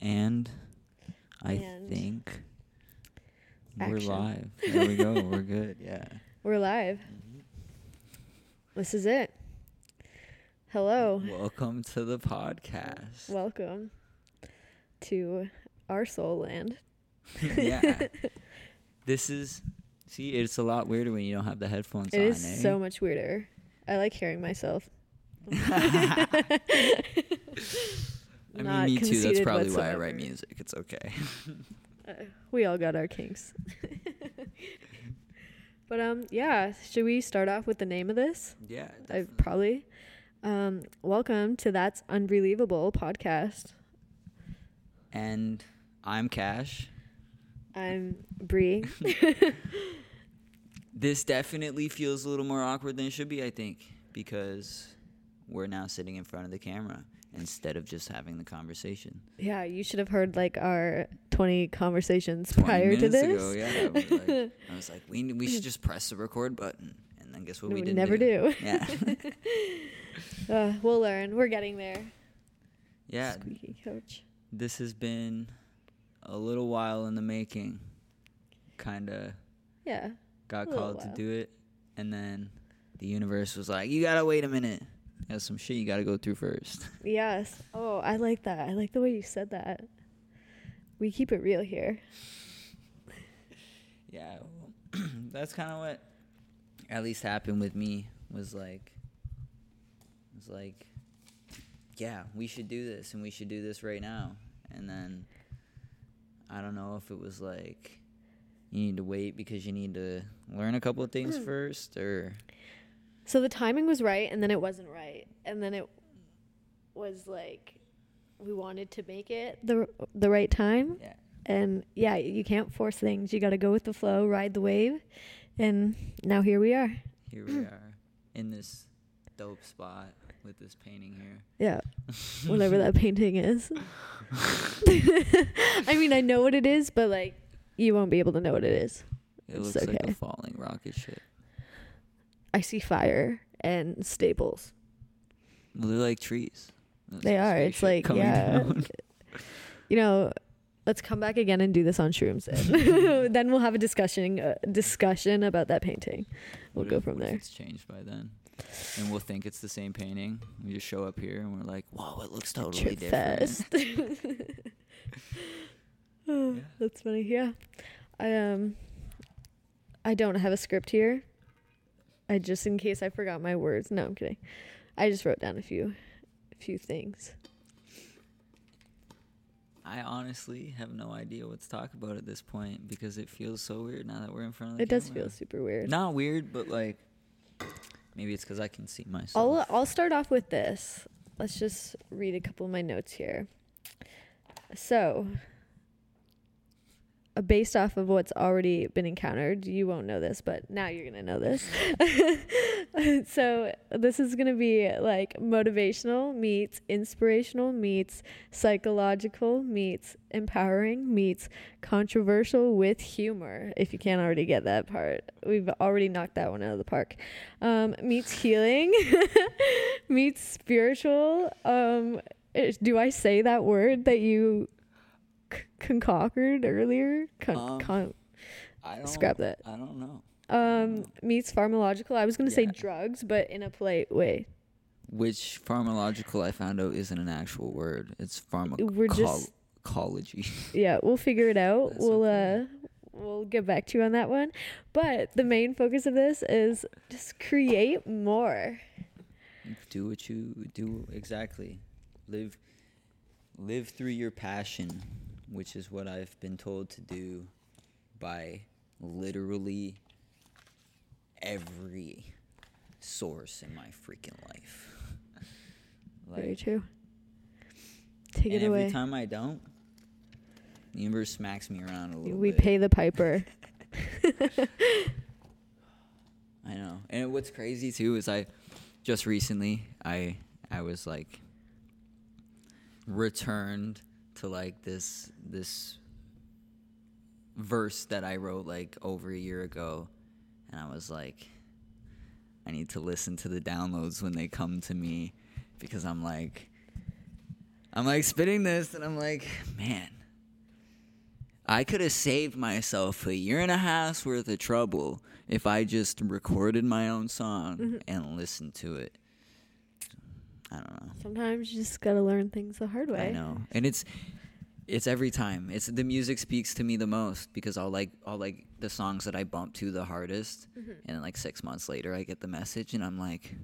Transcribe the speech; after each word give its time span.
And 0.00 0.48
I 1.42 1.52
And 1.54 1.88
think 1.88 2.42
we're 3.78 3.98
live. 4.00 4.50
There 4.66 4.86
we 4.86 4.96
go. 4.96 5.12
We're 5.20 5.42
good. 5.42 5.76
Yeah. 5.80 6.04
We're 6.42 6.58
live. 6.58 7.00
This 8.74 8.94
is 8.94 9.06
it. 9.06 9.32
Hello. 10.72 11.22
Welcome 11.28 11.82
to 11.94 12.04
the 12.04 12.18
podcast. 12.18 13.28
Welcome 13.28 13.90
to 15.02 15.48
our 15.88 16.04
soul 16.06 16.38
land. 16.40 16.76
yeah. 17.56 18.08
This 19.06 19.30
is 19.30 19.62
see, 20.06 20.32
it's 20.32 20.58
a 20.58 20.62
lot 20.62 20.86
weirder 20.86 21.10
when 21.10 21.22
you 21.22 21.34
don't 21.34 21.46
have 21.46 21.58
the 21.58 21.66
headphones 21.66 22.12
It 22.12 22.18
on. 22.20 22.26
is 22.26 22.44
eh? 22.44 22.56
so 22.56 22.78
much 22.78 23.00
weirder. 23.00 23.48
I 23.88 23.96
like 23.96 24.12
hearing 24.12 24.42
myself. 24.42 24.86
I 28.58 28.86
mean, 28.86 28.94
me 28.94 29.00
too. 29.00 29.20
That's 29.20 29.40
probably 29.40 29.70
why 29.70 29.90
I 29.90 29.96
write 29.96 30.16
music. 30.16 30.54
It's 30.58 30.74
okay. 30.74 31.12
Uh, 32.08 32.12
we 32.52 32.64
all 32.64 32.78
got 32.78 32.96
our 32.96 33.06
kinks. 33.06 33.52
but 35.90 36.00
um 36.00 36.26
yeah, 36.30 36.72
should 36.90 37.04
we 37.04 37.20
start 37.20 37.50
off 37.50 37.66
with 37.66 37.76
the 37.76 37.84
name 37.84 38.08
of 38.08 38.16
this? 38.16 38.56
yeah. 38.66 38.88
I 39.10 39.26
probably. 39.36 39.84
Um 40.42 40.84
welcome 41.02 41.54
to 41.56 41.70
That's 41.70 42.02
Unbelievable 42.08 42.92
podcast. 42.92 43.74
And 45.12 45.62
I'm 46.02 46.30
Kash. 46.30 46.88
I'm 47.74 48.16
Bree. 48.40 48.84
This 51.00 51.22
definitely 51.22 51.88
feels 51.88 52.24
a 52.24 52.28
little 52.28 52.44
more 52.44 52.60
awkward 52.60 52.96
than 52.96 53.06
it 53.06 53.12
should 53.12 53.28
be, 53.28 53.44
I 53.44 53.50
think, 53.50 53.86
because 54.12 54.88
we're 55.46 55.68
now 55.68 55.86
sitting 55.86 56.16
in 56.16 56.24
front 56.24 56.44
of 56.44 56.50
the 56.50 56.58
camera 56.58 57.04
instead 57.34 57.76
of 57.76 57.84
just 57.84 58.08
having 58.08 58.38
the 58.38 58.44
conversation. 58.44 59.20
yeah, 59.38 59.62
you 59.64 59.84
should 59.84 59.98
have 59.98 60.08
heard 60.08 60.34
like 60.36 60.56
our 60.58 61.06
20 61.30 61.68
conversations 61.68 62.50
20 62.52 62.64
prior 62.66 62.90
to 62.96 63.08
minutes 63.08 63.12
this. 63.12 63.24
ago, 63.24 63.52
yeah, 63.52 63.70
I 63.84 63.88
was 63.88 64.10
like, 64.10 64.28
I 64.72 64.74
was 64.76 64.90
like, 64.90 65.02
we 65.08 65.32
we 65.32 65.46
should 65.48 65.62
just 65.70 65.80
press 65.82 66.08
the 66.10 66.16
record 66.16 66.56
button, 66.56 66.94
and 67.20 67.34
then 67.34 67.44
guess 67.44 67.60
what 67.62 67.68
No, 67.70 67.74
we 67.74 67.80
we 67.82 67.84
didn't 67.86 67.96
never 67.98 68.16
do. 68.16 68.54
Yeah, 68.62 68.86
Uh, 70.48 70.72
we'll 70.82 71.00
learn. 71.00 71.36
We're 71.36 71.46
getting 71.48 71.76
there. 71.76 72.02
yeah. 73.06 73.32
Squeaky 73.32 73.76
coach. 73.84 74.24
This 74.52 74.78
has 74.78 74.92
been 74.94 75.48
a 76.22 76.36
little 76.36 76.68
while 76.68 77.06
in 77.06 77.14
the 77.14 77.22
making. 77.22 77.78
Kind 78.78 79.10
of 79.10 79.32
Yeah. 79.84 80.10
got 80.48 80.70
called 80.70 81.00
to 81.02 81.08
do 81.14 81.30
it, 81.30 81.50
and 81.96 82.12
then 82.12 82.50
the 82.98 83.06
universe 83.06 83.56
was 83.56 83.68
like, 83.68 83.90
"You 83.90 84.00
gotta 84.02 84.24
wait 84.24 84.42
a 84.44 84.48
minute. 84.48 84.82
There's 85.28 85.42
some 85.44 85.56
shit 85.58 85.76
you 85.76 85.84
gotta 85.84 86.04
go 86.04 86.16
through 86.16 86.36
first. 86.36 86.86
Yes. 87.04 87.62
Oh, 87.74 87.98
I 87.98 88.16
like 88.16 88.42
that. 88.44 88.68
I 88.68 88.72
like 88.72 88.92
the 88.92 89.00
way 89.00 89.10
you 89.12 89.22
said 89.22 89.50
that. 89.50 89.82
We 90.98 91.10
keep 91.10 91.32
it 91.32 91.42
real 91.42 91.62
here. 91.62 92.00
Yeah, 94.10 94.36
well, 94.40 95.02
that's 95.32 95.52
kind 95.52 95.70
of 95.70 95.78
what 95.80 96.02
at 96.88 97.02
least 97.04 97.22
happened 97.22 97.60
with 97.60 97.74
me. 97.74 98.08
Was 98.30 98.54
like, 98.54 98.90
was 100.34 100.48
like, 100.48 100.86
yeah, 101.98 102.22
we 102.34 102.46
should 102.46 102.68
do 102.68 102.86
this, 102.86 103.12
and 103.12 103.22
we 103.22 103.28
should 103.30 103.48
do 103.48 103.60
this 103.62 103.82
right 103.82 104.00
now. 104.00 104.32
And 104.70 104.88
then 104.88 105.26
I 106.48 106.62
don't 106.62 106.74
know 106.74 106.96
if 107.02 107.10
it 107.10 107.18
was 107.18 107.38
like 107.40 107.98
you 108.70 108.80
need 108.82 108.96
to 108.96 109.04
wait 109.04 109.36
because 109.36 109.66
you 109.66 109.72
need 109.72 109.92
to 109.94 110.22
learn 110.50 110.74
a 110.74 110.80
couple 110.80 111.02
of 111.04 111.12
things 111.12 111.36
Hmm. 111.36 111.44
first, 111.44 111.96
or 111.98 112.32
So 113.28 113.40
the 113.40 113.48
timing 113.48 113.86
was 113.86 114.02
right 114.02 114.30
and 114.32 114.42
then 114.42 114.50
it 114.50 114.60
wasn't 114.60 114.88
right. 114.88 115.26
And 115.44 115.62
then 115.62 115.74
it 115.74 115.88
was 116.94 117.26
like 117.26 117.74
we 118.38 118.52
wanted 118.52 118.90
to 118.92 119.04
make 119.06 119.30
it 119.30 119.58
the 119.62 119.86
the 120.14 120.30
right 120.30 120.50
time. 120.50 120.96
yeah, 121.00 121.14
And 121.46 121.84
yeah, 121.94 122.16
you 122.16 122.42
can't 122.44 122.72
force 122.72 122.96
things. 122.96 123.32
You 123.32 123.40
got 123.40 123.50
to 123.50 123.58
go 123.58 123.70
with 123.72 123.84
the 123.84 123.92
flow, 123.92 124.26
ride 124.26 124.54
the 124.54 124.60
wave. 124.60 125.00
And 125.58 125.94
now 126.24 126.42
here 126.42 126.60
we 126.60 126.74
are. 126.74 126.90
here 127.30 127.44
we 127.46 127.58
are 127.58 127.94
in 128.34 128.50
this 128.50 128.86
dope 129.36 129.64
spot 129.64 130.08
with 130.44 130.58
this 130.58 130.76
painting 130.84 131.16
here. 131.20 131.42
Yeah. 131.58 131.80
Whatever 132.46 132.78
that 132.78 132.94
painting 132.94 133.36
is. 133.36 133.70
I 134.86 135.96
mean, 135.96 136.12
I 136.12 136.20
know 136.20 136.42
what 136.42 136.54
it 136.54 136.66
is, 136.66 136.90
but 136.90 137.08
like 137.10 137.34
you 137.76 137.94
won't 137.94 138.10
be 138.10 138.18
able 138.20 138.32
to 138.32 138.40
know 138.40 138.52
what 138.52 138.64
it 138.64 138.72
is. 138.82 139.04
It 139.48 139.56
It's 139.56 139.74
looks 139.74 139.86
like 139.88 139.96
okay. 139.96 140.10
a 140.12 140.14
falling 140.14 140.54
rocket 140.56 140.94
ship. 140.94 141.20
I 142.54 142.60
see 142.60 142.78
fire 142.80 143.40
and 143.60 144.04
staples. 144.06 144.72
They're 145.74 145.96
like 145.98 146.20
trees. 146.20 146.72
That's 147.08 147.24
They 147.24 147.36
are. 147.38 147.56
It's 147.56 147.82
like 147.82 148.08
yeah. 148.08 148.58
down. 148.58 148.84
You 149.90 149.96
know, 149.96 150.32
let's 150.86 151.00
come 151.00 151.18
back 151.18 151.38
again 151.38 151.62
and 151.62 151.72
do 151.72 151.82
this 151.82 151.98
on 151.98 152.12
shrooms. 152.12 152.44
Then, 152.44 153.32
then 153.32 153.50
we'll 153.50 153.60
have 153.60 153.74
a 153.74 153.78
discussion 153.78 154.38
uh, 154.38 154.54
discussion 154.70 155.42
about 155.42 155.68
that 155.68 155.80
painting. 155.80 156.26
We'll 156.74 156.84
What 156.84 156.90
go 156.90 156.96
if- 156.98 157.04
from 157.04 157.18
there. 157.18 157.34
It's 157.34 157.48
changed 157.48 157.88
by 157.88 158.02
then, 158.02 158.28
and 158.98 159.10
we'll 159.10 159.20
think 159.20 159.46
it's 159.46 159.60
the 159.60 159.68
same 159.68 159.94
painting. 159.94 160.42
We 160.62 160.74
just 160.74 160.86
show 160.86 161.04
up 161.04 161.18
here 161.18 161.40
and 161.40 161.54
we're 161.56 161.64
like, 161.64 161.86
"Whoa, 161.92 162.20
it 162.22 162.30
looks 162.32 162.52
totally 162.52 162.82
Trip 162.96 162.98
different." 163.00 163.64
Oh, 166.28 166.52
Yeah. 166.52 166.60
That's 166.78 167.00
funny. 167.00 167.22
Yeah, 167.22 167.52
I 168.20 168.34
um, 168.34 168.76
I 170.04 170.12
don't 170.14 170.34
have 170.34 170.52
a 170.52 170.56
script 170.58 170.90
here. 170.90 171.22
I 172.28 172.38
just 172.38 172.66
in 172.66 172.78
case 172.78 173.02
I 173.02 173.08
forgot 173.10 173.40
my 173.40 173.56
words. 173.56 173.90
No, 173.90 174.04
I'm 174.06 174.14
kidding. 174.14 174.36
I 174.96 175.10
just 175.10 175.24
wrote 175.24 175.38
down 175.38 175.56
a 175.58 175.62
few, 175.62 175.94
a 176.52 176.54
few 176.56 176.78
things. 176.78 177.32
I 179.84 180.02
honestly 180.02 180.74
have 180.76 180.92
no 180.92 181.12
idea 181.12 181.46
what 181.46 181.60
to 181.62 181.68
talk 181.68 181.94
about 181.94 182.16
at 182.18 182.26
this 182.26 182.42
point 182.42 182.86
because 182.86 183.16
it 183.16 183.30
feels 183.30 183.62
so 183.62 183.82
weird 183.82 184.06
now 184.06 184.20
that 184.20 184.34
we're 184.34 184.42
in 184.42 184.52
front 184.52 184.72
of 184.72 184.78
the 184.78 184.82
It 184.82 184.88
does 184.90 185.08
feel 185.08 185.30
super 185.30 185.62
weird. 185.62 185.88
not 185.88 186.12
weird, 186.12 186.52
but 186.52 186.68
like 186.68 186.98
maybe 188.14 188.34
it's 188.34 188.44
because 188.44 188.60
I 188.60 188.68
can 188.68 188.86
see 188.86 189.06
myself. 189.08 189.66
I'll 189.70 189.76
I'll 189.78 189.86
start 189.86 190.12
off 190.12 190.30
with 190.30 190.50
this. 190.50 191.06
Let's 191.38 191.58
just 191.58 191.96
read 192.10 192.34
a 192.34 192.40
couple 192.40 192.66
of 192.66 192.72
my 192.72 192.82
notes 192.82 193.12
here. 193.12 193.46
So, 194.74 195.26
based 197.46 197.76
off 197.76 197.96
of 197.96 198.08
what's 198.08 198.32
already 198.36 198.86
been 198.88 199.06
encountered, 199.06 199.66
you 199.66 199.86
won't 199.86 200.06
know 200.06 200.20
this, 200.20 200.40
but 200.40 200.68
now 200.70 200.88
you're 200.88 201.04
gonna 201.04 201.22
know 201.22 201.38
this. 201.38 201.64
so 203.28 203.72
this 203.90 204.20
is 204.20 204.34
gonna 204.34 204.54
be 204.54 204.90
like 204.98 205.34
motivational 205.40 206.34
meets 206.34 206.80
inspirational 206.88 207.72
meets 207.72 208.22
psychological 208.50 209.62
meets 209.62 210.16
empowering 210.30 211.14
meets 211.14 211.48
controversial 211.80 212.76
with 212.76 213.00
humor. 213.00 213.72
If 213.76 213.92
you 213.92 213.98
can't 213.98 214.20
already 214.20 214.44
get 214.44 214.64
that 214.64 214.86
part, 214.86 215.22
we've 215.46 215.68
already 215.80 216.08
knocked 216.08 216.34
that 216.34 216.50
one 216.50 216.62
out 216.62 216.72
of 216.72 216.78
the 216.78 216.84
park. 216.84 217.16
Um, 217.60 217.94
meets 218.02 218.30
healing, 218.30 218.92
meets 220.08 220.40
spiritual. 220.42 221.52
Um, 221.64 222.20
eh, 222.54 222.72
do 222.82 222.98
I 222.98 223.10
say 223.10 223.42
that 223.42 223.64
word 223.64 224.04
that 224.06 224.20
you 224.20 224.68
c- 225.52 225.60
concocted 225.78 226.64
earlier? 226.64 227.26
Con- 227.40 227.56
Um, 227.56 227.78
con- 227.80 228.14
I 228.84 228.96
don't, 228.96 229.08
scrap 229.08 229.38
that. 229.38 229.58
I 229.66 229.70
don't 229.76 229.98
know. 229.98 230.22
um, 230.50 231.04
meets 231.22 231.52
pharmacological. 231.52 232.16
I 232.16 232.24
was 232.26 232.36
gonna 232.36 232.50
say 232.50 232.66
drugs, 232.66 233.22
but 233.22 233.50
in 233.50 233.62
a 233.62 233.70
polite 233.70 234.10
way. 234.14 234.46
Which 235.10 235.60
pharmacological 235.64 236.44
I 236.44 236.52
found 236.52 236.80
out 236.80 236.94
isn't 236.94 237.18
an 237.18 237.28
actual 237.28 237.72
word. 237.72 238.14
It's 238.18 238.40
We're 238.52 239.08
just- 239.08 239.50
pharmacology. 239.84 240.44
Yeah, 240.74 240.98
we'll 241.02 241.16
figure 241.16 241.48
it 241.48 241.56
out. 241.56 241.90
That's 241.92 242.00
we'll 242.04 242.24
okay. 242.24 242.62
uh 242.62 242.88
we'll 243.12 243.44
get 243.46 243.66
back 243.66 243.86
to 243.88 243.98
you 243.98 244.04
on 244.04 244.12
that 244.12 244.28
one. 244.30 244.52
But 244.92 245.32
the 245.34 245.44
main 245.44 245.74
focus 245.74 246.06
of 246.06 246.14
this 246.14 246.42
is 246.48 246.84
just 247.10 247.40
create 247.40 248.06
more. 248.06 248.80
do 249.90 250.06
what 250.08 250.28
you 250.28 250.54
do 250.74 251.06
exactly 251.12 251.80
live 252.28 252.56
live 253.58 253.88
through 253.88 254.10
your 254.10 254.30
passion 254.30 255.02
which 255.50 255.74
is 255.76 255.90
what 255.90 256.06
i've 256.08 256.38
been 256.40 256.56
told 256.56 256.88
to 256.90 257.00
do 257.00 257.46
by 258.20 258.60
literally 259.00 260.00
every 261.42 262.24
source 263.00 263.62
in 263.62 263.74
my 263.74 263.86
freaking 264.06 264.36
life 264.48 264.88
Very 266.34 266.56
true. 266.56 266.82
Take 268.32 268.46
and 268.46 268.54
it 268.54 268.62
every 268.66 268.82
away. 268.82 268.90
time 268.90 269.14
i 269.14 269.24
don't 269.24 269.60
the 270.92 271.00
universe 271.00 271.30
smacks 271.30 271.70
me 271.70 271.82
around 271.82 272.14
a 272.14 272.18
little 272.18 272.36
We 272.38 272.50
bit 272.50 272.60
pay 272.60 272.76
the 272.78 272.88
piper. 272.88 273.44
I 276.66 276.74
know. 276.74 276.98
And 277.08 277.32
what's 277.32 277.50
crazy 277.50 277.92
too 277.92 278.16
is 278.16 278.28
I 278.28 278.46
just 279.02 279.24
recently 279.26 279.86
I 280.04 280.38
I 280.70 280.82
was 280.82 281.06
like 281.06 281.40
returned 283.06 284.02
to 284.40 284.48
like 284.48 284.82
this 284.82 285.30
this 285.44 285.98
verse 287.56 288.04
that 288.06 288.24
I 288.24 288.36
wrote 288.36 288.66
like 288.66 288.96
over 289.02 289.30
a 289.30 289.36
year 289.38 289.62
ago 289.62 290.08
and 290.70 290.80
I 290.80 290.88
was 290.92 291.10
like 291.10 291.48
I 292.66 292.70
need 292.70 292.90
to 292.90 293.00
listen 293.00 293.36
to 293.38 293.48
the 293.48 293.60
downloads 293.60 294.22
when 294.22 294.32
they 294.32 294.46
come 294.48 294.80
to 294.82 294.94
me 294.94 295.32
because 295.78 296.04
I'm 296.04 296.22
like 296.22 296.68
I'm 297.92 298.04
like 298.06 298.24
spitting 298.24 298.62
this, 298.64 298.92
and 298.94 299.02
I'm 299.02 299.18
like, 299.18 299.48
man, 299.78 300.08
I 301.66 301.84
could 301.84 302.02
have 302.02 302.12
saved 302.12 302.54
myself 302.54 303.26
a 303.26 303.34
year 303.34 303.60
and 303.60 303.70
a 303.72 303.78
half's 303.78 304.26
worth 304.26 304.46
of 304.46 304.58
trouble 304.58 305.22
if 305.48 305.66
I 305.66 305.84
just 305.84 306.20
recorded 306.20 306.84
my 306.84 307.08
own 307.08 307.28
song 307.28 307.78
Mm-hmm. 307.78 307.96
and 308.06 308.36
listened 308.36 308.74
to 308.74 308.96
it. 308.96 309.16
I 310.70 310.76
don't 310.76 310.90
know. 311.02 311.12
Sometimes 311.22 311.72
you 311.72 311.80
just 311.80 312.00
gotta 312.00 312.22
learn 312.22 312.50
things 312.50 312.78
the 312.78 312.86
hard 312.86 313.10
way. 313.10 313.28
I 313.28 313.32
know, 313.32 313.58
and 313.72 313.86
it's 313.86 314.04
it's 314.86 315.06
every 315.06 315.30
time. 315.30 315.70
It's 315.72 315.86
the 315.86 316.04
music 316.04 316.38
speaks 316.38 316.74
to 316.74 316.84
me 316.84 316.96
the 316.96 317.06
most 317.06 317.52
because 317.52 317.76
I'll 317.76 317.90
like 317.90 318.10
I'll 318.26 318.38
like 318.38 318.64
the 318.78 318.90
songs 318.90 319.24
that 319.24 319.34
I 319.34 319.44
bump 319.44 319.74
to 319.74 319.90
the 319.90 320.04
hardest, 320.04 320.68
Mm-hmm. 320.78 320.90
and 321.06 321.16
then 321.16 321.22
like 321.22 321.36
six 321.36 321.62
months 321.64 321.88
later 321.88 322.14
I 322.14 322.22
get 322.24 322.40
the 322.40 322.48
message, 322.48 322.94
and 322.94 323.02
I'm 323.04 323.18
like, 323.18 323.54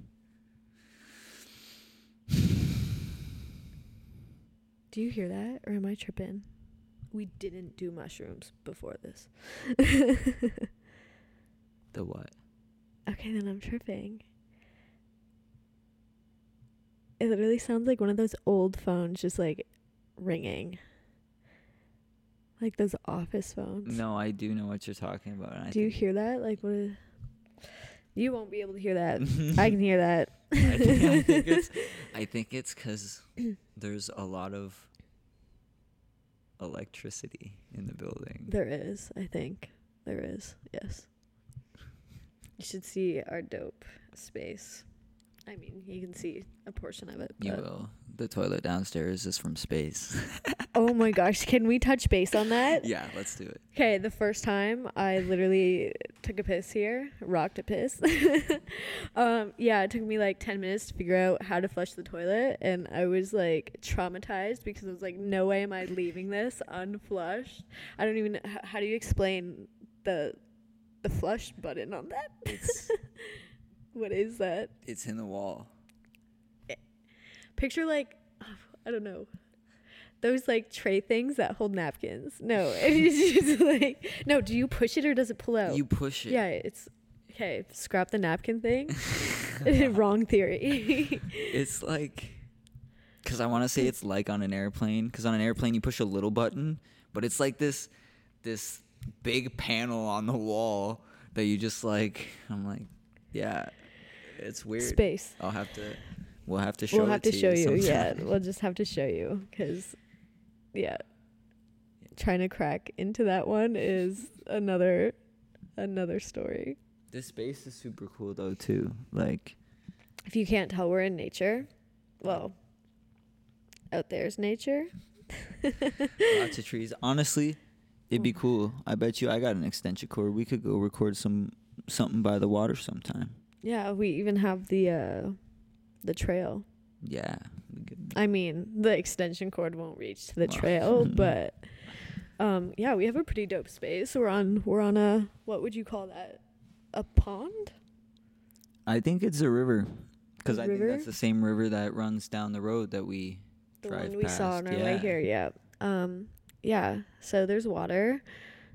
Do 4.91 5.01
you 5.01 5.09
hear 5.09 5.27
that, 5.27 5.59
or 5.67 5.73
am 5.73 5.85
I 5.85 5.95
tripping? 5.95 6.43
We 7.11 7.25
didn't 7.39 7.77
do 7.77 7.91
mushrooms 7.91 8.53
before 8.63 8.97
this. 9.03 9.27
the 11.93 12.03
what? 12.03 12.29
Okay, 13.07 13.31
then 13.33 13.47
I'm 13.47 13.59
tripping. 13.59 14.23
It 17.19 17.29
literally 17.29 17.57
sounds 17.59 17.87
like 17.87 18.01
one 18.01 18.09
of 18.09 18.17
those 18.17 18.35
old 18.45 18.77
phones 18.79 19.21
just 19.21 19.39
like 19.39 19.65
ringing. 20.17 20.77
Like 22.61 22.77
those 22.77 22.95
office 23.05 23.53
phones. 23.53 23.97
No, 23.97 24.17
I 24.17 24.31
do 24.31 24.53
know 24.53 24.65
what 24.67 24.87
you're 24.87 24.93
talking 24.93 25.33
about. 25.33 25.53
and 25.55 25.63
I 25.65 25.69
Do 25.69 25.79
you 25.79 25.89
think- 25.89 25.99
hear 25.99 26.13
that? 26.13 26.41
Like 26.41 26.59
what 26.61 26.73
is 26.73 26.91
You 28.15 28.31
won't 28.31 28.49
be 28.51 28.61
able 28.61 28.73
to 28.73 28.79
hear 28.79 28.93
that. 28.95 29.21
I 29.57 29.69
can 29.69 29.79
hear 29.79 29.97
that. 29.97 30.29
I 30.51 30.77
think, 30.77 31.03
I 31.03 31.21
think 31.21 31.47
it's 31.47 31.69
I 32.13 32.25
think 32.25 32.53
it's 32.53 32.73
because 32.73 33.21
there's 33.77 34.09
a 34.15 34.23
lot 34.23 34.53
of 34.53 34.77
electricity 36.61 37.57
in 37.73 37.87
the 37.87 37.93
building. 37.93 38.45
There 38.47 38.67
is, 38.67 39.11
I 39.17 39.25
think. 39.25 39.69
There 40.05 40.19
is. 40.23 40.55
Yes. 40.73 41.07
You 42.57 42.63
should 42.65 42.85
see 42.85 43.21
our 43.29 43.41
dope 43.41 43.83
space. 44.13 44.83
I 45.47 45.55
mean, 45.57 45.83
you 45.85 46.01
can 46.01 46.13
see 46.13 46.43
a 46.65 46.71
portion 46.71 47.09
of 47.09 47.19
it. 47.21 47.35
You 47.41 47.51
but- 47.51 47.63
will. 47.63 47.89
The 48.17 48.29
toilet 48.29 48.63
downstairs 48.63 49.25
is 49.25 49.37
from 49.37 49.55
space. 49.55 50.17
Oh 50.77 50.93
my 50.93 51.11
gosh, 51.11 51.45
can 51.45 51.67
we 51.67 51.79
touch 51.79 52.09
base 52.09 52.35
on 52.35 52.49
that? 52.49 52.83
yeah, 52.83 53.07
let's 53.15 53.33
do 53.37 53.45
it. 53.45 53.61
Okay, 53.73 53.97
the 53.97 54.11
first 54.11 54.43
time 54.43 54.89
I 54.97 55.19
literally 55.19 55.93
took 56.21 56.37
a 56.37 56.43
piss 56.43 56.69
here, 56.69 57.11
rocked 57.21 57.59
a 57.59 57.63
piss. 57.63 57.97
um, 59.15 59.53
yeah, 59.57 59.83
it 59.83 59.91
took 59.91 60.01
me 60.01 60.17
like 60.19 60.37
10 60.41 60.59
minutes 60.59 60.87
to 60.87 60.93
figure 60.93 61.15
out 61.15 61.41
how 61.43 61.61
to 61.61 61.69
flush 61.69 61.93
the 61.93 62.03
toilet, 62.03 62.57
and 62.61 62.89
I 62.93 63.05
was 63.05 63.31
like 63.31 63.77
traumatized 63.81 64.65
because 64.65 64.85
I 64.85 64.91
was 64.91 65.01
like, 65.01 65.15
no 65.15 65.45
way 65.45 65.63
am 65.63 65.71
I 65.71 65.85
leaving 65.85 66.29
this 66.29 66.61
unflushed. 66.67 67.63
I 67.97 68.03
don't 68.05 68.17
even, 68.17 68.35
h- 68.35 68.41
how 68.65 68.81
do 68.81 68.85
you 68.85 68.95
explain 68.97 69.69
the 70.03 70.33
the 71.03 71.09
flush 71.09 71.53
button 71.53 71.93
on 71.93 72.09
that? 72.09 72.31
What 73.95 74.11
is 74.11 74.39
that? 74.39 74.69
it's 74.85 75.05
in 75.05 75.15
the 75.15 75.25
wall. 75.25 75.67
Picture 77.55 77.85
like, 77.85 78.15
I 78.85 78.91
don't 78.91 79.03
know. 79.03 79.25
Those 80.19 80.49
like 80.49 80.69
tray 80.69 80.99
things 80.99 81.37
that 81.37 81.55
hold 81.55 81.73
napkins. 81.73 82.33
No, 82.41 82.73
it's 82.75 83.45
just 83.45 83.61
like 83.61 84.05
no. 84.25 84.41
Do 84.41 84.53
you 84.55 84.67
push 84.67 84.97
it 84.97 85.05
or 85.05 85.13
does 85.13 85.31
it 85.31 85.37
pull 85.37 85.55
out? 85.55 85.75
You 85.75 85.85
push 85.85 86.25
it. 86.25 86.31
Yeah, 86.31 86.47
it's 86.47 86.89
okay. 87.31 87.63
Scrap 87.71 88.11
the 88.11 88.17
napkin 88.17 88.59
thing. 88.59 88.93
Wrong 89.93 90.25
theory. 90.25 91.21
It's 91.31 91.81
like 91.81 92.31
cuz 93.23 93.39
I 93.39 93.45
want 93.45 93.63
to 93.63 93.69
say 93.69 93.87
it's 93.87 94.03
like 94.03 94.29
on 94.29 94.41
an 94.41 94.51
airplane 94.51 95.09
cuz 95.09 95.25
on 95.25 95.33
an 95.33 95.41
airplane 95.41 95.73
you 95.73 95.81
push 95.81 96.01
a 96.01 96.05
little 96.05 96.31
button, 96.31 96.79
but 97.13 97.23
it's 97.23 97.39
like 97.39 97.57
this 97.59 97.87
this 98.43 98.81
big 99.23 99.55
panel 99.55 100.05
on 100.05 100.25
the 100.25 100.35
wall 100.35 101.05
that 101.35 101.45
you 101.45 101.57
just 101.57 101.83
like 101.85 102.27
I'm 102.49 102.65
like 102.65 102.83
yeah. 103.31 103.69
It's 104.37 104.65
weird. 104.65 104.83
Space. 104.83 105.33
I'll 105.41 105.51
have 105.51 105.71
to 105.73 105.95
we'll 106.45 106.59
have 106.59 106.77
to 106.77 106.87
show 106.87 106.97
We'll 106.97 107.07
have 107.07 107.21
to, 107.23 107.31
show 107.31 107.51
you. 107.51 107.75
Yeah, 107.75 108.13
we'll 108.19 108.39
just 108.39 108.59
have 108.59 108.75
to 108.75 108.85
show 108.85 109.05
you 109.05 109.47
because, 109.49 109.95
yeah, 110.73 110.97
trying 112.15 112.39
to 112.39 112.49
crack 112.49 112.91
into 112.97 113.25
that 113.25 113.47
one 113.47 113.75
is 113.75 114.27
another 114.47 115.13
another 115.77 116.19
story. 116.19 116.77
This 117.11 117.27
space 117.27 117.65
is 117.67 117.75
super 117.75 118.07
cool 118.07 118.33
though 118.33 118.53
too. 118.53 118.91
Like 119.11 119.55
If 120.25 120.35
you 120.35 120.45
can't 120.45 120.71
tell, 120.71 120.89
we're 120.89 121.01
in 121.01 121.15
nature. 121.15 121.67
Well, 122.21 122.53
out 123.91 124.09
there's 124.09 124.37
nature. 124.37 124.85
lots 125.63 126.57
of 126.57 126.65
trees. 126.65 126.93
Honestly, 127.01 127.55
it'd 128.09 128.23
be 128.23 128.31
hmm. 128.31 128.39
cool. 128.39 128.73
I 128.85 128.95
bet 128.95 129.21
you 129.21 129.29
I 129.29 129.39
got 129.39 129.55
an 129.55 129.63
extension 129.63 130.07
cord. 130.07 130.33
We 130.33 130.45
could 130.45 130.63
go 130.63 130.77
record 130.77 131.17
some 131.17 131.51
something 131.87 132.21
by 132.21 132.39
the 132.39 132.47
water 132.47 132.75
sometime. 132.75 133.31
Yeah, 133.65 133.93
we 133.93 134.09
even 134.09 134.35
have 134.37 134.67
the 134.67 134.89
uh 134.91 135.21
the 136.03 136.13
trail. 136.13 136.63
Yeah. 137.01 137.37
I 138.15 138.27
mean, 138.27 138.67
the 138.77 138.95
extension 138.95 139.49
cord 139.49 139.73
won't 139.73 139.97
reach 139.97 140.27
to 140.27 140.35
the 140.35 140.47
trail, 140.47 141.03
but 141.11 141.55
um 142.39 142.73
yeah, 142.77 142.93
we 142.93 143.05
have 143.07 143.15
a 143.15 143.23
pretty 143.23 143.47
dope 143.47 143.67
space. 143.67 144.13
We're 144.13 144.27
on 144.27 144.61
we're 144.65 144.81
on 144.81 144.97
a 144.97 145.27
what 145.45 145.63
would 145.63 145.73
you 145.75 145.83
call 145.83 146.05
that? 146.07 146.41
A 146.93 147.03
pond? 147.03 147.71
I 148.85 148.99
think 148.99 149.23
it's 149.23 149.41
a 149.41 149.49
river. 149.49 149.87
Because 150.37 150.59
I 150.59 150.67
think 150.67 150.79
that's 150.81 151.05
the 151.05 151.11
same 151.13 151.43
river 151.43 151.69
that 151.69 151.95
runs 151.95 152.27
down 152.27 152.51
the 152.51 152.61
road 152.61 152.91
that 152.91 153.03
we 153.07 153.39
The 153.81 153.89
drive 153.89 154.09
one 154.09 154.17
we 154.19 154.27
saw 154.27 154.57
on 154.57 154.65
past, 154.65 154.77
our 154.77 154.83
way 154.83 154.97
here, 154.99 155.19
yeah. 155.19 155.49
Um 155.81 156.27
yeah, 156.61 156.99
so 157.19 157.47
there's 157.47 157.67
water. 157.67 158.21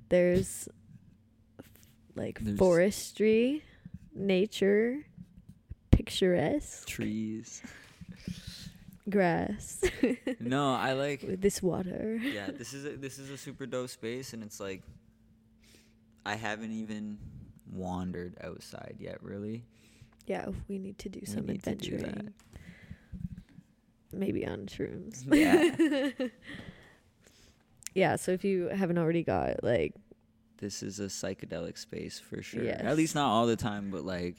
There's 0.09 0.69
like 2.17 2.41
There's- 2.41 2.59
forestry, 2.59 3.63
nature, 4.15 5.07
picturesque, 5.91 6.87
trees. 6.87 7.63
grass 9.09 9.83
no, 10.41 10.75
I 10.75 10.93
like 10.93 11.23
with 11.23 11.41
this 11.41 11.63
water. 11.63 12.19
yeah, 12.23 12.51
this 12.51 12.73
is 12.73 12.85
a, 12.85 12.97
this 12.97 13.19
is 13.19 13.31
a 13.31 13.37
super 13.37 13.67
dope 13.67 13.91
space, 13.91 14.33
and 14.33 14.43
it's 14.43 14.61
like 14.61 14.83
I 16.25 16.35
haven't 16.35 16.73
even 16.73 17.19
wandered 17.73 18.37
outside 18.43 18.97
yet. 18.99 19.23
Really, 19.23 19.65
Yeah, 20.27 20.47
we 20.69 20.79
need 20.79 20.99
to 20.99 21.09
do 21.09 21.21
We 21.21 21.27
some 21.27 21.47
to 21.47 21.55
do 21.55 21.55
adventuring. 21.55 22.35
Maybe 24.13 24.47
on 24.47 24.67
shrooms. 24.67 25.25
Yeah. 25.33 26.27
yeah, 27.95 28.17
so 28.17 28.33
if 28.33 28.45
you 28.45 28.69
haven't 28.69 28.99
already 28.99 29.23
got 29.23 29.63
like 29.63 29.95
this 30.61 30.83
is 30.83 31.01
a 31.01 31.05
psychedelic 31.07 31.77
space 31.79 32.19
for 32.21 32.43
sure. 32.43 32.63
Yes. 32.65 32.81
At 32.83 32.97
least 32.97 33.15
not 33.15 33.29
all 33.31 33.47
the 33.47 33.57
time, 33.57 33.91
but 33.91 34.05
like 34.05 34.37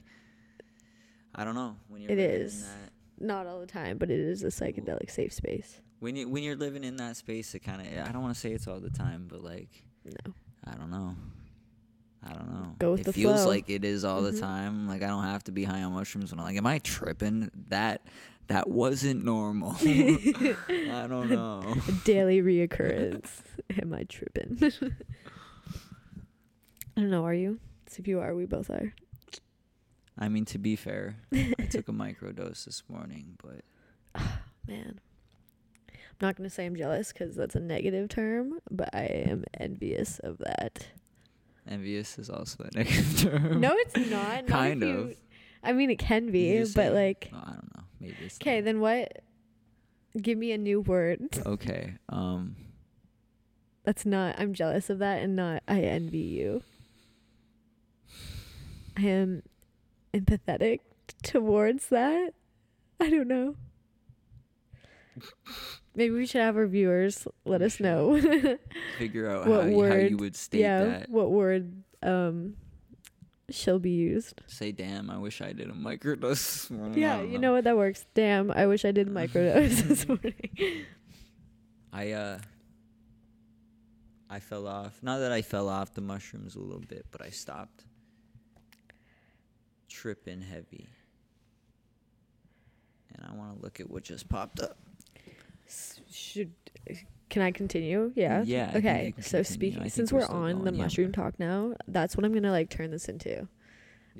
I 1.35 1.43
don't 1.43 1.55
know 1.55 1.75
when 1.87 2.01
you're 2.01 2.11
It 2.11 2.17
living 2.17 2.41
is. 2.41 2.55
in 2.61 2.67
that 2.67 2.91
not 3.27 3.47
all 3.47 3.59
the 3.59 3.67
time, 3.67 3.97
but 3.97 4.09
it 4.09 4.19
is 4.19 4.43
a 4.43 4.47
psychedelic 4.47 5.09
safe 5.11 5.33
space. 5.33 5.79
when 5.99 6.15
you 6.15 6.27
when 6.29 6.43
you're 6.43 6.55
living 6.55 6.83
in 6.83 6.95
that 6.97 7.17
space. 7.17 7.53
It 7.55 7.59
kind 7.59 7.81
of 7.81 7.87
I 8.07 8.11
don't 8.11 8.21
want 8.21 8.33
to 8.33 8.39
say 8.39 8.51
it's 8.51 8.67
all 8.67 8.79
the 8.79 8.89
time, 8.89 9.27
but 9.29 9.43
like 9.43 9.69
No. 10.05 10.33
I 10.65 10.75
don't 10.75 10.89
know. 10.91 11.15
I 12.23 12.33
don't 12.33 12.49
know. 12.53 12.75
Go 12.77 12.91
with 12.91 13.01
it 13.01 13.03
the 13.07 13.13
feels 13.13 13.41
flow. 13.41 13.49
like 13.51 13.67
it 13.69 13.83
is 13.83 14.05
all 14.05 14.21
Mhm. 14.21 14.31
the 14.33 14.39
time. 14.39 14.87
Like 14.87 15.01
I 15.03 15.07
don't 15.07 15.23
have 15.23 15.43
to 15.45 15.51
be 15.51 15.63
high 15.63 15.81
on 15.83 15.93
mushrooms 15.93 16.31
when 16.31 16.39
I'm 16.39 16.45
like, 16.45 16.55
am 16.57 16.67
I 16.67 16.77
tripping? 16.79 17.49
That 17.69 18.05
that 18.47 18.69
wasn't 18.69 19.23
normal. 19.23 19.75
I 19.81 21.05
don't 21.07 21.29
know. 21.37 21.63
A 21.87 21.91
daily 22.05 22.41
reoccurrence. 22.41 23.29
Am 23.81 23.93
I 23.93 24.03
tripping? 24.03 24.59
I 27.01 27.05
don't 27.05 27.09
know, 27.11 27.25
are 27.25 27.33
you? 27.33 27.59
So 27.87 27.95
if 28.01 28.07
you 28.07 28.19
are, 28.19 28.35
we 28.35 28.45
both 28.45 28.69
are. 28.69 28.93
I 30.19 30.29
mean, 30.29 30.45
to 30.45 30.59
be 30.59 30.75
fair, 30.75 31.15
I 31.33 31.65
took 31.67 31.89
a 31.89 31.91
microdose 32.03 32.65
this 32.65 32.83
morning, 32.87 33.39
but 33.41 34.21
Man. 34.67 34.99
I'm 35.89 36.27
not 36.27 36.35
going 36.35 36.47
to 36.47 36.53
say 36.53 36.67
I'm 36.67 36.75
jealous 36.75 37.11
because 37.11 37.35
that's 37.35 37.55
a 37.55 37.59
negative 37.59 38.07
term, 38.09 38.59
but 38.69 38.89
I 38.93 39.05
am 39.05 39.45
envious 39.59 40.19
of 40.19 40.37
that. 40.37 40.85
envious 41.67 42.19
is 42.19 42.29
also 42.29 42.65
a 42.65 42.69
negative 42.77 43.17
term. 43.17 43.59
No, 43.59 43.73
it's 43.75 44.11
not. 44.11 44.45
kind 44.45 44.83
you- 44.83 44.87
of. 44.89 45.15
I 45.63 45.73
mean, 45.73 45.89
it 45.89 45.97
can 45.97 46.29
be, 46.31 46.59
but 46.59 46.67
say- 46.73 46.89
like, 46.91 47.31
Oh, 47.33 47.37
I 47.43 47.49
don't 47.53 47.75
know. 47.75 47.83
Maybe 47.99 48.15
it's 48.25 48.37
okay, 48.37 48.61
then 48.61 48.79
what? 48.79 49.23
Give 50.21 50.37
me 50.37 50.51
a 50.51 50.57
new 50.59 50.81
word. 50.81 51.21
Okay. 51.47 51.95
Um. 52.09 52.57
That's 53.85 54.05
not. 54.05 54.35
I'm 54.37 54.53
jealous 54.53 54.91
of 54.91 54.99
that, 54.99 55.23
and 55.23 55.35
not. 55.35 55.63
I 55.67 55.81
envy 55.81 56.19
you. 56.19 56.61
I 59.01 59.05
am 59.07 59.43
empathetic 60.13 60.79
towards 61.23 61.87
that. 61.89 62.33
I 62.99 63.09
don't 63.09 63.27
know. 63.27 63.55
Maybe 65.95 66.13
we 66.13 66.25
should 66.25 66.41
have 66.41 66.55
our 66.55 66.67
viewers 66.67 67.27
let 67.45 67.61
us 67.61 67.79
know. 67.79 68.19
Figure 68.97 69.29
out 69.29 69.47
What 69.47 69.63
how 69.63 69.67
you, 69.67 69.81
how 69.83 69.95
you 69.95 70.11
word- 70.15 70.19
would 70.21 70.35
state 70.35 70.61
yeah, 70.61 70.83
that. 70.83 71.09
what 71.09 71.31
word 71.31 71.83
um 72.03 72.55
shall 73.49 73.79
be 73.79 73.89
used? 73.91 74.41
Say, 74.47 74.71
damn, 74.71 75.09
I 75.09 75.17
wish 75.17 75.41
I 75.41 75.51
did 75.51 75.69
a 75.69 75.73
microdose 75.73 76.19
this 76.29 76.69
morning. 76.71 76.97
Yeah, 76.97 77.21
you 77.21 77.37
know 77.39 77.51
what 77.51 77.65
that 77.65 77.75
works. 77.75 78.05
Damn, 78.13 78.51
I 78.51 78.67
wish 78.67 78.85
I 78.85 78.91
did 78.91 79.09
microdose 79.09 79.81
this 79.87 80.07
morning. 80.07 80.49
I 81.93 82.11
uh 82.11 82.39
I 84.29 84.39
fell 84.39 84.65
off. 84.67 84.97
Not 85.01 85.19
that 85.19 85.31
I 85.33 85.41
fell 85.41 85.67
off 85.67 85.93
the 85.93 86.01
mushrooms 86.01 86.55
a 86.55 86.59
little 86.59 86.79
bit, 86.87 87.05
but 87.11 87.21
I 87.21 87.31
stopped 87.31 87.83
tripping 89.91 90.41
heavy. 90.41 90.87
And 93.13 93.25
I 93.29 93.35
want 93.35 93.55
to 93.57 93.61
look 93.61 93.79
at 93.79 93.89
what 93.89 94.03
just 94.03 94.29
popped 94.29 94.59
up. 94.59 94.77
Should 96.11 96.51
can 97.29 97.41
I 97.41 97.51
continue? 97.51 98.11
Yeah. 98.15 98.43
Yeah, 98.45 98.73
Okay. 98.75 99.13
So 99.21 99.41
speaking, 99.43 99.89
since 99.89 100.11
we're 100.11 100.19
we're 100.19 100.27
on 100.27 100.49
the 100.59 100.63
going, 100.65 100.75
yeah. 100.75 100.81
mushroom 100.83 101.11
talk 101.13 101.39
now, 101.39 101.73
that's 101.87 102.17
what 102.17 102.25
I'm 102.25 102.33
gonna 102.33 102.51
like 102.51 102.69
turn 102.69 102.91
this 102.91 103.07
into. 103.07 103.47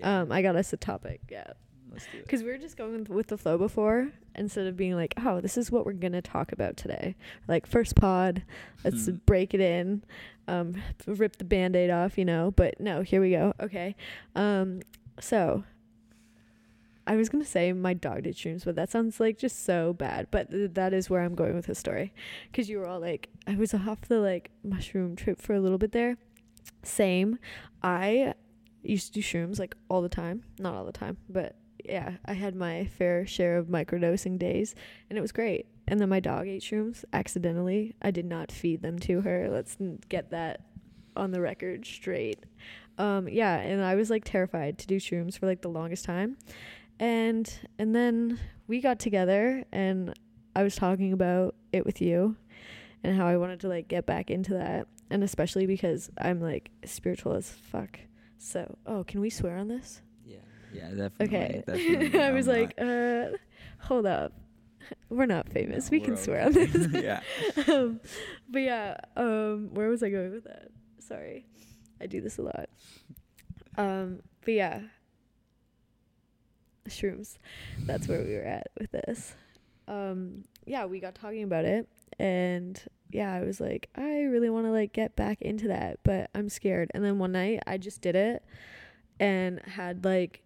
Um, 0.04 0.32
I 0.32 0.42
got 0.42 0.56
us 0.56 0.72
a 0.72 0.78
topic. 0.78 1.20
Yeah. 1.30 1.48
Let's 1.92 2.06
do 2.10 2.20
it. 2.20 2.24
Because 2.24 2.42
we 2.42 2.50
were 2.51 2.58
just 2.58 2.78
going 2.78 3.00
with, 3.00 3.10
with 3.10 3.28
the 3.28 3.38
flow 3.38 3.58
before, 3.58 4.13
instead 4.36 4.66
of 4.68 4.78
being 4.78 4.96
like, 4.96 5.13
"Oh, 5.18 5.42
this 5.42 5.58
is 5.58 5.70
what 5.70 5.86
we're 5.86 5.92
gonna 5.92 6.22
talk 6.22 6.54
about 6.54 6.78
today." 6.78 7.18
Like 7.50 7.66
first 7.66 7.96
pod, 7.98 8.44
let's 8.86 9.08
Hmm. 9.08 9.16
break 9.25 9.54
it 9.54 9.60
in, 9.60 10.04
um, 10.48 10.75
rip 11.06 11.36
the 11.36 11.44
band-aid 11.44 11.90
off, 11.90 12.18
you 12.18 12.24
know. 12.24 12.51
But 12.56 12.80
no, 12.80 13.01
here 13.01 13.20
we 13.20 13.32
go. 13.32 13.54
Okay, 13.60 13.98
um, 14.36 14.80
so 15.20 15.63
I 17.08 17.15
was 17.15 17.30
gonna 17.30 17.46
say 17.46 17.74
my 17.74 17.94
dog 17.94 18.24
did 18.24 18.36
shrooms, 18.36 18.63
but 18.63 18.75
that 18.75 18.89
sounds 18.89 19.20
like 19.20 19.38
just 19.38 19.65
so 19.65 19.94
bad. 19.94 20.27
But 20.32 20.51
th- 20.51 20.72
that 20.74 20.94
is 20.94 21.10
where 21.10 21.22
I'm 21.22 21.36
going 21.36 21.56
with 21.56 21.65
the 21.65 21.75
story, 21.75 22.13
because 22.51 22.70
you 22.70 22.80
were 22.80 22.86
all 22.86 23.00
like, 23.00 23.30
I 23.48 23.56
was 23.56 23.74
off 23.74 24.01
the 24.08 24.20
like 24.20 24.51
mushroom 24.63 25.15
trip 25.15 25.41
for 25.41 25.53
a 25.53 25.60
little 25.60 25.77
bit 25.77 25.91
there. 25.91 26.18
Same, 26.84 27.39
I 27.84 28.34
used 28.84 29.08
to 29.08 29.13
do 29.13 29.22
shrooms 29.22 29.60
like 29.60 29.75
all 29.89 30.01
the 30.01 30.10
time, 30.10 30.44
not 30.60 30.74
all 30.74 30.86
the 30.86 30.91
time, 30.91 31.18
but 31.30 31.56
yeah, 31.84 32.13
I 32.25 32.34
had 32.34 32.56
my 32.56 32.86
fair 32.86 33.25
share 33.25 33.58
of 33.58 33.68
microdosing 33.68 34.38
days 34.38 34.75
and 35.10 35.18
it 35.18 35.22
was 35.22 35.32
great. 35.32 35.68
And 35.88 36.00
then 36.00 36.10
my 36.10 36.20
dog 36.20 36.48
ate 36.48 36.62
shrooms 36.62 37.03
accidentally. 37.12 37.96
I 38.01 38.12
did 38.12 38.25
not 38.25 38.51
feed 38.51 38.82
them 38.82 39.00
to 39.00 39.22
her. 39.22 39.50
Let's 39.50 39.77
get 40.08 40.30
that 40.32 40.62
on 41.15 41.32
the 41.32 41.41
record 41.41 41.86
straight. 41.86 42.39
Um, 42.98 43.28
yeah, 43.28 43.58
and 43.58 43.84
I 43.84 43.96
was 43.96 44.10
like 44.10 44.24
terrified 44.26 44.78
to 44.80 44.88
do 44.88 44.98
shrooms 44.98 45.38
for 45.38 45.46
like 45.46 45.62
the 45.62 45.70
longest 45.70 46.06
time. 46.06 46.38
And 47.00 47.52
and 47.80 47.96
then 47.96 48.40
we 48.68 48.80
got 48.80 49.00
together 49.00 49.64
and 49.72 50.14
I 50.56 50.64
was 50.64 50.76
talking 50.76 51.14
about 51.14 51.56
it 51.72 51.86
with 51.86 52.02
you 52.02 52.36
and 53.04 53.18
how 53.18 53.28
I 53.28 53.38
wanted 53.38 53.60
to 53.62 53.68
like 53.68 53.88
get 53.88 54.06
back 54.06 54.30
into 54.30 54.54
that. 54.54 54.88
And 55.10 55.24
especially 55.24 55.66
because 55.66 56.10
I'm 56.20 56.42
like 56.42 56.72
spiritual 56.86 57.34
as 57.34 57.50
fuck. 57.50 58.00
So, 58.38 58.78
oh, 58.86 59.04
can 59.04 59.22
we 59.22 59.30
swear 59.30 59.58
on 59.58 59.68
this? 59.68 60.02
Yeah. 60.26 60.38
Yeah, 60.74 60.90
definitely. 60.90 61.26
Okay. 61.26 61.64
definitely. 61.68 62.20
I 62.24 62.32
was 62.32 62.48
like, 62.48 62.74
uh, 62.80 63.38
hold 63.80 64.06
up. 64.06 64.34
We're 65.10 65.26
not 65.26 65.50
famous. 65.50 65.92
No, 65.92 65.98
we 65.98 66.02
can 66.02 66.18
swear 66.18 66.48
okay. 66.48 66.62
on 66.64 66.72
this. 66.72 66.88
Yeah. 67.04 67.22
um, 67.68 68.00
but 68.50 68.60
yeah, 68.60 68.98
um, 69.16 69.70
where 69.74 69.90
was 69.90 70.02
I 70.04 70.10
going 70.10 70.32
with 70.32 70.46
that? 70.46 70.70
Sorry. 71.00 71.46
I 72.01 72.08
do 72.08 72.22
this 72.22 72.38
a 72.38 72.41
lot. 72.41 72.70
Um, 73.77 74.22
but 74.43 74.53
yeah. 74.53 74.81
Shrooms. 76.88 77.38
That's 77.86 78.08
where 78.08 78.24
we 78.24 78.34
were 78.34 78.41
at 78.41 78.67
with 78.79 78.91
this. 78.91 79.36
Um, 79.88 80.46
yeah, 80.65 80.86
we 80.86 81.00
got 81.00 81.15
talking 81.15 81.43
about 81.43 81.65
it 81.65 81.88
and 82.20 82.81
yeah, 83.12 83.34
I 83.34 83.41
was 83.41 83.60
like, 83.60 83.89
I 83.96 84.22
really 84.22 84.50
want 84.50 84.65
to 84.65 84.72
like 84.72 84.93
get 84.93 85.15
back 85.15 85.41
into 85.41 85.67
that, 85.67 86.00
but 86.03 86.29
I'm 86.34 86.50
scared. 86.50 86.91
And 86.93 87.03
then 87.03 87.20
one 87.20 87.34
night 87.34 87.62
I 87.67 87.77
just 87.77 88.01
did 88.01 88.15
it 88.15 88.43
and 89.20 89.62
had 89.65 90.03
like 90.05 90.41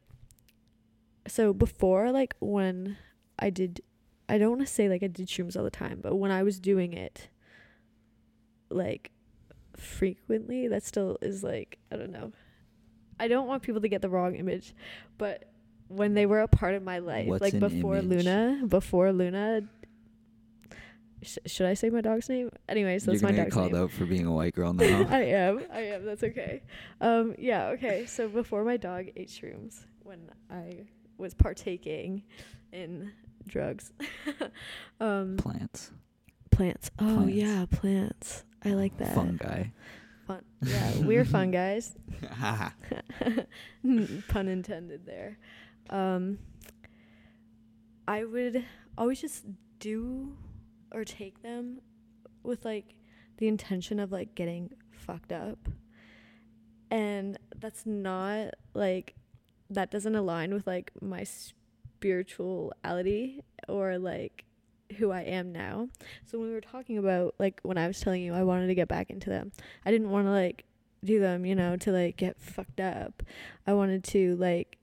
so 1.28 1.54
before 1.54 2.12
like 2.12 2.36
when 2.40 2.98
I 3.40 3.50
did 3.50 3.82
I 4.28 4.38
don't 4.38 4.50
want 4.50 4.62
to 4.62 4.68
say 4.68 4.90
like 4.90 5.04
I 5.04 5.08
did 5.08 5.28
shrooms 5.28 5.56
all 5.56 5.64
the 5.64 5.70
time, 5.70 6.00
but 6.02 6.16
when 6.16 6.32
I 6.32 6.44
was 6.44 6.60
doing 6.60 6.94
it 6.94 7.30
like 8.70 9.12
frequently, 9.78 10.68
that 10.68 10.84
still 10.84 11.18
is 11.22 11.44
like 11.44 11.78
I 11.92 11.96
don't 11.98 12.12
know. 12.12 12.32
I 13.20 13.28
don't 13.28 13.48
want 13.48 13.64
people 13.64 13.82
to 13.82 13.88
get 13.88 14.02
the 14.02 14.10
wrong 14.10 14.36
image, 14.36 14.74
but 15.18 15.46
when 15.88 16.14
they 16.16 16.26
were 16.26 16.42
a 16.42 16.48
part 16.48 16.76
of 16.76 16.84
my 16.84 17.00
life, 17.00 17.28
What's 17.28 17.42
like 17.42 17.60
before 17.60 17.96
image? 17.98 18.26
Luna, 18.26 18.64
before 18.68 19.12
Luna 19.14 19.62
sh- 21.22 21.38
should 21.46 21.66
I 21.68 21.74
say 21.76 21.90
my 21.90 22.02
dog's 22.02 22.28
name? 22.30 22.50
Anyways, 22.68 23.06
that's 23.06 23.22
You're 23.22 23.32
my 23.32 23.38
dog's 23.38 23.54
called 23.54 23.72
name. 23.74 23.84
out 23.84 23.92
for 23.92 24.06
being 24.06 24.26
a 24.26 24.32
white 24.32 24.54
girl 24.56 24.74
now. 24.74 25.08
I 25.10 25.22
am. 25.22 25.64
I 25.72 25.80
am. 25.82 26.06
That's 26.06 26.24
okay. 26.24 26.62
Um, 27.02 27.36
yeah. 27.38 27.68
Okay. 27.68 28.06
So 28.06 28.28
before 28.28 28.64
my 28.64 28.78
dog 28.78 29.06
ate 29.16 29.30
shrooms, 29.30 29.86
when 30.04 30.30
I 30.52 30.86
was 31.18 31.34
partaking 31.34 32.24
in 32.74 33.12
drugs, 33.48 33.94
um, 35.00 35.38
Plants. 35.38 35.92
plants. 36.52 36.92
Oh 37.00 37.06
Plants. 37.24 37.34
yeah, 37.34 37.66
plants. 37.72 38.44
I 38.66 38.74
like 38.74 38.98
that. 38.98 39.14
Fungi. 39.14 39.66
Fun. 40.26 40.44
Yeah, 40.64 40.98
we're 41.00 41.26
fun 41.26 41.52
guys. 41.52 41.96
Pun 44.28 44.48
intended 44.48 45.06
there. 45.06 45.38
Um, 45.90 46.40
I 48.08 48.24
would 48.24 48.66
always 48.98 49.22
just 49.22 49.46
do 49.80 50.36
or 50.92 51.04
take 51.04 51.44
them 51.44 51.82
with 52.44 52.66
like 52.66 52.96
the 53.38 53.48
intention 53.48 54.00
of 54.00 54.12
like 54.12 54.36
getting 54.36 54.72
fucked 54.92 55.32
up. 55.32 55.70
And 56.90 57.38
that's 57.56 57.86
not 57.86 58.56
like 58.74 59.16
that 59.70 59.92
doesn't 59.92 60.16
align 60.16 60.54
with 60.54 60.66
like 60.66 60.92
my 61.02 61.24
spirituality 61.24 63.44
or 63.68 63.98
like 63.98 64.45
who 64.98 65.12
I 65.12 65.22
am 65.22 65.52
now. 65.52 65.90
So 66.26 66.40
when 66.40 66.50
we 66.50 66.54
were 66.54 66.62
talking 66.62 66.98
about 66.98 67.36
like 67.40 67.60
when 67.64 67.78
I 67.78 67.88
was 67.88 68.00
telling 68.00 68.22
you 68.22 68.34
I 68.34 68.44
wanted 68.44 68.68
to 68.68 68.76
get 68.76 68.88
back 68.88 69.10
into 69.10 69.30
them, 69.30 69.52
I 69.86 69.92
didn't 69.92 70.10
want 70.10 70.28
to 70.28 70.32
like 70.32 70.64
do 71.04 71.20
them, 71.20 71.46
you 71.46 71.56
know, 71.56 71.76
to 71.78 71.92
like 71.92 72.18
get 72.18 72.40
fucked 72.40 72.80
up. 72.80 73.24
I 73.66 73.74
wanted 73.74 74.04
to 74.06 74.36
like 74.38 74.78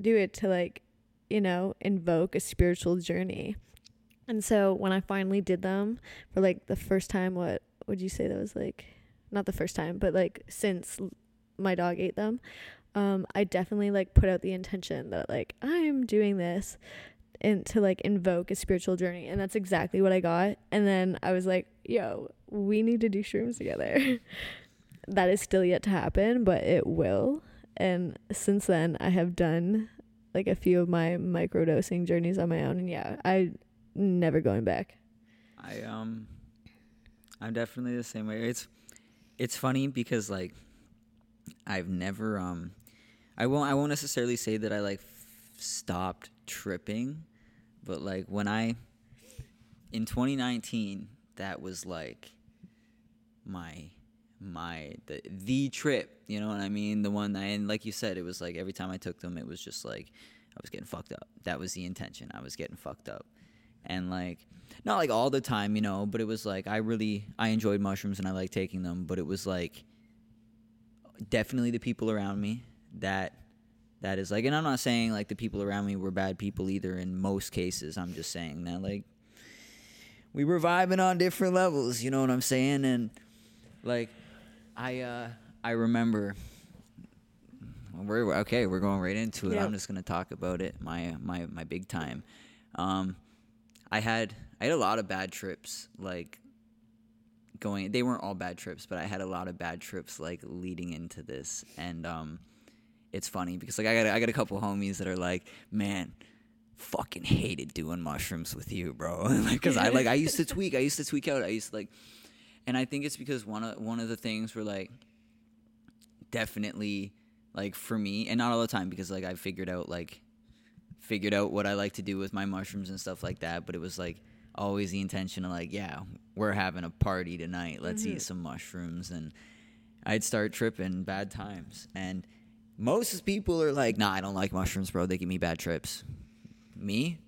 do 0.00 0.16
it 0.16 0.32
to 0.34 0.48
like, 0.48 0.82
you 1.30 1.40
know, 1.40 1.74
invoke 1.80 2.34
a 2.34 2.40
spiritual 2.40 2.96
journey. 2.96 3.56
And 4.28 4.42
so 4.42 4.74
when 4.74 4.92
I 4.92 5.00
finally 5.00 5.40
did 5.40 5.62
them 5.62 6.00
for 6.32 6.40
like 6.40 6.66
the 6.66 6.76
first 6.76 7.10
time, 7.10 7.34
what 7.34 7.62
would 7.86 8.00
you 8.00 8.08
say 8.08 8.26
that 8.26 8.38
was 8.38 8.56
like? 8.56 8.84
Not 9.30 9.46
the 9.46 9.52
first 9.52 9.74
time, 9.74 9.98
but 9.98 10.14
like 10.14 10.42
since 10.48 11.00
my 11.58 11.74
dog 11.74 11.98
ate 11.98 12.16
them, 12.16 12.40
um, 12.94 13.26
I 13.34 13.44
definitely 13.44 13.90
like 13.90 14.14
put 14.14 14.28
out 14.28 14.40
the 14.40 14.52
intention 14.52 15.10
that 15.10 15.28
like 15.28 15.54
I'm 15.60 16.06
doing 16.06 16.38
this 16.38 16.78
and 17.40 17.64
to 17.66 17.80
like 17.80 18.00
invoke 18.02 18.50
a 18.50 18.54
spiritual 18.54 18.96
journey 18.96 19.28
and 19.28 19.40
that's 19.40 19.54
exactly 19.54 20.00
what 20.02 20.12
I 20.12 20.20
got. 20.20 20.56
And 20.70 20.86
then 20.86 21.18
I 21.22 21.32
was 21.32 21.46
like, 21.46 21.66
yo, 21.84 22.30
we 22.50 22.82
need 22.82 23.00
to 23.00 23.08
do 23.08 23.22
shrooms 23.22 23.58
together. 23.58 24.18
that 25.08 25.28
is 25.28 25.40
still 25.40 25.64
yet 25.64 25.82
to 25.84 25.90
happen, 25.90 26.44
but 26.44 26.62
it 26.62 26.86
will. 26.86 27.42
And 27.76 28.18
since 28.32 28.66
then, 28.66 28.96
I 29.00 29.10
have 29.10 29.36
done 29.36 29.88
like 30.34 30.46
a 30.46 30.54
few 30.54 30.80
of 30.80 30.88
my 30.88 31.16
microdosing 31.18 32.06
journeys 32.06 32.38
on 32.38 32.48
my 32.48 32.64
own, 32.64 32.78
and 32.78 32.90
yeah, 32.90 33.16
I 33.24 33.52
never 33.94 34.40
going 34.40 34.64
back. 34.64 34.96
I 35.58 35.82
um 35.82 36.26
I'm 37.40 37.52
definitely 37.52 37.96
the 37.96 38.04
same 38.04 38.26
way. 38.26 38.48
It's 38.48 38.68
it's 39.38 39.56
funny 39.56 39.86
because 39.86 40.30
like 40.30 40.54
I've 41.66 41.88
never 41.88 42.38
um 42.38 42.72
I 43.36 43.46
won't 43.46 43.70
I 43.70 43.74
won't 43.74 43.90
necessarily 43.90 44.36
say 44.36 44.56
that 44.56 44.72
I 44.72 44.80
like 44.80 45.00
stopped 45.56 46.30
tripping, 46.46 47.24
but 47.84 48.00
like 48.00 48.26
when 48.26 48.48
I 48.48 48.76
in 49.92 50.04
2019 50.04 51.08
that 51.36 51.60
was 51.60 51.86
like 51.86 52.32
my 53.44 53.90
my 54.40 54.94
the 55.06 55.20
the 55.24 55.68
trip, 55.70 56.22
you 56.26 56.40
know 56.40 56.48
what 56.48 56.60
I 56.60 56.68
mean? 56.68 57.02
The 57.02 57.10
one 57.10 57.32
that 57.34 57.40
and 57.40 57.68
like 57.68 57.84
you 57.84 57.92
said 57.92 58.18
it 58.18 58.22
was 58.22 58.40
like 58.40 58.56
every 58.56 58.72
time 58.72 58.90
I 58.90 58.96
took 58.96 59.20
them 59.20 59.38
it 59.38 59.46
was 59.46 59.60
just 59.60 59.84
like 59.84 60.12
I 60.56 60.60
was 60.60 60.70
getting 60.70 60.86
fucked 60.86 61.12
up. 61.12 61.28
That 61.44 61.58
was 61.58 61.72
the 61.72 61.84
intention. 61.84 62.30
I 62.34 62.40
was 62.40 62.56
getting 62.56 62.76
fucked 62.76 63.08
up. 63.08 63.26
And 63.84 64.10
like 64.10 64.38
not 64.84 64.96
like 64.96 65.10
all 65.10 65.30
the 65.30 65.40
time, 65.40 65.76
you 65.76 65.82
know, 65.82 66.06
but 66.06 66.20
it 66.20 66.26
was 66.26 66.44
like 66.44 66.66
I 66.66 66.78
really 66.78 67.26
I 67.38 67.48
enjoyed 67.48 67.80
mushrooms 67.80 68.18
and 68.18 68.26
I 68.26 68.32
like 68.32 68.50
taking 68.50 68.82
them, 68.82 69.04
but 69.04 69.18
it 69.18 69.26
was 69.26 69.46
like 69.46 69.84
definitely 71.30 71.70
the 71.70 71.78
people 71.78 72.10
around 72.10 72.40
me 72.40 72.64
that 72.98 73.32
that 74.00 74.18
is 74.18 74.30
like 74.30 74.44
and 74.44 74.54
I'm 74.54 74.64
not 74.64 74.80
saying 74.80 75.12
like 75.12 75.28
the 75.28 75.36
people 75.36 75.62
around 75.62 75.86
me 75.86 75.96
were 75.96 76.10
bad 76.10 76.38
people 76.38 76.70
either 76.70 76.96
in 76.96 77.20
most 77.20 77.50
cases. 77.50 77.96
I'm 77.96 78.14
just 78.14 78.30
saying 78.30 78.64
that 78.64 78.82
like 78.82 79.04
we 80.32 80.44
were 80.44 80.60
vibing 80.60 81.02
on 81.02 81.18
different 81.18 81.54
levels, 81.54 82.02
you 82.02 82.10
know 82.10 82.20
what 82.20 82.30
I'm 82.30 82.42
saying? 82.42 82.84
And 82.84 83.10
like 83.82 84.10
I 84.76 85.00
uh 85.00 85.28
I 85.64 85.70
remember 85.70 86.34
we're 87.94 88.34
okay, 88.40 88.66
we're 88.66 88.80
going 88.80 89.00
right 89.00 89.16
into 89.16 89.50
it. 89.50 89.54
Yeah. 89.54 89.64
I'm 89.64 89.72
just 89.72 89.88
gonna 89.88 90.02
talk 90.02 90.30
about 90.30 90.60
it. 90.60 90.76
My 90.80 91.16
my 91.20 91.46
my 91.46 91.64
big 91.64 91.88
time. 91.88 92.22
Um 92.74 93.16
I 93.90 94.00
had 94.00 94.34
I 94.60 94.64
had 94.64 94.72
a 94.72 94.76
lot 94.76 94.98
of 94.98 95.08
bad 95.08 95.32
trips, 95.32 95.88
like 95.98 96.38
going 97.58 97.90
they 97.92 98.02
weren't 98.02 98.22
all 98.22 98.34
bad 98.34 98.58
trips, 98.58 98.84
but 98.84 98.98
I 98.98 99.04
had 99.04 99.22
a 99.22 99.26
lot 99.26 99.48
of 99.48 99.56
bad 99.56 99.80
trips 99.80 100.20
like 100.20 100.40
leading 100.42 100.92
into 100.92 101.22
this. 101.22 101.64
And 101.78 102.06
um 102.06 102.38
it's 103.16 103.28
funny 103.28 103.56
because 103.56 103.78
like 103.78 103.86
I 103.86 103.94
got 103.94 104.06
I 104.06 104.20
got 104.20 104.28
a 104.28 104.32
couple 104.32 104.60
homies 104.60 104.98
that 104.98 105.08
are 105.08 105.16
like, 105.16 105.44
man, 105.70 106.12
fucking 106.76 107.24
hated 107.24 107.72
doing 107.74 108.00
mushrooms 108.00 108.54
with 108.54 108.70
you, 108.70 108.92
bro. 108.92 109.28
Because 109.50 109.76
I 109.76 109.88
like 109.88 110.06
I 110.06 110.14
used 110.14 110.36
to 110.36 110.44
tweak. 110.54 110.74
I 110.74 110.78
used 110.78 110.98
to 110.98 111.04
tweak 111.04 111.26
out. 111.28 111.42
I 111.42 111.48
used 111.48 111.70
to 111.70 111.76
like, 111.76 111.88
and 112.66 112.76
I 112.76 112.84
think 112.84 113.04
it's 113.04 113.16
because 113.16 113.46
one 113.46 113.64
of 113.64 113.80
one 113.80 114.00
of 114.00 114.08
the 114.08 114.16
things 114.16 114.54
were 114.54 114.64
like 114.64 114.90
definitely 116.30 117.12
like 117.54 117.74
for 117.74 117.98
me, 117.98 118.28
and 118.28 118.38
not 118.38 118.52
all 118.52 118.60
the 118.60 118.66
time 118.66 118.90
because 118.90 119.10
like 119.10 119.24
I 119.24 119.34
figured 119.34 119.68
out 119.68 119.88
like 119.88 120.20
figured 121.00 121.32
out 121.32 121.52
what 121.52 121.66
I 121.66 121.74
like 121.74 121.94
to 121.94 122.02
do 122.02 122.18
with 122.18 122.32
my 122.32 122.44
mushrooms 122.44 122.90
and 122.90 123.00
stuff 123.00 123.22
like 123.22 123.40
that. 123.40 123.64
But 123.64 123.74
it 123.74 123.80
was 123.80 123.98
like 123.98 124.22
always 124.54 124.90
the 124.90 125.00
intention 125.00 125.44
of 125.44 125.50
like, 125.50 125.72
yeah, 125.72 126.00
we're 126.34 126.52
having 126.52 126.84
a 126.84 126.90
party 126.90 127.38
tonight. 127.38 127.80
Let's 127.80 128.04
eat 128.04 128.10
mm-hmm. 128.10 128.18
some 128.18 128.42
mushrooms, 128.42 129.10
and 129.10 129.32
I'd 130.04 130.22
start 130.22 130.52
tripping 130.52 131.04
bad 131.04 131.30
times. 131.30 131.88
And 131.94 132.26
most 132.78 133.24
people 133.24 133.62
are 133.62 133.72
like, 133.72 133.96
nah, 133.96 134.12
I 134.12 134.20
don't 134.20 134.34
like 134.34 134.52
mushrooms, 134.52 134.90
bro. 134.90 135.06
They 135.06 135.18
give 135.18 135.28
me 135.28 135.38
bad 135.38 135.58
trips. 135.58 136.04
Me, 136.74 137.18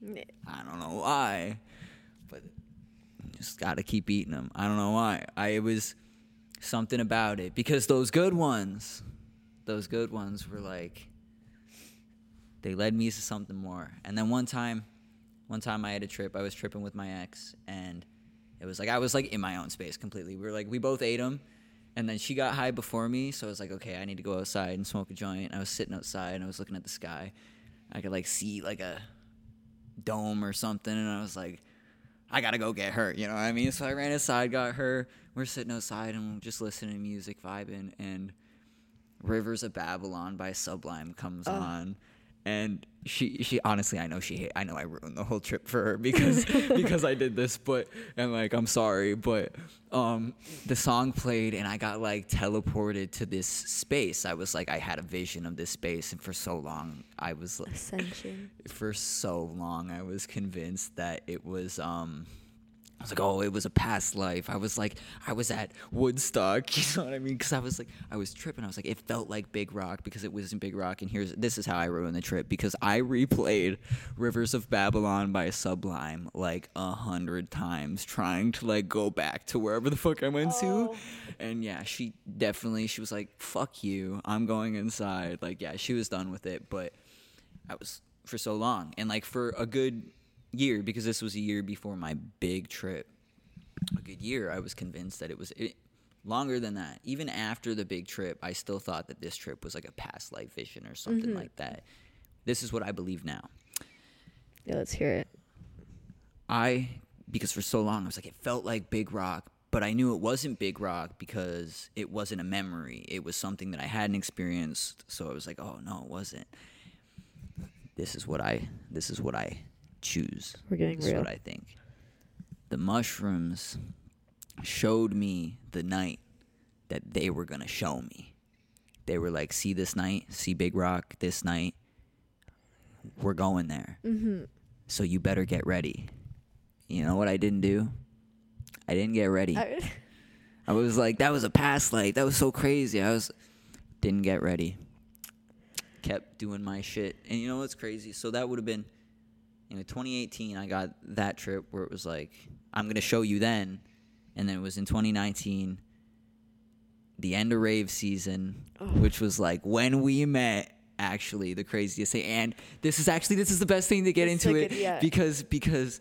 I 0.47 0.63
don't 0.63 0.79
know 0.79 1.01
why, 1.01 1.59
but 2.29 2.43
just 3.37 3.59
gotta 3.59 3.83
keep 3.83 4.11
eating 4.11 4.33
them. 4.33 4.51
I 4.55 4.67
don't 4.67 4.77
know 4.77 4.91
why. 4.91 5.25
I 5.37 5.49
it 5.49 5.63
was 5.63 5.95
something 6.61 7.01
about 7.01 7.41
it 7.41 7.55
because 7.55 7.87
those 7.87 8.11
good 8.11 8.35
ones, 8.35 9.03
those 9.65 9.87
good 9.87 10.13
ones 10.13 10.49
were 10.49 10.61
like 10.61 11.09
they 12.63 12.75
led 12.75 12.95
me 12.95 13.11
to 13.11 13.23
something 13.23 13.57
more. 13.57 13.91
And 14.05 14.17
then 14.19 14.29
one 14.29 14.47
time, 14.47 14.85
one 15.47 15.61
time 15.61 15.85
I 15.85 15.93
had 15.93 16.03
a 16.03 16.07
trip. 16.07 16.37
I 16.37 16.43
was 16.43 16.55
tripping 16.55 16.83
with 16.83 16.95
my 16.95 17.23
ex, 17.23 17.55
and 17.67 18.05
it 18.61 18.67
was 18.67 18.79
like 18.79 18.89
I 18.89 18.99
was 18.99 19.15
like 19.15 19.33
in 19.33 19.41
my 19.41 19.57
own 19.57 19.71
space 19.71 19.97
completely. 19.97 20.37
We 20.37 20.43
were 20.43 20.53
like 20.53 20.67
we 20.69 20.79
both 20.79 21.03
ate 21.03 21.19
them, 21.19 21.41
and 21.99 22.09
then 22.09 22.17
she 22.17 22.37
got 22.37 22.55
high 22.55 22.71
before 22.71 23.09
me, 23.09 23.33
so 23.33 23.49
I 23.49 23.51
was 23.51 23.59
like, 23.59 23.73
okay, 23.73 23.97
I 23.97 24.05
need 24.05 24.19
to 24.19 24.23
go 24.23 24.39
outside 24.39 24.75
and 24.75 24.87
smoke 24.87 25.11
a 25.11 25.15
joint. 25.15 25.53
I 25.53 25.59
was 25.59 25.69
sitting 25.69 25.93
outside 25.93 26.37
and 26.37 26.45
I 26.45 26.47
was 26.47 26.61
looking 26.61 26.77
at 26.77 26.85
the 26.85 26.89
sky. 26.89 27.33
I 27.91 28.01
could 28.01 28.13
like 28.13 28.29
see 28.29 28.63
like 28.63 28.79
a 28.79 29.03
dome 30.05 30.45
or 30.45 30.53
something, 30.53 30.93
and 30.93 31.09
I 31.11 31.21
was 31.21 31.35
like, 31.35 31.61
I 32.31 32.41
gotta 32.41 32.57
go 32.57 32.73
get 32.73 32.93
her. 32.93 33.13
You 33.13 33.27
know 33.27 33.35
what 33.35 33.41
I 33.41 33.51
mean? 33.51 33.73
So 33.73 33.85
I 33.85 33.95
ran 33.95 34.13
inside, 34.13 34.53
got 34.53 34.77
her. 34.77 35.09
We're 35.35 35.45
sitting 35.45 35.73
outside 35.73 36.15
and 36.15 36.35
we're 36.35 36.41
just 36.41 36.61
listening 36.61 36.95
to 36.95 37.01
music, 37.01 37.43
vibing, 37.43 37.93
and 37.99 38.33
Rivers 39.25 39.65
of 39.65 39.73
Babylon 39.73 40.37
by 40.37 40.53
Sublime 40.53 41.15
comes 41.15 41.49
oh. 41.49 41.53
on. 41.53 41.97
And 42.45 42.87
she, 43.09 43.43
she 43.43 43.61
honestly, 43.65 43.99
I 43.99 44.07
know 44.07 44.21
she, 44.21 44.37
hate, 44.37 44.53
I 44.55 44.65
know 44.65 44.77
I 44.77 44.83
ruined 44.83 45.17
the 45.17 45.25
whole 45.25 45.41
trip 45.41 45.67
for 45.67 45.83
her 45.85 45.99
because, 45.99 46.45
because 46.75 47.05
I 47.05 47.15
did 47.15 47.35
this, 47.35 47.59
but 47.59 47.89
and 48.17 48.33
like 48.33 48.53
I'm 48.53 48.67
sorry, 48.67 49.15
but 49.15 49.55
um, 49.91 50.35
the 50.67 50.77
song 50.77 51.13
played 51.13 51.55
and 51.55 51.67
I 51.67 51.77
got 51.77 52.01
like 52.01 52.29
teleported 52.29 53.11
to 53.13 53.27
this 53.27 53.47
space. 53.47 54.25
I 54.25 54.35
was 54.35 54.55
like, 54.55 54.71
I 54.71 54.79
had 54.79 54.99
a 54.99 55.03
vision 55.03 55.47
of 55.47 55.57
this 55.57 55.71
space, 55.71 56.13
and 56.13 56.23
for 56.23 56.33
so 56.33 56.59
long 56.59 57.05
I 57.19 57.33
was 57.33 57.59
like, 57.59 57.73
Ascension. 57.73 58.51
for 58.69 58.93
so 58.93 59.53
long 59.57 59.91
I 59.91 60.03
was 60.03 60.27
convinced 60.27 60.97
that 60.97 61.23
it 61.27 61.45
was 61.45 61.79
um 61.79 62.27
I 63.01 63.05
was 63.05 63.13
like, 63.13 63.21
oh, 63.21 63.43
it 63.43 63.53
was 63.53 63.65
a 63.65 63.71
past 63.71 64.17
life. 64.17 64.51
I 64.51 64.57
was 64.57 64.77
like, 64.77 64.97
I 65.27 65.33
was 65.33 65.53
at 65.53 65.71
Woodstock. 65.93 66.77
You 66.77 66.83
know 66.97 67.05
what 67.05 67.15
I 67.15 67.19
mean? 67.21 67.35
Because 67.35 67.53
I 67.53 67.61
was 67.61 67.79
like, 67.79 67.89
I 68.11 68.17
was 68.17 68.35
tripping. 68.35 68.65
I 68.65 68.67
was 68.67 68.77
like, 68.77 68.87
it 68.87 68.99
felt 69.01 69.31
like 69.31 69.53
Big 69.53 69.73
Rock 69.73 70.03
because 70.03 70.25
it 70.25 70.33
was 70.33 70.53
in 70.53 70.59
Big 70.59 70.75
Rock. 70.75 71.01
And 71.03 71.11
here's 71.11 71.33
this 71.35 71.59
is 71.59 71.67
how 71.67 71.77
I 71.77 71.85
ruined 71.85 72.17
the 72.17 72.21
trip 72.21 72.49
because 72.49 72.75
I 72.83 73.01
replayed 73.01 73.79
Rivers 74.17 74.53
of 74.53 74.69
Babylon 74.69 75.31
by 75.31 75.51
Sublime 75.51 76.29
like 76.35 76.71
a 76.75 76.91
hundred 76.93 77.51
times, 77.53 78.05
trying 78.05 78.51
to 78.53 78.67
like 78.67 78.89
go 78.89 79.11
back 79.11 79.47
to 79.47 79.59
wherever 79.61 79.89
the 79.91 79.97
fuck 79.97 80.23
I 80.25 80.29
went 80.29 80.53
Oh. 80.57 80.89
to. 80.89 80.97
And 81.39 81.63
yeah, 81.63 81.85
she 81.85 82.15
definitely 82.37 82.89
she 82.89 83.01
was 83.01 83.13
like, 83.13 83.29
fuck 83.39 83.85
you, 83.85 84.21
I'm 84.25 84.47
going 84.47 84.75
inside. 84.75 85.39
Like 85.41 85.61
yeah, 85.63 85.77
she 85.77 85.95
was 85.95 86.09
done 86.09 86.31
with 86.33 86.47
it, 86.47 86.69
but. 86.69 86.93
I 87.71 87.75
was 87.79 88.01
for 88.25 88.39
so 88.39 88.55
long 88.55 88.95
and 88.97 89.11
like 89.11 89.27
for 89.27 89.51
a 89.59 89.67
good 89.67 90.11
year 90.53 90.83
because 90.83 91.05
this 91.05 91.23
was 91.23 91.35
a 91.35 91.41
year 91.41 91.63
before 91.63 91.97
my 91.97 92.15
big 92.41 92.69
trip. 92.69 93.09
A 93.97 94.03
good 94.03 94.21
year, 94.21 94.51
I 94.51 94.59
was 94.59 94.75
convinced 94.75 95.21
that 95.21 95.31
it 95.31 95.39
was 95.39 95.53
it, 95.53 95.77
longer 96.25 96.61
than 96.61 96.75
that. 96.75 97.01
Even 97.05 97.29
after 97.29 97.75
the 97.75 97.85
big 97.85 98.07
trip, 98.07 98.39
I 98.43 98.53
still 98.53 98.79
thought 98.79 99.09
that 99.09 99.21
this 99.21 99.37
trip 99.37 99.65
was 99.65 99.75
like 99.75 99.87
a 99.87 99.93
past 99.93 100.33
life 100.33 100.55
vision 100.55 100.87
or 100.87 100.95
something 100.95 101.31
mm-hmm. 101.31 101.39
like 101.39 101.57
that. 101.57 101.85
This 102.45 102.63
is 102.63 102.73
what 102.73 102.83
I 102.83 102.93
believe 102.93 103.25
now. 103.25 103.49
Yeah, 104.65 104.77
let's 104.77 104.93
hear 104.93 105.11
it. 105.11 105.29
I 106.49 106.89
because 107.31 107.53
for 107.53 107.63
so 107.63 107.83
long 107.83 108.05
I 108.05 108.07
was 108.07 108.17
like 108.17 108.27
it 108.27 108.37
felt 108.41 108.65
like 108.65 108.91
Big 108.91 109.13
Rock, 109.13 109.51
but 109.71 109.83
I 109.83 109.93
knew 109.93 110.15
it 110.15 110.21
wasn't 110.21 110.59
Big 110.59 110.81
Rock 110.81 111.19
because 111.19 111.91
it 111.95 112.11
wasn't 112.11 112.41
a 112.41 112.45
memory. 112.45 113.05
It 113.09 113.23
was 113.23 113.37
something 113.37 113.71
that 113.73 113.81
I 113.81 113.87
hadn't 113.87 114.17
experienced. 114.17 115.05
So 115.09 115.29
I 115.31 115.33
was 115.33 115.47
like, 115.47 115.61
oh 115.61 115.79
no, 115.85 116.03
it 116.05 116.11
wasn't. 116.11 116.47
This 117.97 118.15
is 118.15 118.27
what 118.27 118.41
I 118.41 118.69
this 118.91 119.11
is 119.11 119.21
what 119.21 119.35
I 119.35 119.61
choose. 120.01 120.57
We're 120.69 120.77
getting 120.77 121.01
real. 121.01 121.19
what 121.19 121.29
I 121.29 121.41
think. 121.45 121.77
The 122.69 122.77
mushrooms 122.77 123.79
showed 124.63 125.15
me 125.15 125.59
the 125.73 125.83
night 125.83 126.21
that 126.89 127.03
they 127.13 127.31
were 127.31 127.45
gonna 127.45 127.69
show 127.69 128.01
me. 128.01 128.35
They 129.07 129.19
were 129.19 129.31
like, 129.31 129.53
see 129.53 129.73
this 129.73 129.97
night, 129.97 130.27
see 130.29 130.55
Big 130.55 130.75
Rock 130.75 131.15
this 131.19 131.45
night. 131.45 131.75
We're 133.23 133.35
going 133.35 133.69
there. 133.69 133.99
Mm-hmm. 134.05 134.45
So 134.87 135.03
you 135.03 135.19
better 135.19 135.45
get 135.45 135.67
ready. 135.67 136.09
You 136.89 137.05
know 137.05 137.17
what 137.17 137.29
I 137.29 137.37
didn't 137.37 137.63
do? 137.63 137.89
I 138.87 138.95
didn't 138.95 139.15
get 139.15 139.27
ready. 139.27 139.57
I, 139.57 139.81
I, 140.69 140.73
was 140.73 140.97
like, 140.99 141.19
that 141.19 141.33
was 141.33 141.45
a 141.45 141.51
past 141.51 141.93
life. 141.93 142.15
That 142.15 142.25
was 142.25 142.37
so 142.37 142.53
crazy. 142.53 143.03
I 143.03 143.11
was 143.11 143.31
didn't 144.01 144.23
get 144.23 144.43
ready. 144.43 144.77
Kept 146.03 146.39
doing 146.39 146.63
my 146.63 146.81
shit. 146.81 147.17
And 147.29 147.39
you 147.39 147.49
know 147.49 147.59
what's 147.59 147.75
crazy? 147.75 148.13
So 148.13 148.31
that 148.31 148.49
would 148.49 148.59
have 148.59 148.67
been 148.67 148.85
you 149.69 149.77
know 149.77 149.83
2018 149.83 150.57
I 150.57 150.67
got 150.67 150.91
that 151.15 151.37
trip 151.37 151.67
where 151.71 151.83
it 151.85 151.91
was 151.91 152.07
like 152.07 152.31
I'm 152.73 152.85
going 152.85 152.95
to 152.97 153.01
show 153.01 153.23
you 153.23 153.39
then. 153.39 153.81
And 154.37 154.49
then 154.49 154.57
it 154.59 154.61
was 154.61 154.79
in 154.79 154.85
2019 154.85 155.81
the 157.19 157.35
end 157.35 157.53
of 157.53 157.61
rave 157.61 157.91
season 157.91 158.65
which 158.95 159.21
was 159.21 159.41
like 159.41 159.65
when 159.65 160.03
we 160.03 160.25
met 160.25 160.73
actually 161.01 161.55
the 161.55 161.65
craziest 161.65 162.13
thing. 162.13 162.25
And 162.25 162.55
this 162.83 162.99
is 162.99 163.09
actually 163.09 163.37
this 163.37 163.51
is 163.51 163.59
the 163.59 163.67
best 163.67 163.89
thing 163.89 164.05
to 164.05 164.13
get 164.13 164.29
It's 164.29 164.45
into 164.45 164.59
so 164.59 164.65
it 164.65 164.73
yeah. 164.73 165.01
because 165.01 165.43
because 165.43 166.01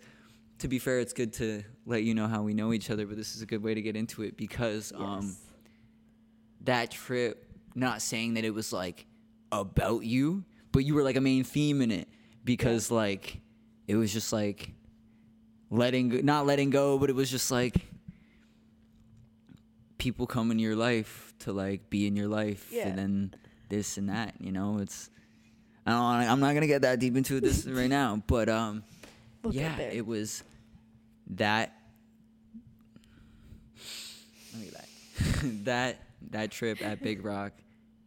to 0.60 0.68
be 0.68 0.80
fair 0.80 1.00
it's 1.00 1.14
good 1.14 1.34
to 1.34 1.64
let 1.86 2.04
you 2.04 2.14
know 2.14 2.28
how 2.28 2.42
we 2.42 2.54
know 2.54 2.74
each 2.74 2.90
other 2.90 3.06
but 3.06 3.16
this 3.16 3.36
is 3.36 3.42
a 3.42 3.46
good 3.46 3.64
way 3.64 3.74
to 3.74 3.82
get 3.82 3.96
into 3.96 4.24
it 4.24 4.38
because 4.38 4.92
um 4.96 5.36
that 6.62 6.92
trip 6.92 7.46
not 7.76 8.02
saying 8.02 8.34
that 8.34 8.44
it 8.44 8.54
was 8.54 8.74
like 8.74 9.06
about 9.52 10.04
you 10.04 10.44
but 10.72 10.84
you 10.84 10.96
were 10.96 11.04
like 11.04 11.16
a 11.16 11.22
main 11.22 11.44
theme 11.44 11.82
in 11.82 11.92
it 11.92 12.08
because 12.44 12.90
like 12.90 13.40
it 13.88 13.96
was 13.96 14.12
just 14.14 14.32
like 14.34 14.72
letting 15.70 16.10
go, 16.10 16.20
not 16.24 16.46
letting 16.46 16.70
go 16.70 16.98
but 16.98 17.10
it 17.10 17.16
was 17.16 17.30
just 17.32 17.52
like 17.52 17.76
people 19.98 20.28
come 20.28 20.52
in 20.52 20.60
your 20.60 20.76
life 20.76 21.34
to 21.40 21.52
like 21.52 21.90
be 21.90 22.08
in 22.08 22.16
your 22.16 22.28
life 22.28 22.68
Yeah. 22.72 22.88
and 22.88 22.98
then 22.98 23.34
this 23.70 23.98
and 23.98 24.10
that 24.10 24.36
you 24.40 24.52
know? 24.52 24.78
It's 24.80 25.10
I 25.86 25.92
don't 25.92 26.02
wanna, 26.02 26.26
I'm 26.28 26.40
not 26.40 26.54
gonna 26.54 26.68
get 26.68 26.82
that 26.84 27.00
deep 27.00 27.16
into 27.16 27.40
this 27.40 27.66
right 27.68 27.90
now 27.90 28.22
but 28.28 28.50
um 28.50 28.84
We'll 29.44 29.54
yeah 29.54 29.78
it 29.80 30.06
was 30.06 30.44
that 31.32 31.74
let 34.54 34.62
me 34.62 34.70
back. 34.72 34.90
that 35.66 35.98
that 36.32 36.52
trip 36.52 36.82
at 36.82 37.02
Big 37.02 37.24
Rock 37.26 37.54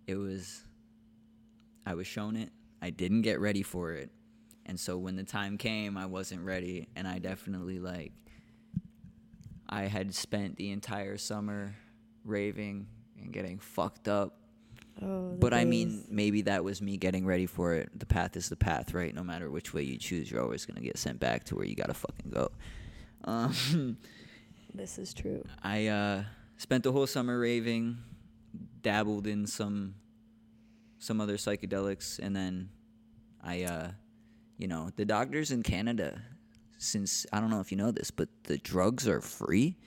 it 0.07 0.17
was 0.17 0.63
I 1.87 1.95
was 1.95 2.07
shown 2.07 2.37
it. 2.37 2.51
I 2.83 2.91
didn't 2.91 3.23
get 3.23 3.41
ready 3.41 3.63
for 3.63 3.93
it 3.93 4.11
and 4.71 4.79
so 4.79 4.97
when 4.97 5.17
the 5.17 5.25
time 5.25 5.59
came 5.59 5.99
I 5.99 6.07
wasn't 6.07 6.43
ready 6.43 6.89
and 6.95 7.07
I 7.07 7.19
definitely 7.19 7.81
like 7.81 8.13
I 9.69 9.83
had 9.83 10.15
spent 10.15 10.57
the 10.57 10.71
entire 10.71 11.19
summer 11.19 11.75
raving 12.25 12.87
and 13.21 13.33
getting 13.33 13.59
fucked 13.59 14.07
up 14.07 14.37
oh, 15.03 15.35
but 15.39 15.53
I 15.53 15.65
mean, 15.65 16.05
maybe 16.09 16.43
that 16.43 16.63
was 16.63 16.81
me 16.81 16.97
getting 16.97 17.27
ready 17.27 17.47
for 17.47 17.75
it. 17.75 17.91
The 17.99 18.07
path 18.07 18.37
is 18.37 18.49
the 18.49 18.57
path, 18.57 18.95
right? 18.95 19.15
No 19.15 19.25
matter 19.25 19.51
which 19.51 19.75
way 19.75 19.83
you 19.83 19.99
choose, 19.99 20.31
you're 20.31 20.43
always 20.43 20.65
gonna 20.67 20.81
get 20.81 20.99
sent 20.99 21.19
back 21.19 21.45
to 21.45 21.57
where 21.57 21.67
you 21.67 21.75
gotta 21.75 21.95
fucking 21.95 22.31
go. 22.31 22.51
Um, 23.23 23.99
this 24.73 24.97
is 24.97 25.13
true. 25.13 25.45
I 25.63 25.89
uh, 25.89 26.23
spent 26.57 26.85
the 26.85 26.93
whole 26.93 27.07
summer 27.07 27.39
raving, 27.39 27.99
dabbled 28.81 29.27
in 29.27 29.47
some 29.47 29.97
some 30.99 31.21
other 31.21 31.37
psychedelics, 31.37 32.19
and 32.19 32.35
then 32.35 32.71
I, 33.45 33.65
uh, 33.65 33.91
you 34.61 34.69
know, 34.69 34.91
the 34.97 35.07
doctors 35.07 35.51
in 35.51 35.63
Canada, 35.63 36.21
since 36.77 37.25
I 37.33 37.41
don't 37.41 37.49
know 37.49 37.61
if 37.61 37.73
you 37.73 37.79
know 37.79 37.91
this, 37.91 38.11
but 38.11 38.29
the 38.45 38.59
drugs 38.59 39.09
are 39.09 39.23
free, 39.23 39.79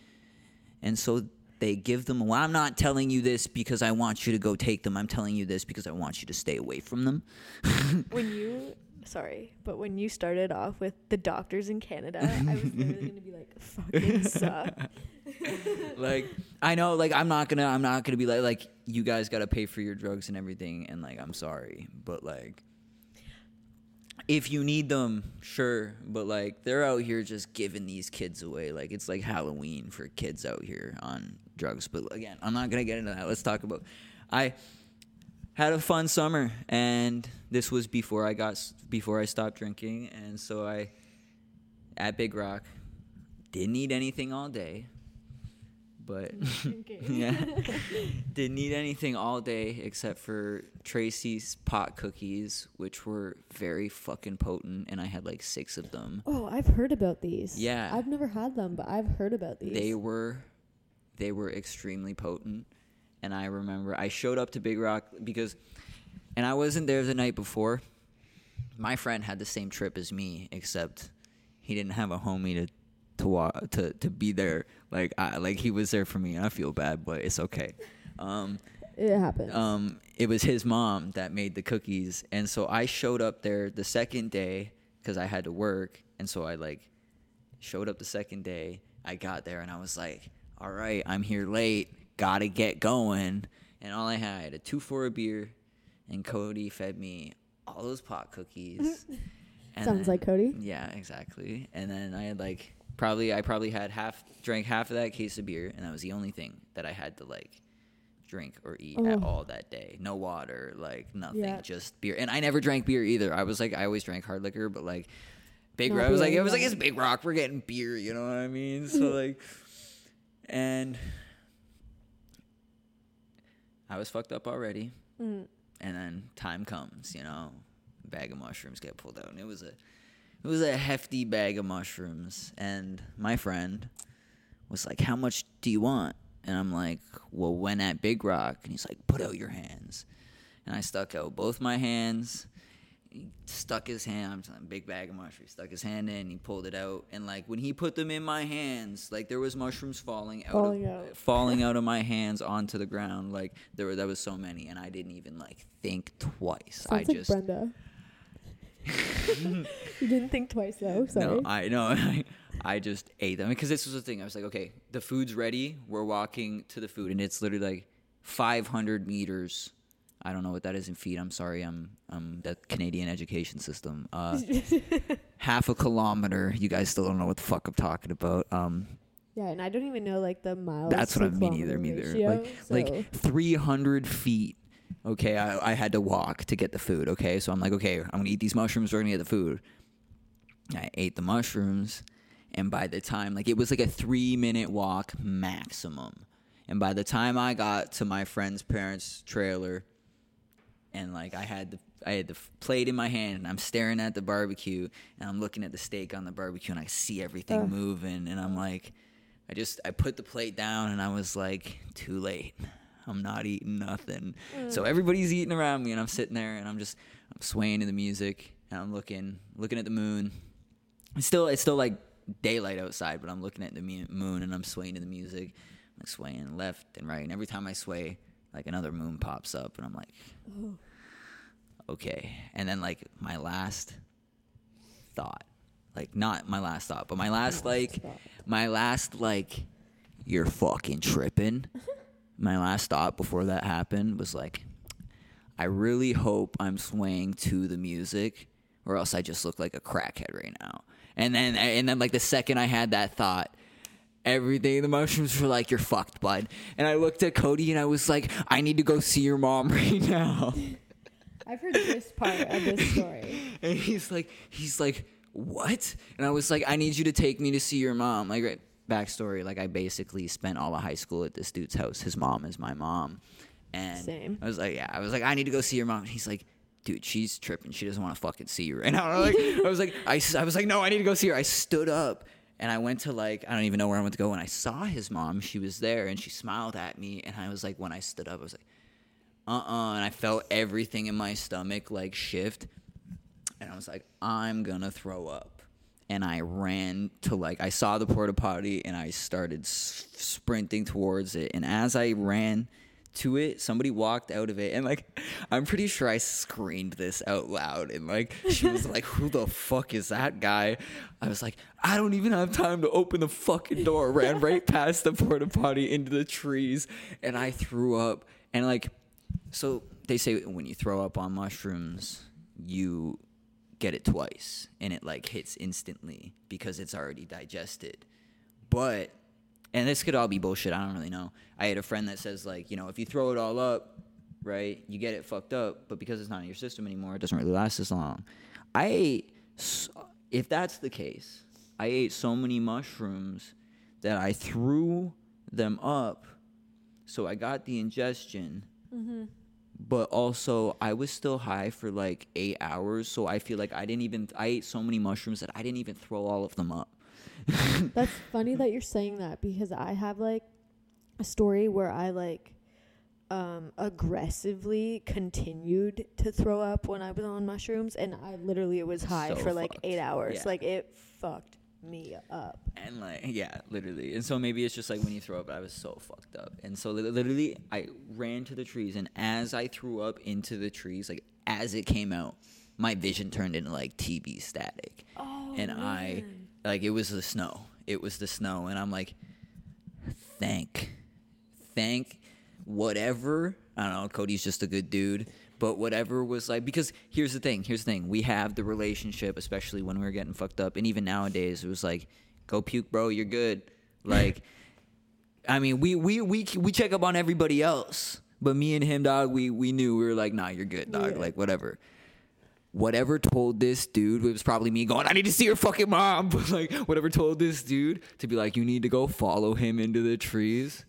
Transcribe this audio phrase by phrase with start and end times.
[0.82, 1.24] and so
[1.60, 2.26] they give them.
[2.26, 4.98] Well, I'm not telling you this because I want you to go take them.
[4.98, 7.22] I'm telling you this because I want you to stay away from them.
[8.10, 8.74] when you
[9.06, 13.22] sorry, but when you started off with the doctors in Canada, I was literally gonna
[13.22, 14.76] be like, fucking suck.
[15.98, 16.28] like
[16.64, 19.46] I know, like I'm not gonna, I'm not gonna be like, like you guys gotta
[19.46, 22.64] pay for your drugs and everything, and like I'm sorry, but like
[24.28, 28.72] if you need them, sure, but like they're out here just giving these kids away.
[28.72, 31.88] Like it's like Halloween for kids out here on drugs.
[31.88, 33.28] But again, I'm not gonna get into that.
[33.28, 33.84] Let's talk about.
[34.32, 34.54] I
[35.54, 40.40] had a fun summer, and this was before I got before I stopped drinking, and
[40.40, 40.90] so I
[41.98, 42.64] at Big Rock
[43.52, 44.88] didn't eat anything all day
[46.06, 46.32] but
[47.10, 47.34] yeah,
[48.34, 54.88] didn't eat anything all day except for Tracy's pot cookies, which were very fucking potent,
[54.90, 56.24] and I had like six of them.
[56.26, 57.60] Oh, I've heard about these.
[57.60, 57.90] Yeah.
[57.94, 59.74] I've never had them, but I've heard about these.
[59.74, 60.38] They were,
[61.18, 62.68] they were extremely potent,
[63.22, 65.56] and I remember I showed up to Big Rock because,
[66.36, 67.82] and I wasn't there the night before.
[68.78, 71.12] My friend had the same trip as me, except
[71.62, 72.74] he didn't have a homie to
[73.24, 74.66] to wa- to to be there.
[74.92, 76.36] Like I like he was there for me.
[76.36, 77.74] And I feel bad, but it's okay.
[78.20, 78.60] Um,
[78.98, 79.54] it happens.
[79.56, 83.70] um, it was his mom that made the cookies, and so I showed up there
[83.70, 86.82] the second day because I had to work, and so I like
[87.60, 88.82] showed up the second day.
[89.06, 91.94] I got there and I was like, "All right, I'm here late.
[92.18, 93.46] Gotta get going."
[93.82, 95.50] And all I had a two for a beer,
[96.10, 97.34] and Cody fed me
[97.68, 99.06] all those pot cookies.
[99.76, 100.54] Sounds then- like Cody.
[100.60, 101.68] Yeah, exactly.
[101.74, 105.38] And then I had like probably I probably had half drank half of that case
[105.38, 107.62] of beer, and that was the only thing that I had to like
[108.28, 109.26] drink or eat at Oh.
[109.26, 109.98] all that day.
[110.00, 111.62] No water, like nothing, Yeah.
[111.62, 112.16] just beer.
[112.18, 113.34] And I never drank beer either.
[113.34, 115.08] I was like I always drank hard liquor, but like
[115.78, 117.24] Big Not Rock, I was like it was like it's Big Rock.
[117.24, 118.88] We're getting beer, you know what I mean?
[118.88, 119.40] So like,
[120.48, 120.98] and
[123.90, 125.48] I was fucked up already Mm.
[125.80, 127.52] and then time comes, you know,
[128.06, 129.72] bag of mushrooms get pulled out, and it was a,
[130.44, 133.90] it was a hefty bag of mushrooms, and my friend
[134.70, 137.00] was like, "How much do you want?" And I'm like,
[137.32, 140.06] "Well, when at Big Rock," and he's like, "Put out your hands,"
[140.66, 142.48] and I stuck out both my hands.
[143.10, 145.38] He stuck his hand, I'm telling- big bag of mushrooms.
[145.42, 148.10] He Stuck his hand in, he pulled it out, and like when he put them
[148.10, 151.16] in my hands, like there was mushrooms falling out, Falling of, out.
[151.18, 153.32] falling out of my hands onto the ground.
[153.32, 156.88] Like there were, that was so many, and I didn't even like think twice.
[156.90, 157.72] I like just Brenda.
[159.42, 159.66] you
[160.08, 161.06] didn't think twice though.
[161.08, 161.26] Sorry.
[161.26, 161.88] no, I know.
[161.88, 162.24] I,
[162.64, 164.22] I just ate them because this was the thing.
[164.22, 165.78] I was like, okay, the food's ready.
[165.88, 167.88] We're walking to the food, and it's literally like
[168.22, 169.72] 500 meters.
[170.26, 171.18] I don't know what that is in feet.
[171.18, 171.64] I'm sorry.
[171.64, 174.08] I'm um the Canadian education system.
[174.14, 174.40] Uh,
[175.38, 176.54] half a kilometer.
[176.58, 178.48] You guys still don't know what the fuck I'm talking about.
[178.52, 178.88] Um,
[179.36, 180.92] yeah, and I don't even know like the miles.
[180.92, 181.78] that's what I mean either.
[181.78, 182.30] Me either.
[182.30, 184.56] Like so- like 300 feet.
[185.06, 187.10] Okay, I, I had to walk to get the food.
[187.10, 188.94] Okay, so I'm like, okay, I'm gonna eat these mushrooms.
[188.94, 189.62] We're gonna get the food.
[190.76, 192.04] I ate the mushrooms,
[192.54, 196.26] and by the time like it was like a three minute walk maximum,
[196.68, 199.84] and by the time I got to my friend's parents' trailer,
[200.94, 204.00] and like I had the I had the plate in my hand, and I'm staring
[204.00, 204.88] at the barbecue,
[205.20, 208.40] and I'm looking at the steak on the barbecue, and I see everything moving, and
[208.40, 208.94] I'm like,
[209.50, 212.54] I just I put the plate down, and I was like, too late.
[213.08, 214.36] I'm not eating nothing.
[214.70, 216.98] So everybody's eating around me, and I'm sitting there, and I'm just
[217.34, 220.32] I'm swaying to the music, and I'm looking looking at the moon.
[221.16, 221.96] It's still it's still like
[222.42, 225.54] daylight outside, but I'm looking at the moon, and I'm swaying to the music,
[226.00, 228.18] like swaying left and right, and every time I sway,
[228.54, 230.10] like another moon pops up, and I'm like,
[231.90, 232.36] okay.
[232.54, 233.94] And then like my last
[235.16, 235.44] thought,
[235.96, 238.02] like not my last thought, but my last like
[238.46, 239.66] my last like
[240.26, 241.66] you're fucking tripping.
[242.38, 244.64] my last thought before that happened was like
[245.58, 248.48] I really hope I'm swaying to the music
[248.86, 250.82] or else I just look like a crackhead right now.
[251.16, 253.56] And then and then like the second I had that thought
[254.26, 256.48] Everything the mushrooms were like, You're fucked, bud.
[256.78, 259.38] And I looked at Cody and I was like, I need to go see your
[259.38, 260.54] mom right now.
[261.46, 263.40] I've heard this part of this story.
[263.62, 265.96] And he's like, he's like, what?
[266.18, 268.28] And I was like, I need you to take me to see your mom.
[268.28, 272.02] Like, right, backstory, like I basically spent all of high school at this dude's house.
[272.02, 273.22] His mom is my mom,
[273.74, 274.38] and Same.
[274.42, 276.00] I was like, yeah, I was like, I need to go see your mom.
[276.00, 276.46] And he's like.
[276.86, 277.72] Dude, she's tripping.
[277.72, 279.10] She doesn't want to fucking see you right now.
[279.10, 279.16] And
[279.66, 281.14] I was like, I was like, I, I was like, no, I need to go
[281.14, 281.34] see her.
[281.34, 282.26] I stood up
[282.60, 284.34] and I went to like, I don't even know where I went to go.
[284.34, 285.40] And I saw his mom.
[285.40, 287.22] She was there and she smiled at me.
[287.24, 288.66] And I was like, when I stood up, I was like,
[289.48, 289.94] uh-uh.
[289.96, 292.68] And I felt everything in my stomach like shift
[293.64, 295.62] and I was like, I'm gonna throw up.
[296.10, 300.86] And I ran to like I saw the porta potty and I started s- sprinting
[300.86, 301.52] towards it.
[301.54, 302.68] And as I ran
[303.16, 305.06] to it, somebody walked out of it, and like
[305.52, 307.92] I'm pretty sure I screamed this out loud.
[307.92, 310.78] And like she was like, "Who the fuck is that guy?"
[311.22, 314.66] I was like, "I don't even have time to open the fucking door." Ran right
[314.66, 316.88] past the porta potty into the trees,
[317.22, 318.26] and I threw up.
[318.52, 318.90] And like,
[319.52, 322.24] so they say when you throw up on mushrooms,
[322.66, 323.20] you
[323.84, 328.06] get it twice and it like hits instantly because it's already digested.
[328.70, 329.12] But
[329.74, 330.72] and this could all be bullshit.
[330.72, 331.34] I don't really know.
[331.60, 334.00] I had a friend that says like, you know, if you throw it all up,
[334.42, 337.20] right, you get it fucked up, but because it's not in your system anymore, it
[337.20, 338.24] doesn't really last as long.
[338.74, 339.38] I ate,
[340.32, 341.44] if that's the case,
[341.78, 343.54] I ate so many mushrooms
[344.02, 345.12] that I threw
[345.52, 346.26] them up,
[347.06, 348.64] so I got the ingestion.
[348.96, 349.24] Mm-hmm.
[349.80, 353.86] But also, I was still high for like eight hours, so I feel like I
[353.86, 354.30] didn't even.
[354.36, 356.90] I ate so many mushrooms that I didn't even throw all of them up.
[357.94, 360.44] That's funny that you're saying that because I have like
[361.20, 362.54] a story where I like
[363.30, 369.04] um aggressively continued to throw up when I was on mushrooms and I literally was
[369.04, 369.86] high So for like fucked.
[369.86, 370.36] 8 hours.
[370.38, 370.42] Yeah.
[370.46, 372.60] Like it fucked me up.
[372.78, 374.16] And like, yeah, literally.
[374.16, 376.54] And so maybe it's just like when you throw up, I was so fucked up.
[376.64, 380.58] And so li- literally, I ran to the trees, and as I threw up into
[380.58, 382.36] the trees, like as it came out,
[382.78, 385.06] my vision turned into like TV static.
[385.18, 386.24] Oh, and I,
[386.64, 387.66] like, it was the snow.
[387.86, 389.14] It was the snow, and I'm like,
[390.40, 390.92] thank,
[391.76, 392.20] thank,
[392.66, 393.56] whatever.
[393.76, 394.10] I don't know.
[394.10, 395.28] Cody's just a good dude.
[395.64, 397.64] But whatever was like, because here's the thing.
[397.64, 398.10] Here's the thing.
[398.10, 401.70] We have the relationship, especially when we were getting fucked up, and even nowadays, it
[401.70, 402.10] was like,
[402.48, 403.08] go puke, bro.
[403.08, 403.62] You're good.
[404.06, 404.42] Like,
[405.48, 409.04] I mean, we we we we check up on everybody else, but me and him,
[409.04, 411.12] dog, we we knew we were like, nah, you're good, dog.
[411.12, 411.18] Yeah.
[411.18, 411.80] Like, whatever.
[412.74, 415.90] Whatever told this dude, it was probably me going, I need to see your fucking
[415.90, 416.28] mom.
[416.34, 419.80] But like, whatever told this dude to be like, you need to go follow him
[419.80, 420.84] into the trees.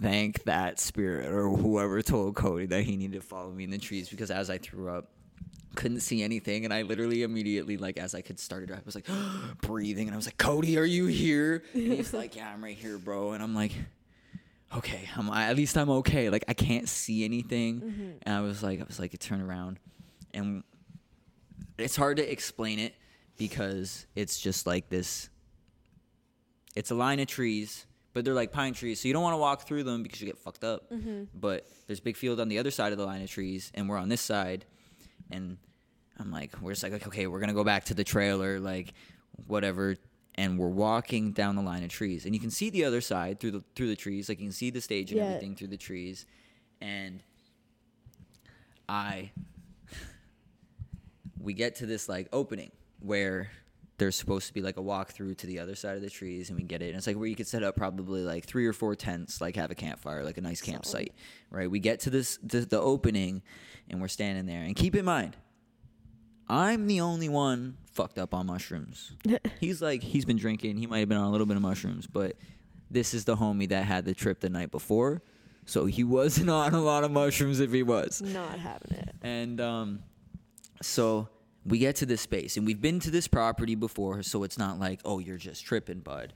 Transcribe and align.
Thank 0.00 0.44
that 0.44 0.80
spirit 0.80 1.30
or 1.30 1.50
whoever 1.50 2.00
told 2.00 2.34
Cody 2.34 2.66
that 2.66 2.84
he 2.84 2.96
needed 2.96 3.20
to 3.20 3.26
follow 3.26 3.50
me 3.50 3.64
in 3.64 3.70
the 3.70 3.78
trees 3.78 4.08
because 4.08 4.30
as 4.30 4.48
I 4.48 4.56
threw 4.56 4.88
up, 4.88 5.10
couldn't 5.74 6.00
see 6.00 6.22
anything. 6.22 6.64
And 6.64 6.72
I 6.72 6.82
literally 6.82 7.22
immediately 7.22 7.76
like 7.76 7.98
as 7.98 8.14
I 8.14 8.22
could 8.22 8.38
start 8.38 8.64
it 8.64 8.70
I 8.70 8.80
was 8.84 8.94
like 8.94 9.06
breathing. 9.62 10.08
And 10.08 10.14
I 10.14 10.16
was 10.16 10.26
like 10.26 10.38
Cody 10.38 10.78
are 10.78 10.84
you 10.84 11.06
here? 11.06 11.64
And 11.74 11.92
he's 11.92 12.12
like 12.14 12.36
yeah 12.36 12.50
I'm 12.52 12.64
right 12.64 12.76
here 12.76 12.98
bro. 12.98 13.32
And 13.32 13.42
I'm 13.42 13.54
like 13.54 13.72
okay 14.76 15.08
I'm 15.16 15.28
at 15.28 15.56
least 15.56 15.76
I'm 15.76 15.90
okay. 15.90 16.30
Like 16.30 16.44
I 16.48 16.54
can't 16.54 16.88
see 16.88 17.24
anything. 17.24 17.80
Mm-hmm. 17.80 18.10
And 18.22 18.34
I 18.34 18.40
was 18.40 18.62
like 18.62 18.80
I 18.80 18.84
was 18.84 18.98
like 18.98 19.18
turn 19.18 19.40
around. 19.42 19.78
And 20.32 20.64
it's 21.76 21.96
hard 21.96 22.16
to 22.16 22.30
explain 22.30 22.78
it 22.78 22.94
because 23.36 24.06
it's 24.14 24.40
just 24.40 24.66
like 24.66 24.88
this 24.88 25.28
it's 26.74 26.90
a 26.90 26.94
line 26.94 27.20
of 27.20 27.26
trees 27.26 27.86
but 28.12 28.24
they're 28.24 28.34
like 28.34 28.52
pine 28.52 28.74
trees 28.74 29.00
so 29.00 29.08
you 29.08 29.14
don't 29.14 29.22
want 29.22 29.34
to 29.34 29.38
walk 29.38 29.66
through 29.66 29.84
them 29.84 30.02
because 30.02 30.20
you 30.20 30.26
get 30.26 30.38
fucked 30.38 30.64
up. 30.64 30.90
Mm-hmm. 30.90 31.24
But 31.34 31.66
there's 31.86 31.98
a 32.00 32.02
big 32.02 32.16
field 32.16 32.40
on 32.40 32.48
the 32.48 32.58
other 32.58 32.70
side 32.70 32.92
of 32.92 32.98
the 32.98 33.06
line 33.06 33.22
of 33.22 33.30
trees 33.30 33.70
and 33.74 33.88
we're 33.88 33.98
on 33.98 34.08
this 34.08 34.20
side 34.20 34.64
and 35.30 35.56
i'm 36.18 36.30
like 36.32 36.50
we're 36.60 36.72
just 36.72 36.82
like 36.82 37.06
okay 37.06 37.26
we're 37.28 37.38
gonna 37.40 37.54
go 37.54 37.62
back 37.64 37.84
to 37.84 37.94
the 37.94 38.02
trailer 38.04 38.58
like 38.58 38.92
whatever 39.46 39.96
and 40.34 40.58
we're 40.58 40.68
walking 40.68 41.32
down 41.32 41.54
the 41.56 41.62
line 41.62 41.82
of 41.82 41.90
trees. 41.90 42.24
And 42.24 42.34
you 42.34 42.40
can 42.40 42.50
see 42.50 42.70
the 42.70 42.84
other 42.84 43.00
side 43.00 43.40
through 43.40 43.50
the 43.50 43.64
through 43.74 43.88
the 43.88 43.96
trees 43.96 44.28
like 44.28 44.38
you 44.38 44.46
can 44.46 44.52
see 44.52 44.70
the 44.70 44.80
stage 44.80 45.10
and 45.10 45.18
Yeah. 45.18 45.26
everything 45.26 45.54
through 45.56 45.68
the 45.68 45.76
trees. 45.76 46.24
And 46.80 47.22
i 48.88 49.30
we 51.40 51.52
get 51.52 51.76
to 51.76 51.86
this 51.86 52.08
like 52.08 52.28
opening 52.32 52.70
where 53.00 53.50
there's 54.00 54.16
supposed 54.16 54.48
to 54.48 54.54
be 54.54 54.62
like 54.62 54.78
a 54.78 54.82
walkthrough 54.82 55.36
to 55.36 55.46
the 55.46 55.58
other 55.60 55.76
side 55.76 55.94
of 55.94 56.02
the 56.02 56.10
trees 56.10 56.48
and 56.48 56.58
we 56.58 56.64
get 56.64 56.80
it. 56.82 56.88
And 56.88 56.96
it's 56.96 57.06
like 57.06 57.16
where 57.16 57.26
you 57.26 57.36
could 57.36 57.46
set 57.46 57.62
up 57.62 57.76
probably 57.76 58.22
like 58.22 58.46
three 58.46 58.66
or 58.66 58.72
four 58.72 58.96
tents 58.96 59.40
like 59.40 59.56
have 59.56 59.70
a 59.70 59.74
campfire 59.74 60.24
like 60.24 60.38
a 60.38 60.40
nice 60.40 60.60
campsite 60.60 61.14
right? 61.50 61.70
We 61.70 61.78
get 61.78 62.00
to 62.00 62.10
this 62.10 62.38
the, 62.42 62.60
the 62.60 62.80
opening 62.80 63.42
and 63.88 64.00
we're 64.00 64.08
standing 64.08 64.46
there. 64.46 64.62
And 64.62 64.74
keep 64.74 64.96
in 64.96 65.04
mind 65.04 65.36
i'm 66.48 66.88
the 66.88 67.00
only 67.00 67.28
one 67.28 67.76
fucked 67.92 68.18
up 68.18 68.34
on 68.34 68.46
mushrooms. 68.46 69.12
He's 69.60 69.80
like 69.80 70.02
he's 70.02 70.24
been 70.24 70.38
drinking. 70.38 70.78
He 70.78 70.86
might 70.86 71.00
have 71.00 71.08
been 71.08 71.18
on 71.18 71.26
a 71.26 71.30
little 71.30 71.46
bit 71.46 71.56
of 71.56 71.62
mushrooms 71.62 72.06
but 72.06 72.36
this 72.90 73.14
is 73.14 73.24
the 73.24 73.36
homie 73.36 73.68
that 73.68 73.84
had 73.84 74.04
the 74.06 74.14
trip 74.14 74.40
the 74.40 74.50
night 74.50 74.70
before. 74.70 75.22
So 75.66 75.84
he 75.84 76.04
wasn't 76.04 76.48
on 76.62 76.72
a 76.74 76.80
lot 76.80 77.04
of 77.04 77.10
mushrooms 77.10 77.60
if 77.60 77.70
he 77.70 77.82
was. 77.82 78.22
Not 78.22 78.58
having 78.58 78.92
it. 78.92 79.14
and 79.22 79.60
um, 79.60 80.02
so 80.82 81.28
we 81.64 81.78
get 81.78 81.96
to 81.96 82.06
this 82.06 82.20
space, 82.20 82.56
and 82.56 82.66
we've 82.66 82.80
been 82.80 83.00
to 83.00 83.10
this 83.10 83.28
property 83.28 83.74
before, 83.74 84.22
so 84.22 84.42
it's 84.42 84.58
not 84.58 84.78
like, 84.78 85.00
oh, 85.04 85.18
you're 85.18 85.36
just 85.36 85.64
tripping, 85.64 86.00
bud. 86.00 86.32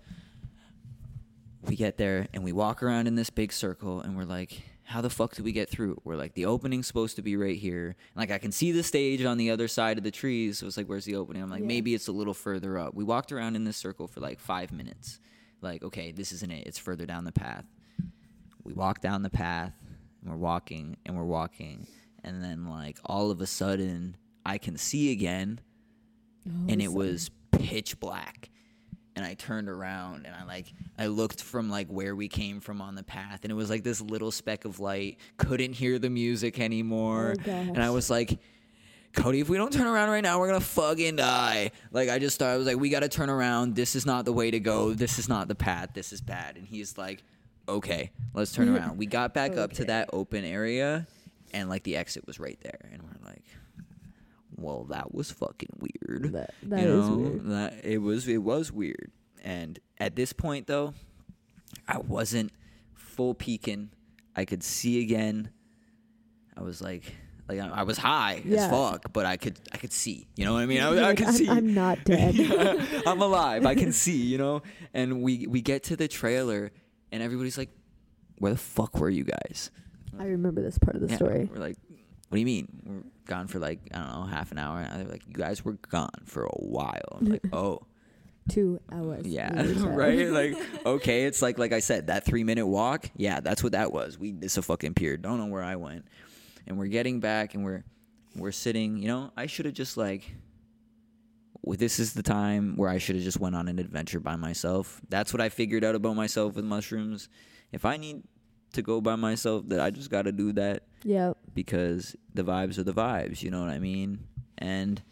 We 1.62 1.76
get 1.76 1.96
there, 1.96 2.28
and 2.34 2.44
we 2.44 2.52
walk 2.52 2.82
around 2.82 3.06
in 3.06 3.14
this 3.14 3.30
big 3.30 3.52
circle, 3.52 4.00
and 4.00 4.16
we're 4.16 4.24
like, 4.24 4.62
how 4.82 5.00
the 5.00 5.08
fuck 5.08 5.34
do 5.34 5.42
we 5.42 5.52
get 5.52 5.70
through? 5.70 5.98
We're 6.04 6.16
like, 6.16 6.34
the 6.34 6.44
opening's 6.44 6.86
supposed 6.86 7.16
to 7.16 7.22
be 7.22 7.36
right 7.36 7.56
here. 7.56 7.96
Like, 8.14 8.30
I 8.30 8.36
can 8.36 8.52
see 8.52 8.70
the 8.70 8.82
stage 8.82 9.24
on 9.24 9.38
the 9.38 9.50
other 9.50 9.66
side 9.66 9.96
of 9.96 10.04
the 10.04 10.10
trees. 10.10 10.58
So 10.58 10.66
it's 10.66 10.76
like, 10.76 10.86
where's 10.86 11.06
the 11.06 11.16
opening? 11.16 11.42
I'm 11.42 11.48
like, 11.48 11.60
Yeah. 11.62 11.66
maybe 11.68 11.94
it's 11.94 12.06
a 12.08 12.12
little 12.12 12.34
further 12.34 12.76
up. 12.78 12.94
We 12.94 13.02
walked 13.02 13.32
around 13.32 13.56
in 13.56 13.64
this 13.64 13.78
circle 13.78 14.06
for 14.06 14.20
like 14.20 14.40
five 14.40 14.72
minutes. 14.72 15.20
Like, 15.62 15.82
okay, 15.82 16.12
this 16.12 16.32
isn't 16.32 16.50
it. 16.52 16.66
It's 16.66 16.78
further 16.78 17.06
down 17.06 17.24
the 17.24 17.32
path 17.32 17.64
we 18.62 18.72
walk 18.72 19.02
down 19.02 19.20
the 19.22 19.28
path 19.30 19.74
and 20.22 20.30
we're 20.30 20.38
walking 20.38 20.96
and 21.04 21.14
we're 21.14 21.22
walking 21.22 21.86
and 22.22 22.42
then 22.42 22.66
like 22.66 22.96
all 23.04 23.30
of 23.30 23.42
a 23.42 23.46
sudden 23.46 24.16
I 24.44 24.58
can 24.58 24.76
see 24.76 25.12
again 25.12 25.60
oh, 26.46 26.50
and 26.68 26.82
it 26.82 26.92
was 26.92 27.30
pitch 27.52 27.98
black 28.00 28.50
and 29.16 29.24
I 29.24 29.34
turned 29.34 29.68
around 29.68 30.26
and 30.26 30.34
I 30.34 30.44
like 30.44 30.72
I 30.98 31.06
looked 31.06 31.42
from 31.42 31.70
like 31.70 31.88
where 31.88 32.16
we 32.16 32.28
came 32.28 32.60
from 32.60 32.80
on 32.80 32.94
the 32.96 33.04
path 33.04 33.40
and 33.44 33.50
it 33.50 33.54
was 33.54 33.70
like 33.70 33.84
this 33.84 34.00
little 34.00 34.30
speck 34.32 34.64
of 34.64 34.80
light 34.80 35.18
couldn't 35.36 35.72
hear 35.74 35.98
the 35.98 36.10
music 36.10 36.58
anymore 36.58 37.34
Oh, 37.46 37.50
and 37.50 37.82
I 37.82 37.90
was 37.90 38.10
like 38.10 38.38
Cody, 39.14 39.38
if 39.38 39.48
we 39.48 39.56
don't 39.56 39.72
turn 39.72 39.86
around 39.86 40.10
right 40.10 40.24
now, 40.24 40.40
we're 40.40 40.48
gonna 40.48 40.58
fucking 40.60 41.14
die. 41.14 41.70
Like 41.92 42.08
I 42.08 42.18
just 42.18 42.40
thought 42.40 42.48
I 42.48 42.56
was 42.56 42.66
like, 42.66 42.78
we 42.78 42.88
gotta 42.90 43.08
turn 43.08 43.30
around. 43.30 43.76
This 43.76 43.94
is 43.94 44.04
not 44.04 44.24
the 44.24 44.32
way 44.32 44.50
to 44.50 44.58
go. 44.58 44.92
This 44.92 45.20
is 45.20 45.28
not 45.28 45.46
the 45.46 45.54
path. 45.54 45.90
This 45.94 46.12
is 46.12 46.20
bad. 46.20 46.56
And 46.56 46.66
he's 46.66 46.98
like, 46.98 47.22
okay, 47.68 48.10
let's 48.34 48.50
turn 48.50 48.68
around. 48.76 48.98
We 48.98 49.06
got 49.06 49.32
back 49.32 49.56
up 49.56 49.72
to 49.74 49.84
that 49.84 50.10
open 50.12 50.44
area, 50.44 51.06
and 51.52 51.68
like 51.68 51.84
the 51.84 51.94
exit 51.94 52.26
was 52.26 52.40
right 52.40 52.58
there, 52.62 52.90
and 52.92 53.02
we're 53.04 53.24
like, 53.24 53.44
well, 54.56 54.84
that 54.84 55.14
was 55.14 55.30
fucking 55.30 55.70
weird. 55.80 56.32
That- 56.32 56.54
that 56.64 56.82
you 56.82 57.00
is 57.00 57.08
weird. 57.10 57.44
That 57.46 57.84
it 57.84 57.98
was 57.98 58.28
it 58.28 58.38
was 58.38 58.72
weird. 58.72 59.10
And 59.42 59.78
at 59.98 60.16
this 60.16 60.32
point 60.32 60.66
though, 60.66 60.94
I 61.88 61.98
wasn't 61.98 62.52
full 62.94 63.34
peaking. 63.34 63.90
I 64.36 64.44
could 64.44 64.62
see 64.62 65.00
again. 65.02 65.50
I 66.56 66.62
was 66.62 66.80
like, 66.80 67.02
like 67.48 67.58
I 67.60 67.68
I 67.68 67.82
was 67.82 67.98
high 67.98 68.42
Yeah. 68.44 68.64
as 68.64 68.70
fuck, 68.70 69.12
but 69.12 69.26
I 69.26 69.36
could 69.36 69.58
I 69.72 69.76
could 69.76 69.92
see. 69.92 70.26
You 70.36 70.44
know 70.44 70.54
what 70.54 70.62
I 70.62 70.66
mean? 70.66 70.80
I 70.80 70.88
like, 70.88 71.18
could 71.18 71.26
I'm, 71.28 71.32
see. 71.34 71.48
I'm 71.48 71.74
not 71.74 72.02
dead. 72.04 72.34
I'm 73.06 73.20
alive. 73.20 73.66
I 73.66 73.74
can 73.74 73.92
see. 73.92 74.16
You 74.22 74.38
know. 74.38 74.62
And 74.94 75.22
we 75.22 75.46
we 75.46 75.60
get 75.60 75.82
to 75.84 75.96
the 75.96 76.08
trailer, 76.08 76.70
and 77.12 77.22
everybody's 77.22 77.58
like, 77.58 77.70
"Where 78.38 78.52
the 78.52 78.58
fuck 78.58 78.98
were 78.98 79.10
you 79.10 79.24
guys?" 79.24 79.70
I 80.18 80.26
remember 80.26 80.62
this 80.62 80.78
part 80.78 80.94
of 80.94 81.02
the 81.02 81.08
Yeah, 81.08 81.16
story. 81.16 81.48
We're 81.52 81.58
like, 81.60 81.76
"What 82.28 82.36
do 82.36 82.38
you 82.40 82.46
mean? 82.46 83.10
Gone 83.26 83.46
for 83.46 83.58
like 83.58 83.80
I 83.92 83.98
don't 83.98 84.08
know 84.08 84.24
half 84.26 84.52
an 84.52 84.58
hour." 84.58 84.80
And 84.80 85.00
they're 85.00 85.12
like, 85.12 85.26
"You 85.26 85.34
guys 85.34 85.64
were 85.64 85.74
gone 85.74 86.10
for 86.24 86.44
a 86.44 86.56
while." 86.56 87.18
I'm 87.20 87.26
like, 87.26 87.46
"Oh." 87.52 87.80
Two 88.46 88.78
hours. 88.92 89.26
Yeah, 89.26 89.50
right. 89.86 90.28
Like, 90.30 90.56
okay, 90.84 91.24
it's 91.24 91.40
like 91.40 91.58
like 91.58 91.72
I 91.72 91.80
said, 91.80 92.08
that 92.08 92.24
three 92.24 92.44
minute 92.44 92.66
walk. 92.66 93.10
Yeah, 93.16 93.40
that's 93.40 93.62
what 93.62 93.72
that 93.72 93.90
was. 93.92 94.18
We 94.18 94.34
it's 94.42 94.58
a 94.58 94.62
fucking 94.62 94.94
pier. 94.94 95.16
Don't 95.16 95.38
know 95.38 95.46
where 95.46 95.62
I 95.62 95.76
went, 95.76 96.04
and 96.66 96.76
we're 96.78 96.88
getting 96.88 97.20
back, 97.20 97.54
and 97.54 97.64
we're 97.64 97.84
we're 98.36 98.52
sitting. 98.52 98.98
You 98.98 99.08
know, 99.08 99.32
I 99.36 99.46
should 99.46 99.64
have 99.64 99.74
just 99.74 99.96
like. 99.96 100.34
This 101.66 101.98
is 101.98 102.12
the 102.12 102.22
time 102.22 102.76
where 102.76 102.90
I 102.90 102.98
should 102.98 103.14
have 103.16 103.24
just 103.24 103.40
went 103.40 103.56
on 103.56 103.68
an 103.68 103.78
adventure 103.78 104.20
by 104.20 104.36
myself. 104.36 105.00
That's 105.08 105.32
what 105.32 105.40
I 105.40 105.48
figured 105.48 105.82
out 105.82 105.94
about 105.94 106.14
myself 106.14 106.56
with 106.56 106.66
mushrooms. 106.66 107.30
If 107.72 107.86
I 107.86 107.96
need 107.96 108.24
to 108.74 108.82
go 108.82 109.00
by 109.00 109.16
myself 109.16 109.68
that 109.68 109.80
I 109.80 109.90
just 109.90 110.10
got 110.10 110.22
to 110.22 110.32
do 110.32 110.52
that 110.52 110.84
Yeah. 111.02 111.32
because 111.54 112.14
the 112.34 112.42
vibes 112.44 112.78
are 112.78 112.84
the 112.84 112.92
vibes, 112.94 113.42
you 113.42 113.50
know 113.50 113.60
what 113.60 113.70
I 113.70 113.78
mean? 113.78 114.20
And 114.58 115.02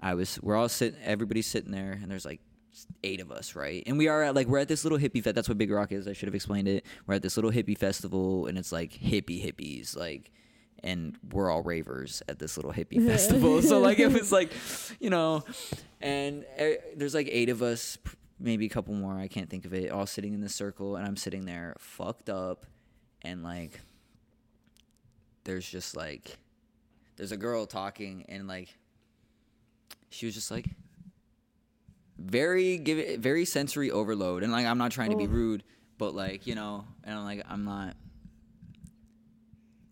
I 0.00 0.14
was 0.14 0.38
we're 0.42 0.56
all 0.56 0.68
sitting 0.68 0.98
everybody's 1.02 1.46
sitting 1.46 1.72
there 1.72 1.92
and 2.00 2.10
there's 2.10 2.24
like 2.24 2.40
eight 3.02 3.20
of 3.20 3.30
us, 3.32 3.54
right? 3.56 3.82
And 3.86 3.96
we 3.98 4.08
are 4.08 4.22
at 4.22 4.34
like 4.34 4.46
we're 4.46 4.58
at 4.58 4.68
this 4.68 4.84
little 4.84 4.98
hippie 4.98 5.22
fest. 5.24 5.34
That's 5.34 5.48
what 5.48 5.56
Big 5.58 5.70
Rock 5.70 5.92
is. 5.92 6.06
I 6.06 6.12
should 6.12 6.26
have 6.28 6.34
explained 6.34 6.68
it. 6.68 6.84
We're 7.06 7.14
at 7.14 7.22
this 7.22 7.36
little 7.36 7.50
hippie 7.50 7.76
festival 7.78 8.46
and 8.46 8.58
it's 8.58 8.72
like 8.72 8.92
hippie 8.92 9.42
hippies 9.44 9.96
like 9.96 10.30
and 10.84 11.16
we're 11.32 11.50
all 11.50 11.62
ravers 11.62 12.22
at 12.28 12.38
this 12.38 12.56
little 12.58 12.72
hippie 12.72 13.04
festival. 13.08 13.62
so 13.62 13.80
like 13.80 13.98
it 13.98 14.12
was 14.12 14.30
like, 14.30 14.52
you 15.00 15.08
know, 15.08 15.42
and 16.02 16.44
uh, 16.60 16.64
there's 16.94 17.14
like 17.14 17.28
eight 17.32 17.48
of 17.48 17.62
us, 17.62 17.96
maybe 18.38 18.66
a 18.66 18.68
couple 18.68 18.94
more, 18.94 19.18
I 19.18 19.28
can't 19.28 19.48
think 19.48 19.64
of 19.64 19.72
it, 19.74 19.90
all 19.90 20.06
sitting 20.06 20.34
in 20.34 20.40
the 20.40 20.48
circle 20.48 20.96
and 20.96 21.06
I'm 21.06 21.16
sitting 21.16 21.44
there 21.46 21.74
fucked 21.78 22.28
up 22.28 22.66
and 23.22 23.42
like 23.42 23.80
there's 25.44 25.68
just 25.68 25.96
like 25.96 26.38
there's 27.16 27.32
a 27.32 27.36
girl 27.36 27.66
talking 27.66 28.24
and 28.28 28.46
like 28.46 28.76
she 30.10 30.26
was 30.26 30.34
just 30.34 30.50
like 30.50 30.66
very 32.18 32.78
give 32.78 32.98
it 32.98 33.20
very 33.20 33.44
sensory 33.44 33.90
overload 33.90 34.42
and 34.42 34.52
like 34.52 34.66
I'm 34.66 34.78
not 34.78 34.90
trying 34.90 35.10
to 35.10 35.16
be 35.16 35.26
Oh. 35.26 35.30
rude 35.30 35.62
but 35.98 36.14
like 36.14 36.46
you 36.46 36.54
know 36.54 36.84
and 37.04 37.18
I'm 37.18 37.24
like 37.24 37.44
I'm 37.48 37.64
not 37.64 37.94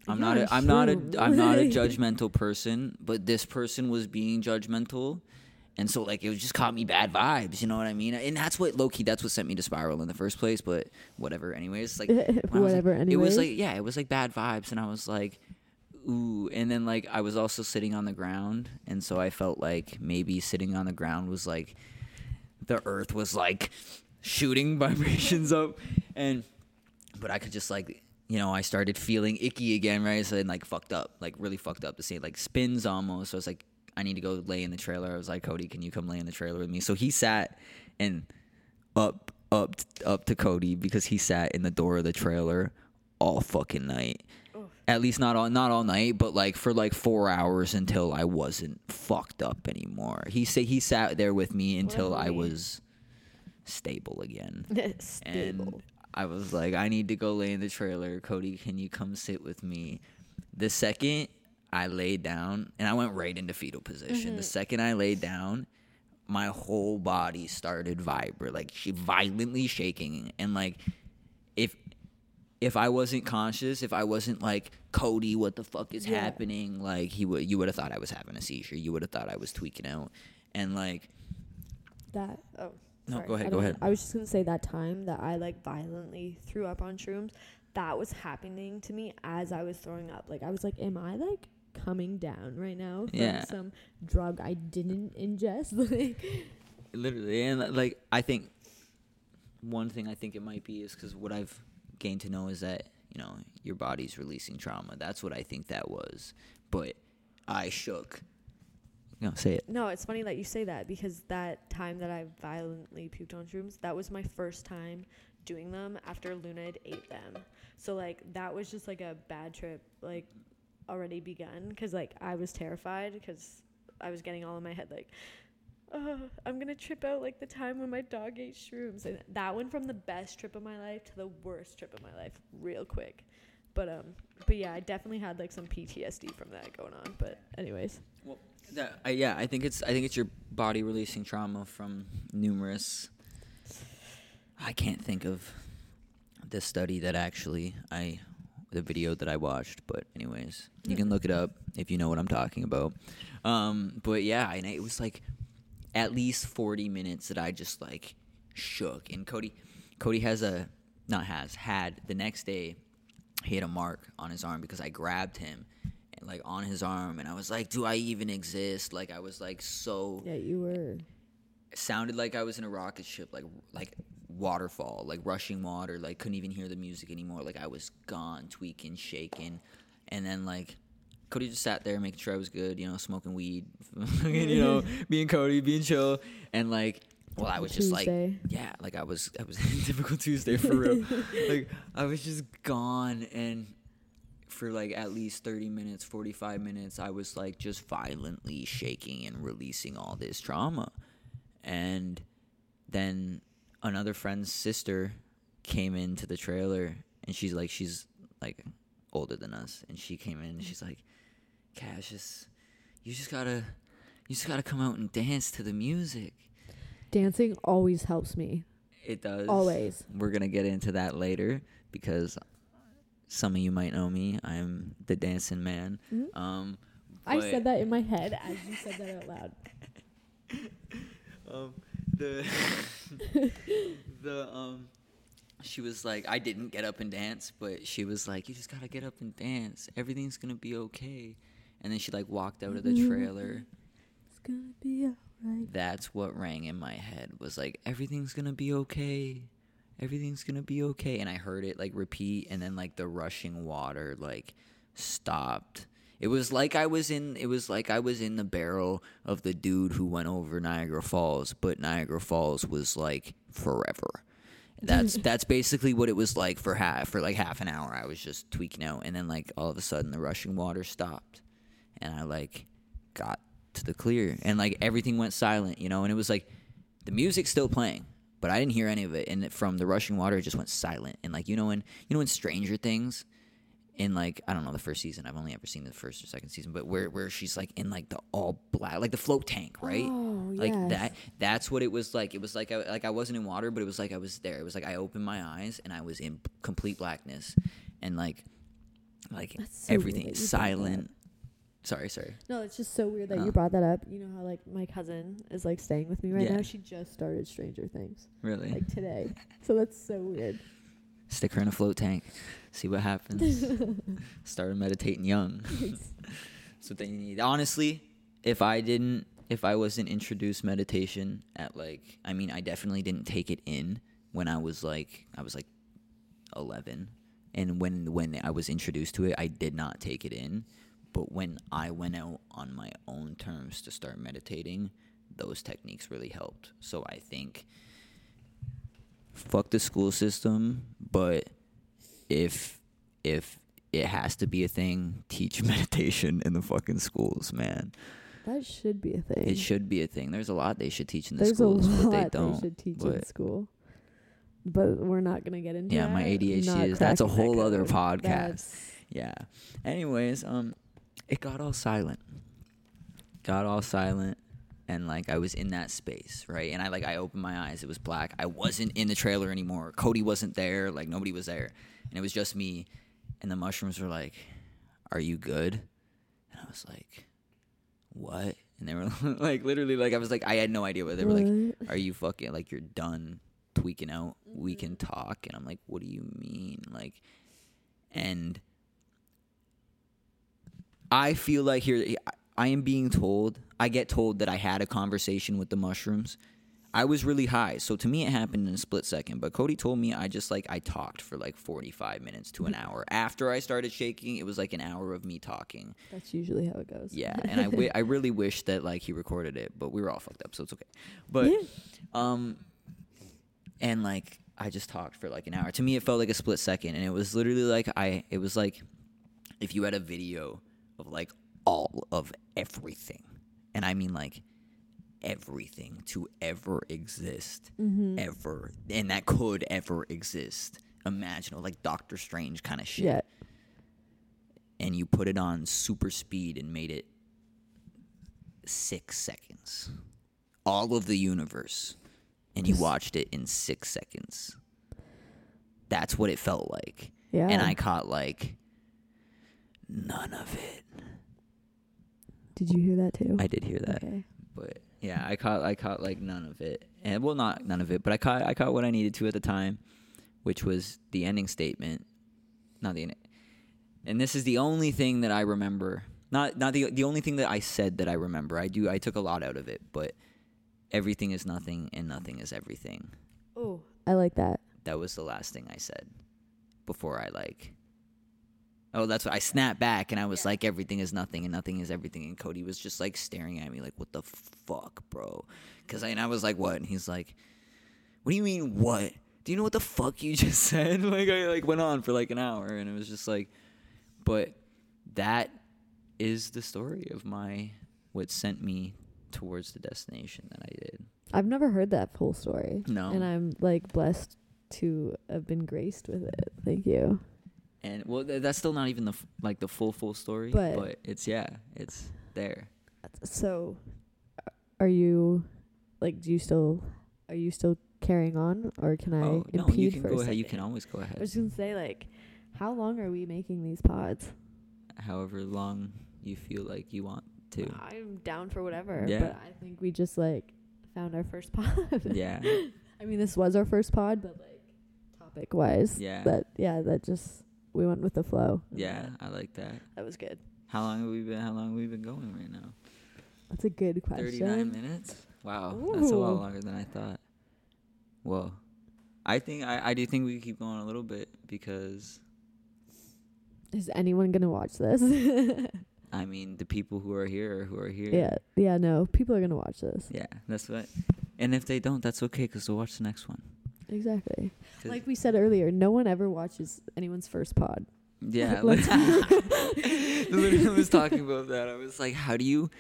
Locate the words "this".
3.27-3.45, 200.15-200.41, 464.21-464.35, 533.19-533.37, 554.79-555.03, 559.81-560.09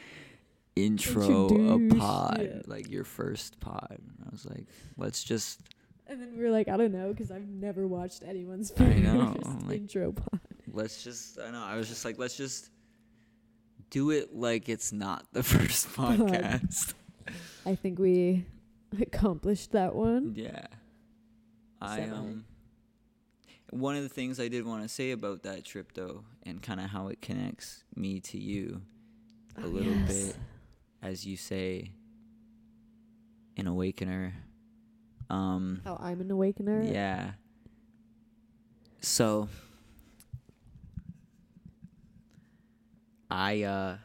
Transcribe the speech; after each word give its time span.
intro 0.76 1.46
a 1.74 1.94
pod, 1.94 2.40
yeah. 2.42 2.62
like 2.66 2.90
your 2.90 3.04
first 3.04 3.60
pod? 3.60 3.98
I 4.26 4.30
was 4.30 4.44
like, 4.46 4.66
let's 4.96 5.22
just 5.22 5.60
And 6.06 6.20
then 6.20 6.36
we 6.36 6.42
were 6.44 6.50
like, 6.50 6.68
I 6.68 6.76
don't 6.76 6.92
know, 6.92 7.10
because 7.12 7.30
I've 7.30 7.46
never 7.48 7.86
watched 7.86 8.22
anyone's 8.26 8.72
I 8.72 8.74
first 8.84 8.98
know, 8.98 9.36
I'm 9.44 9.68
like- 9.68 9.78
intro 9.78 10.12
pod. 10.12 10.40
let's 10.72 11.04
just 11.04 11.38
I 11.38 11.50
know 11.50 11.62
I 11.62 11.76
was 11.76 11.88
just 11.88 12.04
like 12.04 12.18
let's 12.18 12.36
just 12.36 12.70
do 13.90 14.10
it 14.10 14.34
like 14.34 14.68
it's 14.68 14.92
not 14.92 15.26
the 15.32 15.42
first 15.42 15.88
podcast. 15.92 16.94
I 17.66 17.74
think 17.76 17.98
we 17.98 18.44
accomplished 19.00 19.72
that 19.72 19.94
one. 19.94 20.32
yeah. 20.36 20.66
I 21.84 22.08
um 22.08 22.44
one 23.70 23.96
of 23.96 24.02
the 24.02 24.08
things 24.08 24.38
I 24.40 24.48
did 24.48 24.64
want 24.66 24.82
to 24.82 24.88
say 24.88 25.10
about 25.12 25.42
that 25.42 25.64
trip 25.64 25.92
though 25.94 26.24
and 26.44 26.62
kind 26.62 26.80
of 26.80 26.86
how 26.90 27.08
it 27.08 27.20
connects 27.20 27.84
me 27.96 28.20
to 28.20 28.38
you 28.38 28.82
a 29.62 29.66
Oh, 29.66 29.68
little 29.70 29.94
yes. 29.94 30.08
bit 30.08 30.36
as 31.02 31.26
you 31.26 31.36
say 31.36 31.90
an 33.56 33.66
awakener 33.66 34.32
um 35.30 35.80
How 35.84 35.96
I'm 36.00 36.20
an 36.20 36.30
awakener. 36.30 36.82
Yeah. 36.82 37.32
So 39.00 39.48
I 43.30 43.62
uh 43.62 43.96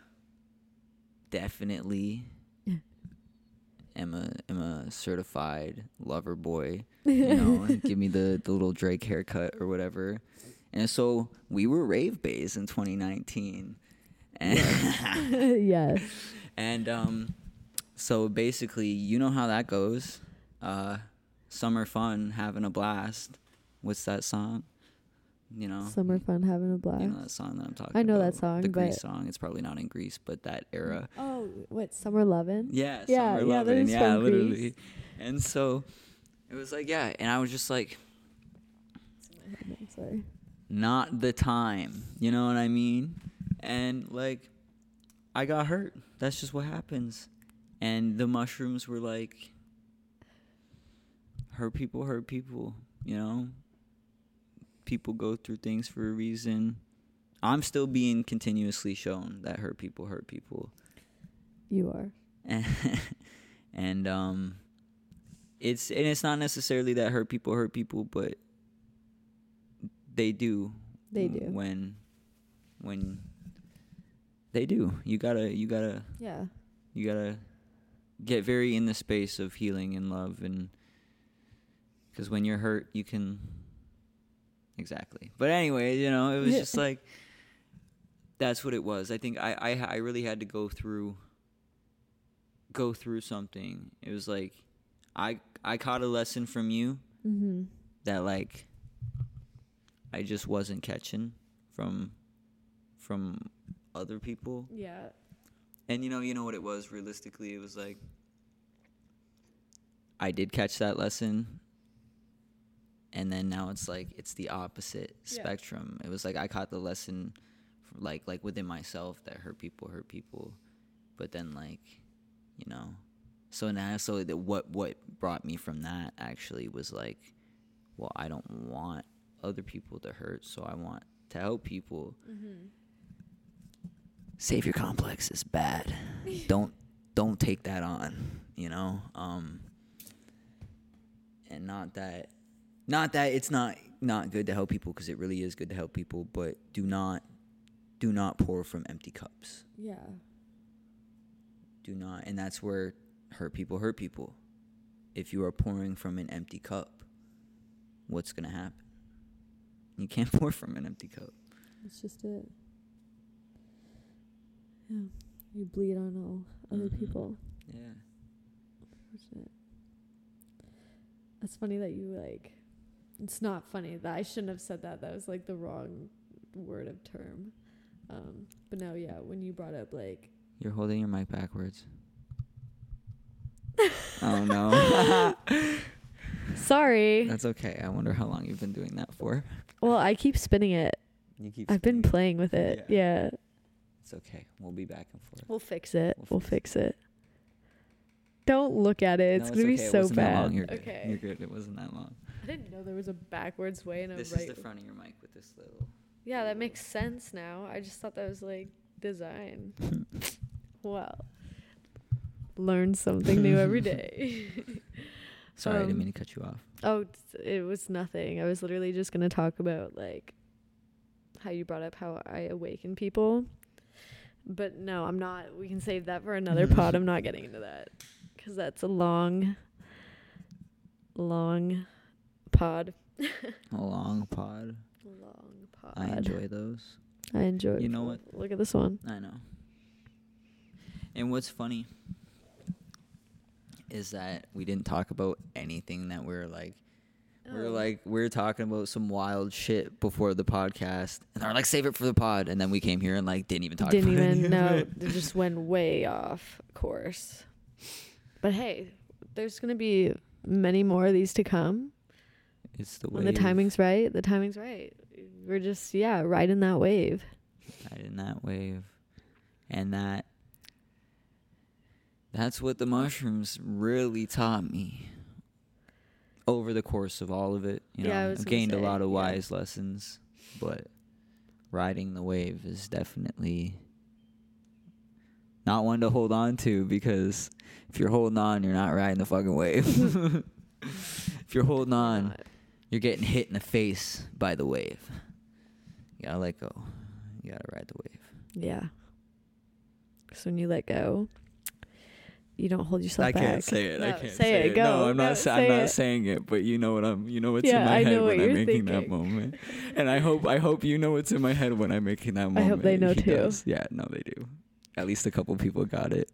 definitely 1.30 2.23
am 3.95 4.13
a 4.13 4.32
am 4.49 4.59
a 4.61 4.91
certified 4.91 5.86
lover 5.99 6.36
boy. 6.36 6.86
You 7.06 7.36
know, 7.36 7.66
give 7.84 7.97
me 7.97 8.08
the, 8.08 8.41
the 8.43 8.52
little 8.52 8.72
Drake 8.74 9.04
haircut 9.04 9.56
or 9.60 9.68
whatever. 9.68 10.18
And 10.74 10.89
so 10.89 11.30
we 11.50 11.66
were 11.68 11.86
rave 11.86 12.22
bays 12.22 12.56
in 12.58 12.68
2019. 12.68 13.76
And 14.38 14.60
yes. 15.62 16.02
and 16.58 16.88
um, 16.88 17.34
so 17.95 18.30
basically, 18.30 18.88
you 18.88 19.20
know 19.20 19.30
how 19.30 19.47
that 19.47 19.68
goes. 19.68 20.20
Uh, 20.62 20.97
summer 21.50 21.86
fun, 21.86 22.32
having 22.32 22.64
a 22.66 22.70
blast. 22.70 23.38
What's 23.82 24.06
that 24.06 24.24
song? 24.24 24.64
You 25.58 25.68
know, 25.68 25.88
Summer 25.88 26.20
fun, 26.20 26.43
having 26.43 26.72
a 26.72 26.78
blast. 26.78 27.02
You 27.02 27.08
know 27.10 27.22
that 27.24 27.32
song 27.32 27.58
that 27.58 27.66
I'm 27.66 27.74
talking. 27.74 27.97
I 27.97 28.04
know 28.04 28.20
that 28.20 28.36
song, 28.36 28.62
the 28.62 28.70
but- 28.70 28.93
song. 28.93 29.26
It's 29.28 29.38
probably 29.39 29.62
not 29.64 29.80
in 29.80 29.88
Grease, 29.88 30.20
but 30.20 30.43
that 30.43 30.66
era. 30.72 31.10
Oh, 31.18 31.47
what 31.70 31.93
summer 31.95 32.24
lovin'? 32.24 32.68
Yeah, 32.70 33.04
Yeah, 33.08 33.38
summer 33.38 33.47
yeah, 33.50 33.58
lovin', 33.58 33.88
yeah, 33.88 34.18
literally. 34.18 34.56
Grease. 34.56 34.74
And 35.20 35.41
so 35.41 35.86
it 36.50 36.56
was 36.56 36.72
like, 36.72 36.88
yeah, 36.89 37.14
and 37.20 37.30
I 37.30 37.39
was 37.39 37.52
just 37.52 37.70
like, 37.70 37.97
Sorry. 39.95 40.24
not 40.70 41.20
the 41.22 41.34
time. 41.34 42.04
You 42.20 42.32
know 42.32 42.47
what 42.47 42.58
I 42.58 42.68
mean? 42.68 43.16
And 43.60 44.08
like, 44.10 44.50
I 45.36 45.45
got 45.45 45.68
hurt. 45.68 45.93
That's 46.20 46.39
just 46.39 46.54
what 46.54 46.66
happens. 46.66 47.28
And 47.82 48.18
the 48.18 48.28
mushrooms 48.28 48.88
were 48.88 49.00
like, 49.00 49.52
hurt 51.54 51.74
people 51.74 52.04
hurt 52.06 52.28
people. 52.28 52.76
You 53.04 53.18
know, 53.18 53.47
people 54.86 55.14
go 55.14 55.36
through 55.36 55.58
things 55.58 55.88
for 55.88 56.08
a 56.08 56.12
reason. 56.12 56.78
I'm 57.41 57.62
still 57.62 57.88
being 57.88 58.24
continuously 58.24 58.93
shown 58.93 59.39
that 59.43 59.60
hurt 59.60 59.78
people 59.78 60.08
hurt 60.08 60.28
people. 60.28 60.72
You 61.70 61.89
are. 61.89 62.12
and, 62.45 62.66
and 63.74 64.08
um 64.08 64.56
it's 65.60 65.89
and 65.91 65.99
it's 66.01 66.24
not 66.24 66.39
necessarily 66.39 66.93
that 66.93 67.12
hurt 67.12 67.30
people 67.30 67.53
hurt 67.53 67.74
people 67.74 68.03
but 68.05 68.36
they 70.16 70.32
do 70.32 70.74
They 71.12 71.28
do. 71.28 71.45
when 71.51 71.95
when 72.82 73.20
they 74.53 74.66
do 74.66 74.93
you 75.03 75.18
gotta 75.18 75.53
you 75.53 75.68
gotta 75.68 76.03
Yeah. 76.20 76.45
you 76.93 77.05
gotta 77.05 77.38
get 78.24 78.43
very 78.43 78.76
in 78.76 78.86
the 78.86 78.93
space 78.93 79.39
of 79.39 79.53
healing 79.53 79.95
and 79.95 80.10
love 80.10 80.39
and 80.43 80.70
because 82.12 82.30
when 82.30 82.43
you're 82.45 82.57
hurt 82.57 82.88
you 82.93 83.03
can 83.03 83.39
exactly 84.78 85.32
but 85.38 85.49
anyway 85.49 85.97
you 85.97 86.10
know 86.10 86.32
it 86.32 86.39
was 86.39 86.53
just 86.53 86.76
like 86.86 86.99
that's 88.38 88.64
what 88.64 88.74
it 88.74 88.84
was 88.84 89.12
i 89.12 89.18
think 89.18 89.38
I, 89.38 89.53
I 89.53 89.93
i 89.93 89.95
really 89.97 90.24
had 90.24 90.39
to 90.39 90.45
go 90.45 90.70
through 90.70 91.18
go 92.72 92.93
through 92.93 93.22
something 93.22 93.91
it 94.01 94.12
was 94.12 94.28
like 94.28 94.53
i 95.16 95.39
i 95.64 95.78
caught 95.78 96.01
a 96.01 96.07
lesson 96.07 96.45
from 96.45 96.70
you 96.70 96.99
Mm-hmm. 97.28 97.64
that 98.05 98.24
like 98.24 98.66
i 100.14 100.22
just 100.24 100.47
wasn't 100.47 100.82
catching 100.82 101.34
from 101.74 102.12
from 102.97 103.49
other 103.93 104.20
people 104.20 104.68
Yeah. 104.72 105.10
and 105.89 106.03
you 106.03 106.10
know, 106.10 106.20
you 106.22 106.34
know 106.34 106.43
what 106.45 106.53
it 106.53 106.64
was 106.64 106.91
realistically, 106.91 107.53
it 107.53 107.60
was 107.60 107.76
like 107.76 107.97
I 110.20 110.32
did 110.32 110.51
catch 110.51 110.78
that 110.80 110.97
lesson. 110.97 111.60
And 113.14 113.32
then 113.32 113.49
now 113.49 113.70
it's 113.70 113.88
like 113.88 114.14
it's 114.18 114.34
the 114.34 114.49
opposite 114.49 115.16
Yeah. 115.26 115.41
spectrum. 115.41 115.99
It 116.03 116.10
was 116.10 116.24
like 116.26 116.36
I 116.36 116.47
caught 116.47 116.70
the 116.70 116.78
lesson 116.80 117.34
like 117.95 118.24
like 118.28 118.43
within 118.43 118.66
myself 118.66 119.20
that 119.26 119.38
hurt 119.38 119.57
people 119.57 119.88
hurt 119.88 120.07
people. 120.07 120.53
But 121.18 121.32
then 121.32 121.53
like, 121.55 122.01
you 122.57 122.66
know, 122.68 122.95
so 123.50 123.72
now 123.72 123.97
so 123.97 124.24
that 124.24 124.38
what 124.38 124.70
what 124.70 124.95
brought 125.20 125.43
me 125.45 125.56
from 125.56 125.82
that 125.82 126.14
actually 126.18 126.68
was 126.68 126.91
like 126.93 127.34
well, 127.97 128.12
I 128.16 128.30
don't 128.30 128.50
want 128.50 129.04
other 129.43 129.62
people 129.62 130.00
to 130.00 130.14
hurt, 130.14 130.45
so 130.45 130.64
I 130.64 130.74
want 130.76 131.04
to 131.32 131.39
help 131.39 131.64
people 131.66 132.16
Mm-hmm. 132.30 132.68
savior 134.38 134.72
complex 134.74 135.30
is 135.32 135.43
bad. 135.43 135.93
don't 136.47 136.74
don't 137.16 137.39
take 137.39 137.64
that 137.64 137.84
on, 137.84 138.39
you 138.56 138.70
know? 138.70 139.02
Um 139.16 139.60
and 141.52 141.66
not 141.68 141.95
that 141.95 142.30
not 142.88 143.14
that 143.14 143.34
it's 143.34 143.52
not 143.52 143.76
not 144.02 144.32
good 144.32 144.45
to 144.45 144.54
help 144.54 144.70
people 144.70 144.93
because 144.93 145.10
it 145.10 145.18
really 145.18 145.43
is 145.43 145.56
good 145.56 145.70
to 145.70 145.76
help 145.76 145.91
people, 145.93 146.26
but 146.32 146.56
do 146.74 146.84
not 146.84 147.22
do 148.00 148.14
not 148.14 148.38
pour 148.38 148.64
from 148.64 148.86
empty 148.88 149.12
cups. 149.12 149.66
Yeah. 149.78 149.95
Do 151.84 151.95
not 151.95 152.24
and 152.26 152.39
that's 152.39 152.64
where 152.64 152.93
hurt 153.34 153.53
people 153.53 153.80
hurt 153.80 153.97
people. 153.97 154.36
If 155.15 155.34
you 155.34 155.43
are 155.43 155.51
pouring 155.51 155.95
from 155.95 156.17
an 156.19 156.30
empty 156.30 156.59
cup, 156.59 157.03
what's 158.07 158.32
going 158.32 158.49
to 158.49 158.55
happen? 158.55 158.73
You 159.97 160.07
can't 160.07 160.32
pour 160.39 160.51
from 160.51 160.75
an 160.77 160.86
empty 160.86 161.07
cup. 161.07 161.32
That's 161.84 162.01
just 162.01 162.23
it. 162.23 162.47
Yeah. 164.89 164.97
You 165.53 165.65
bleed 165.65 165.97
on 165.97 166.15
all 166.17 166.43
other 166.75 166.89
Mhm. 166.89 166.99
people. 166.99 167.36
Yeah. 167.67 167.93
Unfortunate. 169.11 169.51
That's 171.41 171.55
funny 171.55 171.77
that 171.77 171.91
you 171.91 172.07
like. 172.15 172.53
It's 173.21 173.41
not 173.41 173.63
funny 173.71 173.97
that 173.97 174.15
I 174.15 174.21
shouldn't 174.23 174.49
have 174.49 174.61
said 174.61 174.82
that. 174.84 175.01
That 175.01 175.13
was 175.13 175.27
like 175.27 175.45
the 175.45 175.55
wrong 175.55 176.09
word 176.53 176.88
of 176.88 177.03
term. 177.03 177.51
Um, 178.09 178.47
but 178.69 178.80
no, 178.80 178.93
yeah, 178.95 179.19
when 179.19 179.41
you 179.41 179.53
brought 179.53 179.73
up 179.73 179.93
like 179.93 180.30
You're 180.59 180.73
holding 180.73 180.99
your 180.99 181.07
mic 181.07 181.30
backwards. 181.30 181.86
oh 184.21 184.43
no. 184.45 185.36
sorry. 186.55 187.25
That's 187.27 187.45
okay. 187.45 187.80
I 187.84 187.89
wonder 187.89 188.13
how 188.13 188.25
long 188.25 188.45
you've 188.45 188.59
been 188.59 188.73
doing 188.73 188.95
that 188.95 189.13
for. 189.15 189.43
well, 189.82 189.97
I 189.97 190.15
keep 190.15 190.38
spinning 190.38 190.71
it. 190.71 190.97
You 191.39 191.51
keep 191.51 191.71
I've 191.71 191.82
been 191.82 191.99
spinning. 192.01 192.11
playing 192.11 192.38
with 192.38 192.53
it. 192.53 192.86
Yeah. 192.89 193.30
It's 194.01 194.13
okay. 194.13 194.45
We'll 194.59 194.71
be 194.71 194.86
back 194.86 195.07
and 195.13 195.21
forth. 195.21 195.43
We'll 195.47 195.59
fix 195.59 195.93
it. 195.95 196.15
We'll 196.17 196.27
We'll, 196.32 196.39
fix 196.39 196.73
fix 196.73 196.75
it. 196.75 196.95
Don't 198.45 198.73
look 198.75 199.03
at 199.03 199.19
it. 199.19 199.41
It's 199.41 199.49
No, 199.51 199.55
gonna 199.57 199.67
be 199.67 199.73
okay. 199.75 199.84
It 199.86 199.91
so 199.91 199.99
wasn't 199.99 200.15
that 200.17 200.34
long. 200.36 200.47
bad. 200.49 200.53
You're 200.55 200.65
good. 200.65 200.80
Okay. 200.80 201.05
You're 201.07 201.17
good. 201.17 201.41
It 201.41 201.51
wasn't 201.51 201.75
that 201.77 201.93
long. 201.93 202.15
I 202.43 202.45
didn't 202.47 202.71
know 202.71 202.82
there 202.82 202.95
was 202.95 203.07
a 203.07 203.13
backwards 203.13 203.86
way 203.86 204.03
and 204.03 204.11
a 204.13 204.15
This 204.15 204.32
right. 204.32 204.41
is 204.41 204.47
the 204.55 204.61
front 204.61 204.80
of 204.80 204.86
your 204.86 204.95
mic 204.95 205.13
with 205.21 205.34
this 205.34 205.53
little. 205.57 205.88
Yeah, 206.25 206.43
that 206.45 206.57
makes 206.57 206.86
sense 206.86 207.34
now. 207.34 207.67
I 207.71 207.80
just 207.80 207.99
thought 207.99 208.15
that 208.15 208.27
was 208.27 208.41
like 208.41 208.69
design. 208.99 209.73
well, 210.84 211.23
learn 212.60 212.93
something 212.93 213.41
new 213.41 213.57
every 213.57 213.82
day. 213.93 214.47
Sorry, 215.55 215.76
I 215.78 215.80
didn't 215.80 215.93
Um, 215.93 215.97
mean 215.99 216.07
to 216.14 216.14
cut 216.20 216.36
you 216.36 216.41
off. 216.43 216.62
oh, 216.84 217.05
it 217.43 217.62
was 217.66 217.89
nothing. 217.89 218.39
I 218.41 218.45
was 218.45 218.62
literally 218.62 218.93
just 218.93 219.12
gonna 219.12 219.28
talk 219.30 219.60
about 219.60 219.95
like 219.97 220.34
how 221.39 221.49
you 221.51 221.66
brought 221.66 221.84
up 221.84 221.95
how 221.95 222.22
I 222.26 222.41
awaken 222.41 222.95
people. 222.95 223.45
But 224.45 224.78
no, 224.78 225.05
I'm 225.05 225.20
not. 225.20 225.55
We 225.57 225.68
can 225.68 225.82
save 225.82 226.05
that 226.05 226.24
for 226.24 226.34
another 226.34 226.66
pod. 226.76 226.95
I'm 226.95 227.05
not 227.05 227.24
getting 227.24 227.45
into 227.45 227.60
that 227.60 227.89
because 228.36 228.55
that's 228.55 228.84
a 228.84 228.88
long, 228.88 229.55
long 231.16 231.86
pod. 232.51 232.93
A 233.20 233.76
long 233.76 234.26
pod. 234.28 234.76
Long 235.05 235.68
pod. 235.82 235.93
I 235.97 236.07
enjoy 236.18 236.47
those. 236.47 236.95
I 237.34 237.41
enjoy. 237.43 237.78
You 237.80 237.89
know 237.89 238.03
what? 238.03 238.22
Look 238.32 238.51
at 238.51 238.57
this 238.57 238.74
one. 238.74 238.99
I 239.07 239.20
know. 239.20 239.34
And 241.16 241.30
what's 241.32 241.49
funny 241.49 241.86
is 243.92 244.12
that 244.12 244.48
we 244.54 244.66
didn't 244.66 244.86
talk 244.86 245.12
about 245.12 245.38
anything 245.56 246.10
that 246.10 246.24
we're 246.24 246.48
like 246.48 246.74
we're 247.52 247.68
Oh. 247.68 247.72
like 247.72 248.00
we're 248.06 248.30
talking 248.30 248.64
about 248.64 248.88
some 248.90 249.10
wild 249.10 249.52
shit 249.54 250.00
before 250.00 250.34
the 250.36 250.44
podcast 250.46 251.20
and 251.34 251.44
they're 251.44 251.54
like 251.54 251.66
save 251.66 251.86
it 251.88 251.96
for 251.96 252.06
the 252.06 252.14
pod 252.14 252.48
and 252.48 252.62
then 252.62 252.70
we 252.70 252.80
came 252.80 253.02
here 253.02 253.16
and 253.16 253.26
like 253.26 253.48
didn't 253.48 253.64
even 253.64 253.78
talk 253.78 253.90
didn't 253.90 254.12
even 254.12 254.50
know. 254.52 254.68
it. 254.68 254.90
It 255.00 255.10
just 255.10 255.34
went 255.36 255.58
way 255.60 256.06
off 256.06 256.62
course. 256.76 257.44
But 258.42 258.54
hey, 258.54 258.94
there's 259.36 259.60
gonna 259.60 259.76
be 259.76 260.14
many 260.46 260.84
more 260.84 261.08
of 261.08 261.14
these 261.14 261.34
to 261.34 261.44
come 261.44 261.92
It's 262.78 263.00
the 263.00 263.10
when 263.10 263.26
the 263.26 263.34
timing's 263.34 263.80
right. 263.80 264.12
The 264.14 264.22
timing's 264.22 264.56
right. 264.58 264.94
We're 265.48 265.60
just 265.60 265.94
yeah, 265.96 266.22
riding 266.22 266.60
that 266.60 266.80
wave. 266.80 267.24
In 267.96 268.18
that 268.18 268.44
wave. 268.44 268.84
And 269.72 269.94
that 269.94 270.26
that's 272.34 272.61
what 272.61 272.77
the 272.77 272.86
mushrooms 272.86 273.59
really 273.63 274.25
taught 274.27 274.69
me 274.69 275.09
over 276.47 276.73
the 276.73 276.82
course 276.82 277.21
of 277.21 277.32
all 277.32 277.55
of 277.55 277.65
it. 277.65 277.84
You 277.95 278.05
know, 278.05 278.09
Yeah, 278.09 278.27
I've 278.30 278.45
gained 278.45 278.73
a 278.73 278.77
lot 278.80 279.01
of 279.01 279.09
yeah. 279.09 279.13
wise 279.13 279.51
lessons, 279.51 280.19
but 280.59 280.88
riding 281.71 282.13
the 282.13 282.23
wave 282.23 282.65
is 282.65 282.88
definitely 282.88 283.75
not 285.65 285.86
one 285.86 286.01
to 286.01 286.09
hold 286.09 286.32
on 286.32 286.57
to 286.57 286.86
because 286.86 287.49
if 287.89 287.99
you're 287.99 288.09
holding 288.09 288.38
on, 288.38 288.63
you're 288.63 288.73
not 288.73 288.89
riding 288.93 289.19
the 289.19 289.25
fucking 289.25 289.53
wave. 289.53 289.86
if 290.82 291.53
you're 291.53 291.63
holding 291.65 291.93
on, 291.93 292.36
you're 292.89 293.01
getting 293.01 293.23
hit 293.25 293.47
in 293.47 293.53
the 293.53 293.59
face 293.59 294.23
by 294.38 294.55
the 294.55 294.65
wave. 294.65 294.99
You 296.17 296.25
gotta 296.25 296.39
let 296.39 296.59
go. 296.59 296.71
You 297.43 297.51
gotta 297.51 297.65
ride 297.71 297.88
the 297.88 298.01
wave. 298.03 298.19
Yeah. 298.53 298.84
So 300.34 300.49
when 300.49 300.57
you 300.57 300.67
let 300.67 300.86
go, 300.86 301.27
you 302.60 302.70
don't 302.70 302.86
hold 302.86 303.01
yourself 303.03 303.28
back. 303.28 303.36
I 303.38 303.39
back. 303.39 303.49
can't 303.51 303.64
say 303.64 303.86
it. 303.86 304.01
I 304.01 304.12
can't 304.12 304.22
say 304.34 304.43
say, 304.43 304.53
it. 304.62 304.66
it. 304.68 304.76
Go. 304.76 304.84
No, 304.84 305.10
I'm 305.10 305.18
No, 305.18 305.30
not. 305.30 305.38
say 305.38 305.51
I'm 305.51 305.68
not 305.70 305.84
it. 305.86 305.88
saying 305.89 306.26
it. 306.26 306.45
But 306.45 306.64
you 306.64 306.78
know 306.78 306.93
what 306.93 307.05
I'm. 307.05 307.28
You 307.30 307.39
know 307.41 307.51
what's 307.53 307.68
Yeah, 307.68 307.80
in 307.82 307.86
my 307.86 307.95
I 307.97 308.03
head 308.03 308.14
know 308.14 308.24
what 308.24 308.38
when 308.38 308.39
I'm 308.41 308.45
you're 308.55 308.66
making 308.66 308.86
that 308.86 308.91
thinking. 308.93 309.10
moment. 309.10 309.55
And 309.95 310.10
I 310.10 310.20
hope. 310.20 310.45
I 310.47 310.57
hope 310.57 310.84
you 310.84 310.97
know 310.97 311.12
what's 311.12 311.32
in 311.32 311.41
my 311.41 311.53
head 311.53 311.74
when 311.74 311.91
I'm 311.91 312.03
making 312.03 312.36
that 312.36 312.45
moment. 312.45 312.66
I 312.66 312.70
hope 312.70 312.82
they 312.82 312.97
know 312.97 313.10
He 313.14 313.22
too. 313.22 313.36
does. 313.36 313.64
Yeah. 313.66 313.86
No, 313.91 314.05
they 314.10 314.22
do. 314.36 314.47
At 314.97 315.07
least 315.07 315.26
a 315.26 315.32
couple 315.32 315.55
people 315.55 315.86
got 315.86 316.12
it. 316.14 316.30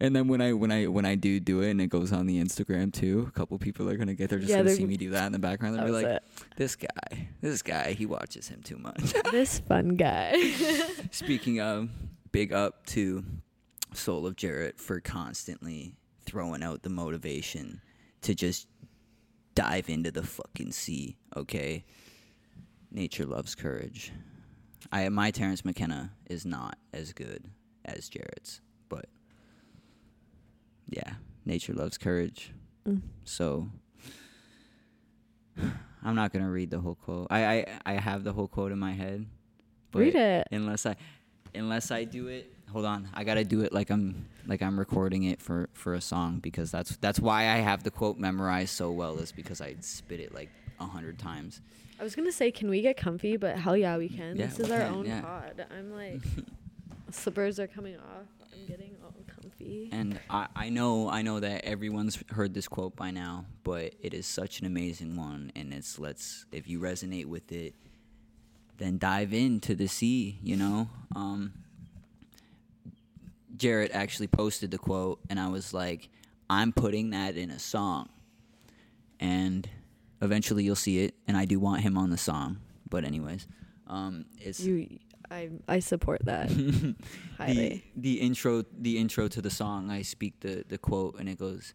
And 0.00 0.14
then 0.14 0.26
when 0.26 0.40
I 0.40 0.52
when 0.52 0.72
I 0.72 0.86
when 0.88 1.04
I 1.06 1.14
do 1.14 1.38
do 1.38 1.62
it 1.62 1.70
and 1.70 1.80
it 1.80 1.86
goes 1.86 2.12
on 2.12 2.26
the 2.26 2.42
Instagram 2.42 2.92
too, 2.92 3.24
a 3.28 3.30
couple 3.30 3.56
people 3.58 3.88
are 3.88 3.96
gonna 3.96 4.14
get 4.14 4.28
there 4.28 4.38
just 4.40 4.50
Yeah, 4.50 4.58
gonna 4.58 4.70
see 4.70 4.84
me 4.84 4.96
do 4.96 5.10
that 5.10 5.24
in 5.26 5.32
the 5.32 5.38
background. 5.38 5.76
They'll 5.76 5.84
be 5.86 5.92
was 5.92 6.02
like, 6.02 6.20
"This 6.56 6.74
guy, 6.74 7.28
this 7.40 7.62
guy, 7.62 7.92
he 7.92 8.04
watches 8.04 8.48
him 8.48 8.60
too 8.62 8.76
much." 8.76 9.14
this 9.30 9.60
fun 9.60 9.90
guy. 9.90 10.34
Speaking 11.12 11.60
of, 11.60 11.88
big 12.32 12.52
up 12.52 12.84
to 12.86 13.24
Soul 13.96 14.26
of 14.26 14.36
Jarrett 14.36 14.78
for 14.78 15.00
constantly 15.00 15.96
throwing 16.24 16.62
out 16.62 16.82
the 16.82 16.90
motivation 16.90 17.80
to 18.22 18.34
just 18.34 18.66
dive 19.54 19.88
into 19.88 20.10
the 20.10 20.22
fucking 20.22 20.72
sea, 20.72 21.16
okay? 21.36 21.84
Nature 22.90 23.26
loves 23.26 23.54
courage. 23.54 24.12
I 24.92 25.08
my 25.08 25.30
Terence 25.30 25.64
McKenna 25.64 26.12
is 26.28 26.44
not 26.44 26.78
as 26.92 27.12
good 27.12 27.44
as 27.84 28.08
Jarrett's, 28.08 28.60
but 28.88 29.06
yeah, 30.88 31.14
nature 31.44 31.72
loves 31.72 31.98
courage. 31.98 32.52
Mm. 32.86 33.02
So 33.24 33.68
I'm 36.04 36.14
not 36.14 36.32
gonna 36.32 36.50
read 36.50 36.70
the 36.70 36.80
whole 36.80 36.96
quote. 36.96 37.28
I 37.30 37.44
I, 37.44 37.66
I 37.86 37.92
have 37.94 38.24
the 38.24 38.32
whole 38.32 38.48
quote 38.48 38.72
in 38.72 38.78
my 38.78 38.92
head. 38.92 39.26
But 39.90 40.00
Read 40.00 40.14
it. 40.14 40.48
Unless 40.50 40.86
I 40.86 40.96
unless 41.54 41.90
I 41.90 42.04
do 42.04 42.28
it 42.28 42.52
hold 42.74 42.84
on. 42.84 43.08
I 43.14 43.22
gotta 43.22 43.44
do 43.44 43.60
it 43.60 43.72
like 43.72 43.88
I'm 43.88 44.26
like 44.46 44.60
I'm 44.60 44.78
recording 44.78 45.22
it 45.22 45.40
for, 45.40 45.68
for 45.74 45.94
a 45.94 46.00
song 46.00 46.40
because 46.40 46.72
that's 46.72 46.96
that's 46.96 47.20
why 47.20 47.42
I 47.42 47.58
have 47.58 47.84
the 47.84 47.90
quote 47.92 48.18
memorized 48.18 48.74
so 48.74 48.90
well 48.90 49.16
is 49.18 49.30
because 49.30 49.60
I 49.60 49.76
spit 49.78 50.18
it 50.18 50.34
like 50.34 50.50
a 50.80 50.84
hundred 50.84 51.16
times. 51.16 51.60
I 52.00 52.02
was 52.02 52.16
gonna 52.16 52.32
say, 52.32 52.50
can 52.50 52.68
we 52.68 52.82
get 52.82 52.96
comfy? 52.96 53.36
But 53.36 53.56
hell 53.56 53.76
yeah, 53.76 53.96
we 53.96 54.08
can. 54.08 54.36
Yeah, 54.36 54.46
this 54.46 54.58
is 54.58 54.72
our 54.72 54.80
can, 54.80 54.94
own 54.94 55.06
yeah. 55.06 55.20
pod. 55.20 55.66
I'm 55.70 55.92
like, 55.94 56.20
slippers 57.12 57.60
are 57.60 57.68
coming 57.68 57.96
off. 57.96 58.26
I'm 58.52 58.66
getting 58.66 58.96
all 59.04 59.14
comfy. 59.40 59.88
And 59.92 60.18
I, 60.28 60.48
I 60.56 60.68
know 60.68 61.08
I 61.08 61.22
know 61.22 61.38
that 61.38 61.64
everyone's 61.64 62.22
heard 62.30 62.54
this 62.54 62.66
quote 62.66 62.96
by 62.96 63.12
now, 63.12 63.46
but 63.62 63.94
it 64.02 64.14
is 64.14 64.26
such 64.26 64.58
an 64.58 64.66
amazing 64.66 65.16
one 65.16 65.52
and 65.54 65.72
it's 65.72 65.98
let's 65.98 66.46
if 66.50 66.68
you 66.68 66.80
resonate 66.80 67.26
with 67.26 67.52
it, 67.52 67.74
then 68.78 68.98
dive 68.98 69.32
into 69.32 69.76
the 69.76 69.86
sea, 69.86 70.40
you 70.42 70.56
know? 70.56 70.88
Um 71.14 71.52
Jarrett 73.56 73.92
actually 73.92 74.26
posted 74.26 74.70
the 74.70 74.78
quote 74.78 75.20
and 75.30 75.38
I 75.38 75.48
was 75.48 75.72
like, 75.74 76.08
I'm 76.50 76.72
putting 76.72 77.10
that 77.10 77.36
in 77.36 77.50
a 77.50 77.58
song. 77.58 78.08
And 79.20 79.68
eventually 80.20 80.64
you'll 80.64 80.76
see 80.76 81.00
it 81.04 81.14
and 81.26 81.36
I 81.36 81.44
do 81.44 81.58
want 81.60 81.82
him 81.82 81.96
on 81.96 82.10
the 82.10 82.16
song. 82.18 82.58
But 82.88 83.04
anyways, 83.04 83.46
um 83.86 84.24
it's 84.40 84.60
You, 84.60 84.98
I, 85.30 85.50
I 85.68 85.78
support 85.80 86.24
that 86.24 86.48
the 86.48 86.94
highly. 87.38 87.84
the 87.96 88.20
intro 88.20 88.64
the 88.78 88.98
intro 88.98 89.26
to 89.28 89.40
the 89.42 89.50
song 89.50 89.90
I 89.90 90.02
speak 90.02 90.40
the 90.40 90.64
the 90.68 90.78
quote 90.78 91.18
and 91.18 91.28
it 91.28 91.38
goes 91.38 91.74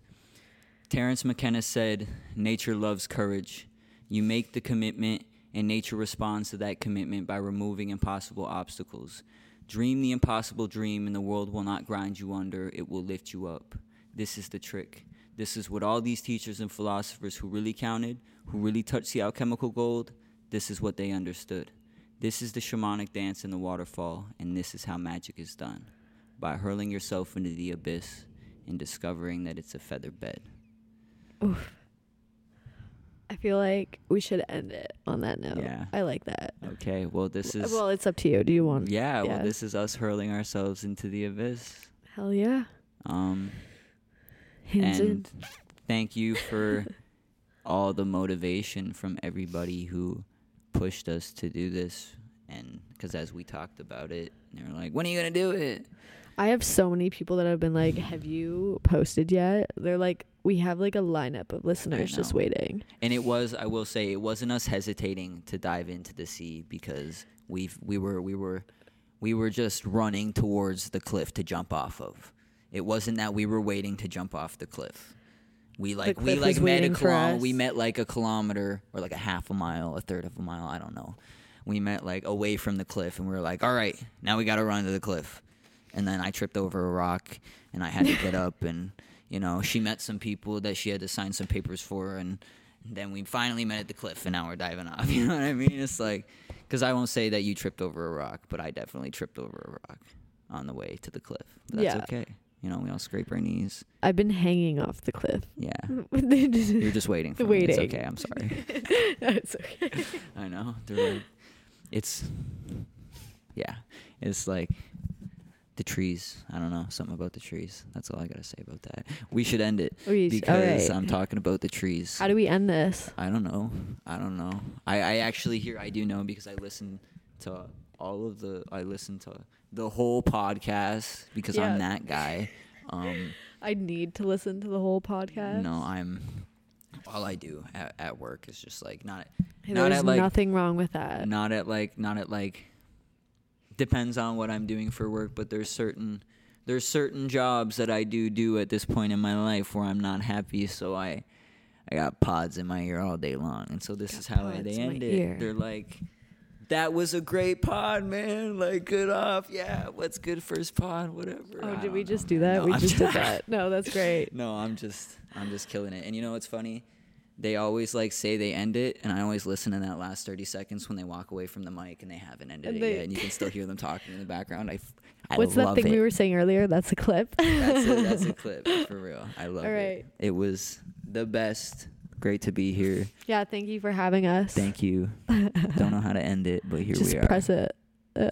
Terence 0.90 1.24
McKenna 1.26 1.62
said 1.62 2.08
nature 2.36 2.76
loves 2.76 3.08
courage 3.08 3.68
you 4.08 4.24
make 4.24 4.54
the 4.54 4.62
commitment 4.62 5.24
and 5.54 5.68
nature 5.68 5.96
responds 5.96 6.52
to 6.52 6.58
that 6.58 6.80
commitment 6.80 7.26
by 7.28 7.38
removing 7.38 7.90
impossible 7.90 8.46
obstacles 8.46 9.24
dream 9.70 10.02
the 10.02 10.12
impossible 10.12 10.68
dream 10.68 11.08
and 11.08 11.16
the 11.16 11.22
world 11.22 11.54
will 11.54 11.64
not 11.64 11.86
grind 11.86 12.20
you 12.20 12.34
under 12.34 12.70
it 12.74 12.90
will 12.90 13.04
lift 13.04 13.32
you 13.32 13.48
up 13.48 13.76
this 14.14 14.38
is 14.38 14.50
the 14.50 14.60
trick 14.60 15.06
this 15.38 15.56
is 15.56 15.70
what 15.70 15.84
all 15.84 16.02
these 16.02 16.22
teachers 16.22 16.60
and 16.60 16.72
philosophers 16.72 17.38
who 17.38 17.48
really 17.48 17.74
counted 17.74 18.20
who 18.48 18.58
really 18.58 18.84
touched 18.84 19.14
the 19.14 19.22
alchemical 19.22 19.70
gold 19.70 20.12
this 20.50 20.70
is 20.70 20.82
what 20.82 20.98
they 20.98 21.12
understood 21.12 21.72
this 22.22 22.42
is 22.42 22.52
the 22.52 22.60
shamanic 22.60 23.14
dance 23.14 23.46
in 23.46 23.50
the 23.50 23.58
waterfall, 23.58 24.28
and 24.40 24.56
this 24.56 24.76
is 24.76 24.84
how 24.84 24.98
magic 24.98 25.40
is 25.40 25.56
done 25.56 25.86
by 26.38 26.58
hurling 26.58 26.92
yourself 26.92 27.38
into 27.38 27.52
the 27.52 27.72
abyss 27.72 28.26
and 28.68 28.78
discovering 28.78 29.46
that 29.46 29.58
it's 29.58 29.74
a 29.74 29.80
feather 29.80 30.12
bed. 30.12 30.42
Oof. 31.42 31.79
I 33.30 33.36
feel 33.36 33.58
like 33.58 34.00
we 34.10 34.20
should 34.20 34.44
end 34.50 34.72
it 34.72 34.92
on 35.06 35.22
that 35.22 35.40
note. 35.40 35.58
Yeah. 35.58 35.86
I 35.94 36.02
like 36.02 36.26
that. 36.26 36.56
Okay, 36.74 37.06
well, 37.06 37.30
this 37.30 37.54
is. 37.54 37.72
well, 37.72 37.90
it's 37.90 38.08
up 38.08 38.16
to 38.18 38.30
you. 38.30 38.44
Do 38.44 38.52
you 38.52 38.66
want? 38.66 38.90
yeah, 38.90 39.22
well, 39.22 39.44
this 39.44 39.62
is 39.62 39.76
us 39.76 39.96
hurling 39.96 40.32
ourselves 40.32 40.84
into 40.84 41.10
the 41.10 41.26
abyss. 41.26 41.88
Hell 42.16 42.34
yeah. 42.34 42.64
Um, 43.06 43.52
in. 44.72 44.84
and 44.84 45.30
thank 45.88 46.16
you 46.16 46.36
for 46.36 46.86
all 47.66 47.94
the 47.94 48.06
motivation 48.06 48.94
from 48.94 49.20
everybody 49.22 49.86
who 49.86 50.24
pushed 50.74 51.08
us 51.08 51.32
to 51.34 51.50
do 51.50 51.70
this. 51.70 52.16
And 52.48 52.80
because 52.90 53.14
as 53.14 53.32
we 53.32 53.44
talked 53.44 53.80
about 53.80 54.12
it, 54.12 54.34
they 54.54 54.64
were 54.64 54.74
like, 54.74 54.92
when 54.92 55.06
are 55.06 55.10
you 55.10 55.20
going 55.20 55.32
to 55.32 55.40
do 55.40 55.52
it? 55.52 55.86
I 56.40 56.48
have 56.48 56.64
so 56.64 56.90
many 56.90 57.10
people 57.10 57.36
that 57.36 57.46
have 57.46 57.60
been 57.60 57.74
like, 57.74 57.98
"Have 57.98 58.24
you 58.24 58.80
posted 58.84 59.30
yet?" 59.30 59.72
They're 59.76 59.98
like, 59.98 60.26
"We 60.42 60.58
have 60.60 60.80
like 60.80 60.96
a 60.96 61.00
lineup 61.00 61.52
of 61.52 61.66
listeners 61.66 62.14
just 62.16 62.34
waiting." 62.34 62.82
And 63.02 63.12
it 63.12 63.26
was, 63.26 63.54
I 63.54 63.66
will 63.66 63.84
say, 63.84 64.14
it 64.14 64.22
wasn't 64.22 64.54
us 64.54 64.66
hesitating 64.66 65.44
to 65.48 65.58
dive 65.58 65.90
into 65.90 66.14
the 66.16 66.26
sea 66.26 66.64
because 66.70 67.26
we've 67.50 67.78
we 67.82 67.98
were 67.98 68.22
we 68.22 68.36
were 68.36 68.64
we 69.20 69.34
were 69.34 69.50
just 69.50 69.84
running 69.84 70.32
towards 70.32 70.92
the 70.92 71.02
cliff 71.02 71.34
to 71.34 71.44
jump 71.44 71.74
off 71.74 72.00
of. 72.00 72.32
It 72.72 72.86
wasn't 72.86 73.18
that 73.18 73.34
we 73.34 73.46
were 73.46 73.60
waiting 73.60 73.98
to 73.98 74.08
jump 74.08 74.34
off 74.34 74.58
the 74.58 74.66
cliff. 74.66 75.14
We 75.78 75.94
like 75.94 76.22
we 76.22 76.36
like 76.36 76.62
met 76.62 76.86
a 76.86 76.90
kilometer. 76.90 77.36
We 77.38 77.52
met 77.52 77.76
like 77.76 77.98
a 77.98 78.06
kilometer 78.06 78.82
or 78.94 79.02
like 79.02 79.12
a 79.12 79.18
half 79.18 79.50
a 79.50 79.54
mile, 79.54 79.98
a 79.98 80.02
third 80.02 80.24
of 80.24 80.38
a 80.38 80.42
mile. 80.42 80.68
I 80.68 80.80
don't 80.80 80.96
know. 80.96 81.18
We 81.66 81.82
met 81.82 82.06
like 82.06 82.26
away 82.26 82.56
from 82.56 82.78
the 82.78 82.86
cliff, 82.86 83.20
and 83.20 83.28
we 83.28 83.34
were 83.34 83.42
like, 83.42 83.62
"All 83.62 83.74
right, 83.74 84.02
now 84.22 84.38
we 84.38 84.46
got 84.46 84.56
to 84.56 84.64
run 84.64 84.86
to 84.86 84.92
the 84.92 85.02
cliff." 85.02 85.42
And 85.94 86.08
then 86.08 86.22
I 86.22 86.32
tripped 86.32 86.58
over 86.58 86.86
a 86.88 86.92
rock, 86.92 87.40
and 87.74 87.84
I 87.84 87.90
had 87.90 88.06
to 88.06 88.16
get 88.18 88.36
up, 88.36 88.62
and 88.62 88.92
you 89.30 89.40
know, 89.40 89.62
she 89.62 89.80
met 89.80 90.02
some 90.02 90.20
people 90.20 90.60
that 90.62 90.76
she 90.78 90.90
had 90.90 91.02
to 91.02 91.08
sign 91.08 91.34
some 91.34 91.48
papers 91.48 91.82
for, 91.82 92.18
and 92.18 92.44
then 92.86 93.12
we 93.12 93.24
finally 93.24 93.66
met 93.66 93.80
at 93.80 93.88
the 93.88 93.94
cliff, 93.94 94.26
and 94.26 94.34
now 94.34 94.48
we're 94.48 94.56
diving 94.56 94.88
off. 94.88 95.08
You 95.10 95.28
know 95.28 95.36
what 95.36 95.44
I 95.44 95.54
mean? 95.54 95.72
It's 95.80 96.00
like, 96.00 96.28
because 96.68 96.82
I 96.84 96.94
won't 96.94 97.10
say 97.10 97.30
that 97.30 97.42
you 97.42 97.54
tripped 97.56 97.82
over 97.82 98.08
a 98.08 98.12
rock, 98.12 98.42
but 98.50 98.60
I 98.60 98.72
definitely 98.72 99.12
tripped 99.12 99.38
over 99.40 99.80
a 99.80 99.92
rock 99.92 100.00
on 100.50 100.66
the 100.68 100.74
way 100.74 100.98
to 101.04 101.12
the 101.12 101.20
cliff. 101.20 101.46
But 101.68 101.76
that's 101.84 101.96
Yeah. 101.96 102.04
okay. 102.04 102.26
You 102.62 102.70
know, 102.70 102.80
we 102.80 102.90
all 102.90 103.00
scrape 103.00 103.32
our 103.32 103.40
knees. 103.40 103.86
I've 104.04 104.16
been 104.18 104.30
hanging 104.32 104.82
off 104.82 105.02
the 105.02 105.12
cliff. 105.14 105.44
Yeah. 105.56 105.72
You're 106.12 106.92
just 106.92 107.08
waiting 107.08 107.34
for 107.34 107.44
me. 107.46 107.60
It's 107.60 107.78
Waiting. 107.78 107.96
okay. 107.96 108.06
I'm 108.06 108.18
sorry. 108.18 108.66
okay. 109.22 110.04
I 110.36 110.48
know. 110.50 110.76
They're 110.86 111.14
like, 111.14 111.22
it's, 111.92 112.24
yeah. 113.56 113.76
It's 114.22 114.46
like, 114.48 114.70
the 115.80 115.84
trees. 115.84 116.38
I 116.54 116.60
don't 116.60 116.70
know 116.70 116.86
something 116.90 117.16
about 117.16 117.34
the 117.34 117.40
trees. 117.40 117.84
That's 117.96 118.12
all 118.12 118.20
I 118.20 118.28
gotta 118.28 118.44
say 118.44 118.58
about 118.68 118.84
that. 118.84 119.08
We 119.32 119.44
should 119.44 119.62
end 119.62 119.80
it 119.82 119.98
We 120.06 120.30
because 120.30 120.64
alright. 120.90 120.92
I'm 120.92 121.08
talking 121.08 121.38
about 121.40 121.62
the 121.62 121.70
trees. 121.70 122.20
How 122.20 122.28
do 122.28 122.36
we 122.36 122.46
end 122.48 122.70
this? 122.70 123.10
I 123.18 123.30
don't 123.30 123.44
know. 123.44 123.72
I 124.06 124.18
don't 124.18 124.38
know. 124.38 124.60
I, 124.86 124.98
I 124.98 125.16
actually 125.18 125.58
hear 125.60 125.80
I 125.80 125.90
do 125.90 126.06
know 126.06 126.24
because 126.24 126.46
I 126.48 126.54
listen 126.56 127.00
to 127.42 127.66
all 127.98 128.28
of 128.28 128.40
the 128.40 128.64
I 128.72 128.84
listen 128.84 129.18
to 129.20 129.34
the 129.74 129.90
whole 129.90 130.22
podcast 130.22 131.26
because 131.34 131.56
Yeah. 131.58 131.72
I'm 131.74 131.80
that 131.80 132.06
guy. 132.06 132.50
Um 132.90 133.32
I 133.62 133.74
need 133.74 134.16
to 134.16 134.24
listen 134.24 134.62
to 134.62 134.68
the 134.68 134.80
whole 134.80 135.02
podcast. 135.02 135.64
no, 135.64 135.82
I'm 135.86 136.22
all 137.08 137.24
I 137.24 137.36
do 137.36 137.64
at, 137.74 137.94
at 137.98 138.18
work 138.20 138.46
is 138.50 138.60
just 138.60 138.84
like 138.84 139.04
not 139.06 139.28
Hey, 139.64 139.74
not 139.74 139.90
There's 139.90 140.00
at, 140.00 140.06
like- 140.06 140.18
nothing 140.22 140.54
wrong 140.54 140.76
with 140.78 140.92
that. 140.94 141.28
not 141.28 141.52
at 141.52 141.68
like 141.68 141.98
not 141.98 142.18
at 142.18 142.30
like 142.30 142.66
depends 143.80 144.18
on 144.20 144.36
what 144.36 144.52
I'm 144.52 144.68
doing 144.68 144.92
for 144.92 145.10
work, 145.10 145.32
but 145.34 145.50
there's 145.50 145.70
certain 145.72 146.22
there's 146.68 146.88
certain 146.88 147.28
jobs 147.30 147.78
that 147.78 147.90
I 147.90 148.04
do 148.04 148.30
do 148.30 148.60
at 148.60 148.70
this 148.70 148.86
point 148.86 149.12
in 149.12 149.20
my 149.20 149.36
life 149.36 149.74
where 149.74 149.86
I'm 149.86 150.00
not 150.00 150.22
happy, 150.22 150.68
so 150.68 150.94
I 150.96 151.24
I 151.92 151.96
got 151.96 152.20
pods 152.20 152.60
in 152.60 152.68
my 152.68 152.82
ear 152.82 153.00
all 153.00 153.18
day 153.18 153.36
long, 153.36 153.66
and 153.72 153.82
so 153.82 153.96
this 153.96 154.12
Got 154.12 154.20
is 154.20 154.28
how 154.28 154.44
they 154.62 154.74
end 154.78 155.02
it. 155.02 155.16
ear. 155.16 155.38
They're 155.40 155.54
like. 155.56 155.98
That 156.68 156.94
was 156.94 157.16
a 157.16 157.22
great 157.22 157.64
pod, 157.64 158.04
man. 158.04 158.60
Like, 158.60 158.86
good 158.86 159.10
off. 159.10 159.48
Yeah, 159.50 159.88
what's 159.88 160.20
good 160.20 160.44
first 160.44 160.76
pod? 160.76 161.10
Whatever. 161.10 161.42
Oh, 161.64 161.74
I 161.74 161.76
did 161.78 161.92
we 161.92 162.02
know, 162.02 162.06
just 162.06 162.28
do 162.28 162.38
that? 162.42 162.58
No, 162.58 162.66
we 162.66 162.74
I'm 162.74 162.80
just 162.80 162.98
did 163.00 163.12
that. 163.14 163.48
No, 163.48 163.72
that's 163.72 163.90
great. 163.92 164.36
no, 164.36 164.54
I'm 164.54 164.76
just 164.76 165.18
I'm 165.36 165.50
just 165.50 165.68
killing 165.68 165.94
it. 165.94 166.06
And 166.06 166.16
you 166.16 166.22
know 166.22 166.34
what's 166.34 166.46
funny? 166.46 166.84
They 167.42 167.56
always 167.56 167.96
like 167.96 168.12
say 168.12 168.36
they 168.36 168.54
end 168.54 168.76
it, 168.76 169.00
and 169.02 169.14
I 169.14 169.22
always 169.22 169.46
listen 169.46 169.72
in 169.74 169.82
that 169.82 169.98
last 169.98 170.26
30 170.26 170.44
seconds 170.44 170.90
when 170.90 170.98
they 170.98 171.06
walk 171.06 171.32
away 171.32 171.48
from 171.48 171.64
the 171.64 171.72
mic 171.72 172.02
and 172.04 172.12
they 172.12 172.18
haven't 172.18 172.52
ended 172.52 172.68
And 172.68 172.78
it 172.78 172.80
they- 172.82 172.96
yet, 172.96 173.04
and 173.06 173.14
you 173.14 173.18
can 173.18 173.32
still 173.32 173.50
hear 173.50 173.66
them 173.66 173.78
talking 173.90 174.14
in 174.14 174.20
the 174.20 174.26
background. 174.26 174.70
I, 174.70 174.74
f- 174.76 174.94
I 175.30 175.38
What's 175.38 175.56
that 175.56 175.74
thing 175.76 175.88
it. 175.88 175.92
we 175.92 176.00
were 176.02 176.10
saying 176.10 176.36
earlier? 176.36 176.68
That's 176.68 176.92
a 176.92 176.96
clip. 176.96 177.36
that's 177.38 177.86
a, 177.88 178.02
that's 178.04 178.26
a 178.26 178.34
clip 178.44 178.68
for 178.88 179.00
real. 179.00 179.26
I 179.38 179.48
love 179.48 179.64
All 179.64 179.72
it. 179.72 179.74
right. 179.74 180.06
It 180.20 180.32
was 180.32 180.80
the 181.10 181.26
best. 181.26 181.88
Great 182.20 182.42
to 182.42 182.52
be 182.52 182.74
here. 182.74 183.08
yeah, 183.28 183.46
thank 183.46 183.68
you 183.70 183.80
for 183.80 183.94
having 183.94 184.26
us. 184.28 184.54
Thank 184.54 184.84
you. 184.84 185.10
Don't 185.30 185.92
know 185.92 186.02
how 186.02 186.12
to 186.12 186.22
end 186.22 186.48
it, 186.48 186.64
but 186.70 186.82
here 186.82 186.96
Just 186.96 187.14
we 187.14 187.20
are. 187.20 187.26
press 187.26 187.48
it. 187.50 187.72
Uh. 188.18 188.32